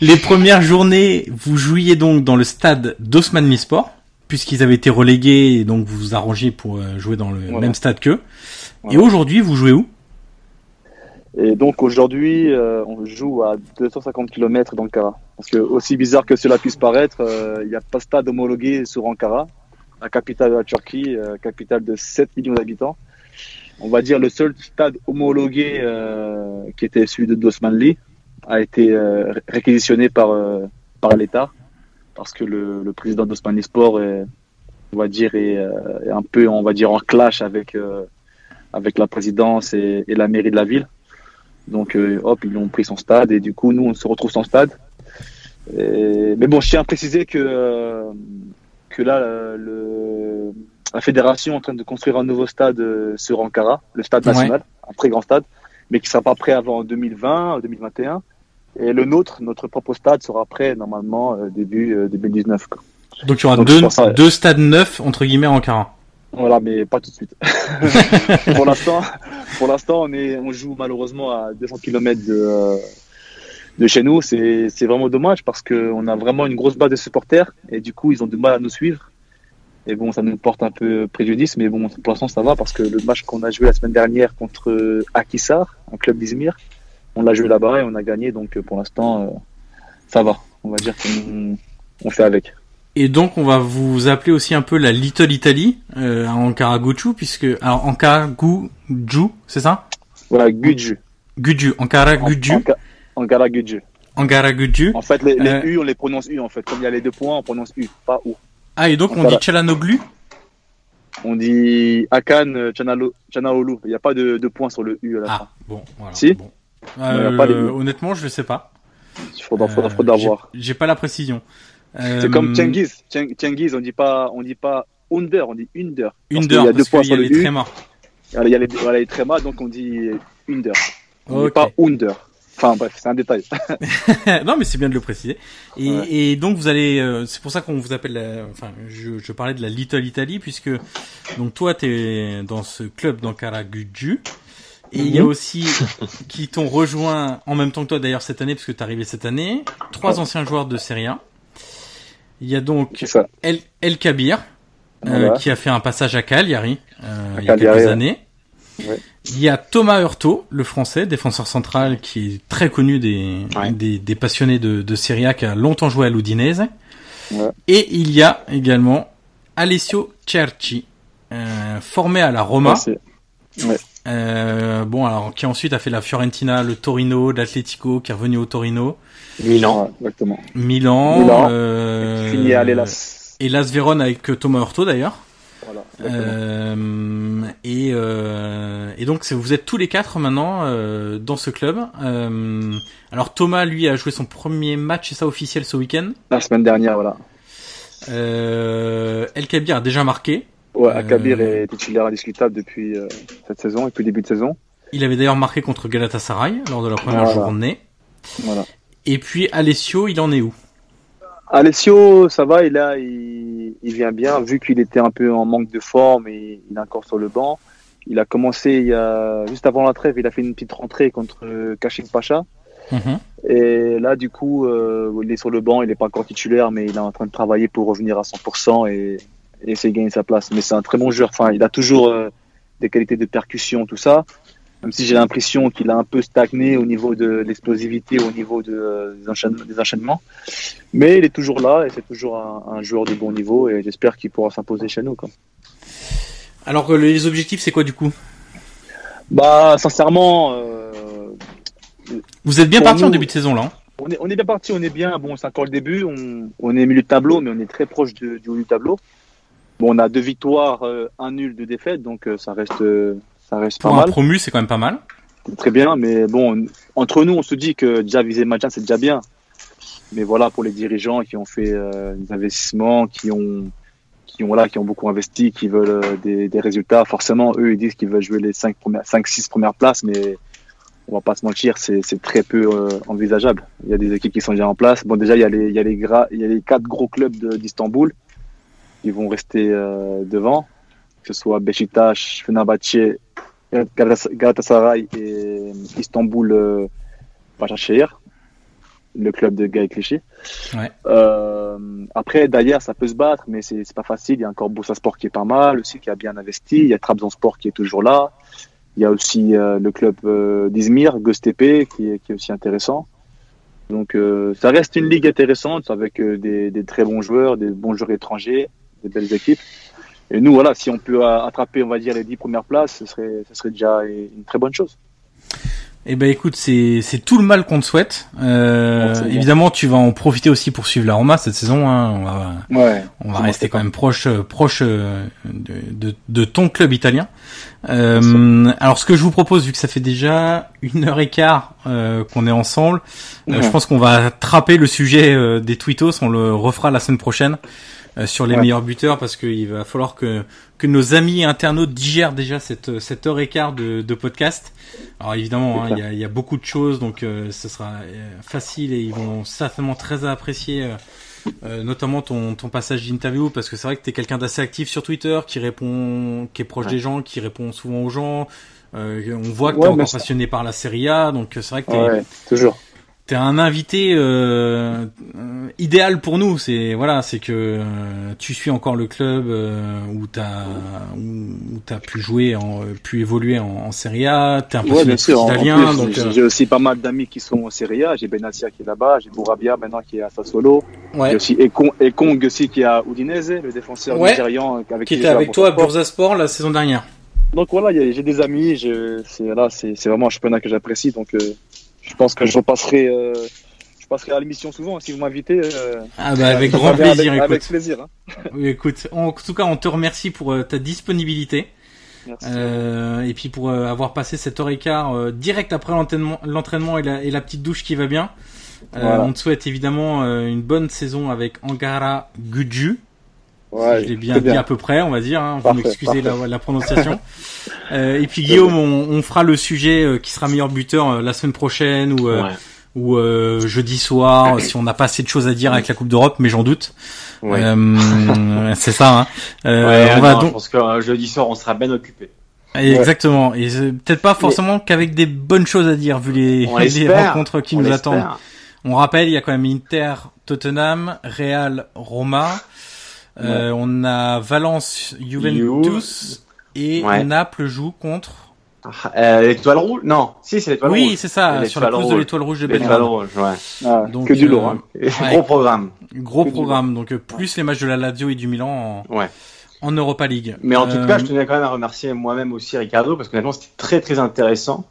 [0.00, 3.90] les premières journées, vous jouiez donc dans le stade d'Osman Sport,
[4.28, 7.60] puisqu'ils avaient été relégués, et donc vous vous arrangiez pour euh, jouer dans le Voilà.
[7.60, 8.20] même stade qu'eux.
[8.90, 9.86] Et aujourd'hui, vous jouez où?
[11.36, 15.18] Et donc aujourd'hui, euh, on joue à 250 km d'Ankara.
[15.36, 18.28] Parce que aussi bizarre que cela puisse paraître, euh, il n'y a pas de stade
[18.28, 19.48] homologué sur Ankara,
[20.00, 22.96] la capitale de la Turquie, capitale de 7 millions d'habitants.
[23.80, 27.96] On va dire le seul stade homologué euh, qui était celui de Dosmanli
[28.46, 30.66] a été euh, ré- réquisitionné par euh,
[31.00, 31.50] par l'État
[32.14, 34.24] parce que le, le président d'Osmanli Sport est,
[34.92, 38.04] on va dire est, euh, est un peu on va dire en clash avec euh,
[38.72, 40.88] avec la présidence et, la mairie de la ville.
[41.68, 44.42] Donc, hop, ils ont pris son stade et du coup, nous, on se retrouve sans
[44.42, 44.70] stade.
[45.72, 48.02] Mais bon, je tiens à préciser que,
[48.90, 50.52] que là, le,
[50.94, 54.24] la fédération est en train de construire un nouveau stade euh, sur Ankara, le stade
[54.26, 54.32] Ouais.
[54.32, 55.42] national, un très grand stade,
[55.90, 58.22] mais qui sera pas prêt avant 2020, 2021.
[58.80, 62.68] Et le nôtre, notre propre stade, sera prêt normalement euh, début euh, 2019.
[62.68, 62.82] Quoi.
[63.26, 65.94] Donc il y aura Donc, deux, ça, stades neufs, entre guillemets, en Ankara.
[66.32, 67.34] Voilà, mais pas tout de suite.
[68.56, 69.00] pour l'instant,
[69.58, 72.76] pour l'instant, on est, on joue malheureusement à 200 km de, euh,
[73.78, 74.22] de chez nous.
[74.22, 77.80] C'est, c'est vraiment dommage parce que on a vraiment une grosse base de supporters et
[77.80, 79.10] du coup, ils ont du mal à nous suivre.
[79.86, 82.72] Et bon, ça nous porte un peu préjudice, mais bon, pour l'instant, ça va parce
[82.72, 86.56] que le match qu'on a joué la semaine dernière contre Akisar, un club d'Izmir,
[87.16, 88.32] on l'a joué là-bas et on a gagné.
[88.32, 89.26] Donc, euh, pour l'instant, euh,
[90.08, 90.38] ça va.
[90.62, 91.56] On va dire qu'on
[92.04, 92.54] on fait avec.
[92.96, 96.78] Et donc on va vous appeler aussi un peu la Little Italy euh, à Ankara
[96.78, 99.88] Guju, puisque alors Ankara Guju, c'est ça?
[100.30, 100.50] Voilà.
[100.50, 100.98] Guju,
[101.78, 102.76] Ankara Guju, Anka-
[103.16, 104.92] Ankara Guju.
[104.94, 106.62] En fait, les, les Euh, U, on les prononce U, en fait.
[106.62, 108.30] Comme il y a les deux points, on prononce U, pas U.
[108.76, 110.00] Ah et donc on dit Chalanoglu
[111.24, 113.76] On dit Akan euh, Chanaolu.
[113.84, 115.38] Il n'y a pas de, de point sur le U à la fin.
[115.42, 116.14] Ah bon, voilà.
[116.14, 116.50] Si bon.
[116.96, 118.72] il y a pas les Euh, honnêtement, je sais pas.
[119.36, 120.48] Il faudra, faudra, Euh, faudra voir.
[120.54, 121.40] J'ai pas la précision.
[121.96, 123.04] C'est comme Tengiz.
[123.08, 126.12] Teng- Tengiz, on dit pas, on dit pas Under, on dit Under.
[126.32, 127.46] Under, y a deux points sur le U.
[128.42, 130.10] Il y a les, trémas, donc on dit
[130.48, 130.72] Under.
[131.28, 131.52] On dit Ok.
[131.52, 132.14] pas Under.
[132.56, 133.42] Enfin bref, c'est un détail.
[134.44, 135.38] non, mais c'est bien de le préciser.
[135.76, 136.06] Et, Ouais.
[136.12, 139.32] et donc vous allez, euh, c'est pour ça qu'on vous appelle, la- enfin, je, je
[139.32, 140.70] parlais de la Little Italy puisque
[141.38, 144.20] donc toi t'es dans ce club d'Ankara Guju.
[144.92, 145.28] Et il y a Mhm.
[145.28, 145.64] aussi
[146.28, 149.02] qui t'ont rejoint en même temps que toi d'ailleurs cette année parce que t'es arrivé
[149.04, 149.64] cette année.
[149.90, 151.18] Trois anciens joueurs de Serie A.
[152.40, 153.04] Il y a donc.
[153.42, 154.38] El, El Kabir
[155.06, 158.18] euh, qui a fait un passage à Cagliari euh, À il y a quelques années.
[158.80, 158.98] Ouais.
[159.26, 163.70] Il y a Thomas Hurto, le français, défenseur central, qui est très connu des, Ouais.
[163.72, 166.64] des, des passionnés de, de Serie A, qui a longtemps joué à l'Udinese.
[167.32, 167.48] Ouais.
[167.68, 169.08] Et il y a également
[169.56, 170.84] Alessio Cerci,
[171.32, 172.74] euh, formé à la Roma.
[174.06, 178.36] Euh, bon, alors qui ensuite a fait la Fiorentina, le Torino, l'Atletico, qui est revenu
[178.36, 178.98] au Torino,
[179.42, 179.92] Milan.
[180.00, 180.38] Exactement.
[180.54, 181.48] Milan, Milan.
[181.50, 183.36] euh, à l'Elas.
[183.40, 185.18] et Las Vérone avec Thomas Hurto d'ailleurs.
[185.66, 185.84] Voilà.
[186.02, 191.78] Euh, et, euh, et donc vous êtes tous les quatre maintenant euh, dans ce club.
[193.12, 196.12] Alors Thomas, lui, a joué son premier match, c'est ça officiel ce week-end?
[196.30, 197.16] La semaine dernière, voilà.
[198.08, 200.46] El Kabir a déjà marqué.
[200.74, 202.96] Ouais, Euh, Akabir est titulaire indiscutable depuis
[203.46, 204.56] cette saison, depuis le début de saison.
[204.92, 207.34] Il avait d'ailleurs marqué contre Galatasaray lors de la première Voilà.
[207.34, 207.80] journée.
[208.40, 208.64] Voilà.
[209.06, 210.52] Et puis Alessio, il en est où?
[211.54, 215.44] Alessio, ça va, il, a, il, il vient bien, vu qu'il était un peu en
[215.44, 217.60] manque de forme et il est encore sur le banc.
[218.08, 220.72] Il a commencé il y a, juste avant la trêve, il a fait une petite
[220.72, 222.44] rentrée contre euh, Kachim Pacha.
[222.90, 223.18] Mhm.
[223.48, 226.72] Et là, du coup, euh, il est sur le banc, il n'est pas encore titulaire,
[226.72, 229.18] mais il est en train de travailler pour revenir à 100% et,
[229.62, 230.50] et essayer de gagner sa place.
[230.50, 231.30] Mais c'est un très bon joueur.
[231.32, 232.30] Enfin, il a toujours euh,
[232.80, 234.24] des qualités de percussion, tout ça.
[234.84, 238.62] Même si j'ai l'impression qu'il a un peu stagné au niveau de l'explosivité, au niveau
[238.62, 240.20] de, euh, des, enchaînements, des enchaînements.
[240.92, 243.82] Mais il est toujours là et c'est toujours un, un joueur de bon niveau et
[243.82, 245.14] j'espère qu'il pourra s'imposer chez nous.
[245.14, 245.30] Quoi.
[246.66, 248.12] Alors les objectifs, c'est quoi du coup?
[249.30, 250.92] Bah, sincèrement, euh,
[252.44, 253.62] Vous êtes bien parti en début de saison là.
[253.62, 253.72] hein?
[253.98, 255.18] On est, on est bien parti, on est bien.
[255.18, 256.04] Bon, c'est encore le début.
[256.04, 258.64] On, on est milieu de tableau, mais on est très proche de- du haut du
[258.64, 258.98] tableau.
[259.78, 263.14] Bon, on a deux victoires, euh, un nul, deux défaites, donc euh, ça reste, euh,
[263.54, 264.10] ça reste pas Pour un mal.
[264.10, 264.98] promu, c'est quand même pas mal.
[265.56, 266.66] Très bien, mais bon, on-
[266.96, 269.20] entre nous, on se dit que déjà viser le maintien, c'est déjà bien.
[270.12, 273.70] Mais voilà, pour les dirigeants qui ont fait euh, des investissements, qui ont,
[274.26, 277.72] qui ont voilà, qui ont beaucoup investi, qui veulent euh, des, des résultats, forcément, eux,
[277.72, 279.02] ils disent qu'ils veulent jouer les cinq premières,
[279.78, 280.36] places, mais
[281.08, 283.64] on va pas se mentir, c'est c'est très peu euh, envisageable.
[283.84, 285.04] Il y a des équipes qui sont déjà en place.
[285.04, 286.62] Bon, déjà, il y a les, il y a les, gras, il y a les
[286.62, 288.12] quatre gros clubs de- d'Istanbul
[289.02, 289.68] qui vont rester
[290.24, 290.66] devant,
[291.24, 293.18] que ce soit Beşiktaş, Fenerbahçe,
[293.72, 296.88] Galatas- Galatasaray et Istanbul euh,
[297.60, 298.08] Başakşehir,
[299.16, 300.20] le club de Gaël Clichy.
[300.74, 300.90] Ouais.
[301.06, 301.78] Euh,
[302.14, 304.36] après, d'ailleurs, ça peut se battre, mais c'est pas facile.
[304.40, 306.78] Il y a encore Bursa Sport qui est pas mal aussi, qui a bien investi.
[306.78, 308.32] Il y a Trabzonspor qui est toujours là.
[308.96, 312.52] Il y a aussi euh, le club euh, d'Izmir, Göztepe, qui est, qui est aussi
[312.52, 313.06] intéressant.
[313.90, 317.70] Donc, euh, ça reste une ligue intéressante avec euh, des, des très bons joueurs, des
[317.70, 318.68] bons joueurs étrangers,
[319.02, 319.58] des belles équipes.
[320.34, 323.06] Et nous, voilà, si on peut attraper, on va dire, les dix premières places, ce
[323.06, 324.96] serait, ce serait déjà une très bonne chose.
[326.06, 328.28] Eh ben écoute, c'est tout le mal qu'on te souhaite.
[328.42, 331.88] Euh, évidemment, tu vas en profiter aussi pour suivre la Roma cette saison.
[331.88, 332.10] Hein.
[332.10, 333.04] On va Ouais.
[333.24, 337.28] on va rester quand même proche proche euh, de, de, de ton club italien.
[337.88, 341.30] Euh, alors ce que je vous propose, vu que ça fait déjà une heure et
[341.30, 343.00] quart euh, qu'on est ensemble,
[343.48, 343.62] euh, Ouais.
[343.62, 346.22] je pense qu'on va attraper le sujet euh, des tweetos.
[346.22, 347.56] On le refera la semaine prochaine
[348.26, 348.60] sur les Ouais.
[348.60, 350.44] meilleurs buteurs parce qu'il va falloir que
[350.78, 354.72] que nos amis internautes digèrent déjà cette cette heure et quart de, de podcast.
[355.20, 357.68] Alors évidemment, hein, il y, a, il y a beaucoup de choses, donc euh, ce
[357.68, 360.84] sera euh, facile et ils vont certainement très apprécier.
[360.84, 360.94] euh,
[361.62, 364.62] euh, notamment ton, ton passage d'interview parce que c'est vrai que tu es quelqu'un d'assez
[364.62, 366.92] actif sur Twitter qui répond qui est proche Ouais.
[366.92, 368.48] des gens qui répond souvent aux gens
[368.94, 371.68] euh, on voit que Ouais, t'es mais encore passionné par la Serie A donc c'est
[371.68, 372.78] vrai que t'es Ouais, toujours.
[373.26, 375.06] T'es un invité euh,
[375.78, 377.82] idéal pour nous c'est voilà c'est que euh,
[378.38, 380.64] tu suis encore le club euh, où t'as
[381.16, 385.02] où, où t'as pu jouer en, pu évoluer en, en Serie A t'es un Ouais,
[385.04, 388.14] italien j'ai- euh, j'ai aussi pas mal d'amis qui sont en Serie A.
[388.16, 390.82] J'ai Benatia qui est là-bas, j'ai Bourabia maintenant qui est à Sassuolo.
[391.14, 394.30] J'ai ouais aussi Ekong, Ekong aussi qui est à Udinese, le défenseur Ouais.
[394.32, 396.30] nigérian avec qui j'ai était avec toi à Bursaspor.
[396.30, 397.04] Bursaspor la saison dernière
[397.54, 401.10] Donc voilà, j'ai des amis, je, c'est là, c'est c'est vraiment un championnat que j'apprécie.
[401.12, 401.38] Donc euh,
[402.06, 403.32] je pense que je repasserai, euh,
[403.98, 405.60] je passerai à l'émission souvent hein, si vous m'invitez.
[405.64, 407.98] euh, ah bah avec grand plaisir Avec, écoute avec plaisir.
[408.00, 408.08] hein.
[408.52, 411.68] Oui, écoute, en tout cas, on te remercie pour euh, ta disponibilité
[412.26, 412.46] Merci.
[412.50, 416.98] euh, et puis pour euh, avoir passé cette heure et quart euh, direct après l'entraînement,
[416.98, 418.30] et la, et la petite douche qui va bien.
[418.96, 419.22] Euh, Voilà.
[419.22, 422.98] On te souhaite évidemment euh, une bonne saison avec Angara Guju.
[423.74, 425.40] Ouais, Je l'ai bien dit à peu près, on va dire.
[425.42, 427.18] Hein, vous m'excusez la, la prononciation.
[427.92, 431.22] Euh, et puis Guillaume, on, on fera le sujet euh, qui sera meilleur buteur euh,
[431.22, 432.50] la semaine prochaine ou euh, Ouais.
[432.94, 435.94] ou euh, jeudi soir si on n'a pas assez de choses à dire avec la
[435.94, 436.94] Coupe d'Europe, mais j'en doute.
[437.42, 437.60] Ouais.
[437.62, 439.20] Euh, c'est ça.
[439.20, 439.26] Hein.
[439.66, 441.90] Euh, Ouais, on non, va Je donc pense que euh, jeudi soir, on sera bien
[441.90, 442.30] occupé.
[442.74, 443.54] exactement.
[443.54, 447.76] Et peut-être pas forcément qu'avec des bonnes choses à dire vu les, les rencontres qui
[447.76, 448.24] On nous attendent.
[448.84, 450.14] On rappelle, il y a quand même Inter,
[450.46, 452.50] Tottenham, Real, Roma.
[453.40, 456.44] Euh, on a Valence, Juventus
[456.74, 457.24] et Ouais.
[457.24, 458.32] Naples joue contre.
[458.84, 460.00] Ah, euh, l'étoile rouge?
[460.04, 461.00] Non, si, c'est l'étoile rouge.
[461.00, 463.02] Oui, c'est ça, sur la pelouse de l'étoile rouge de L'étoile Belgrade.
[463.02, 463.54] rouge, ouais.
[463.86, 464.68] Ah, Donc, que du euh, lourd.
[464.68, 464.82] Hein.
[464.94, 465.10] Ouais.
[465.30, 465.90] Gros programme.
[466.14, 469.30] Gros Que programme, donc plus les matchs de la Lazio et du Milan en, Ouais.
[469.80, 470.56] en Europa League.
[470.62, 473.28] Mais en tout Euh, cas, je tenais quand même à remercier moi-même aussi Ricardo parce
[473.30, 474.84] que honnêtement, c'était très très intéressant.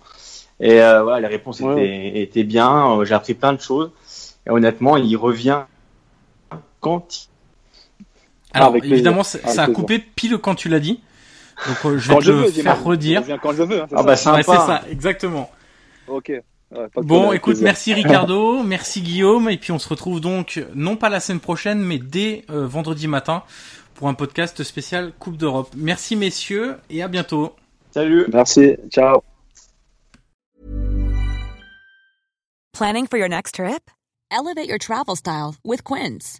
[0.59, 1.73] Et euh, voilà, les réponses Ouais.
[1.85, 2.97] étaient, étaient bien.
[3.03, 3.91] J'ai appris plein de choses.
[4.47, 5.59] Et honnêtement, il revient
[6.81, 7.27] quand
[8.53, 8.95] Alors Avec plaisir.
[8.95, 9.79] évidemment, ça Avec ça a plaisir.
[9.81, 11.01] coupé pile quand tu l'as dit.
[11.67, 12.73] Donc euh, je vais Quand te je le veux, dis-moi.
[12.75, 13.23] faire redire.
[13.27, 13.81] Je quand je veux.
[13.81, 14.37] hein, Ah ça bah sympa.
[14.37, 15.49] Ouais, c'est ça, exactement.
[16.07, 16.29] Ok.
[16.29, 16.41] Ouais,
[16.95, 17.63] Bon, problème, écoute, plaisir.
[17.65, 21.79] merci Ricardo, merci Guillaume, et puis on se retrouve donc non pas la semaine prochaine,
[21.79, 23.43] mais dès euh, vendredi matin
[23.93, 25.69] pour un podcast spécial Coupe d'Europe.
[25.77, 27.55] Merci messieurs et à bientôt.
[27.91, 28.25] Salut.
[28.33, 28.75] Merci.
[28.89, 29.21] Ciao.
[32.73, 33.91] Planning for your next trip?
[34.31, 36.39] Elevate your travel style with Quince.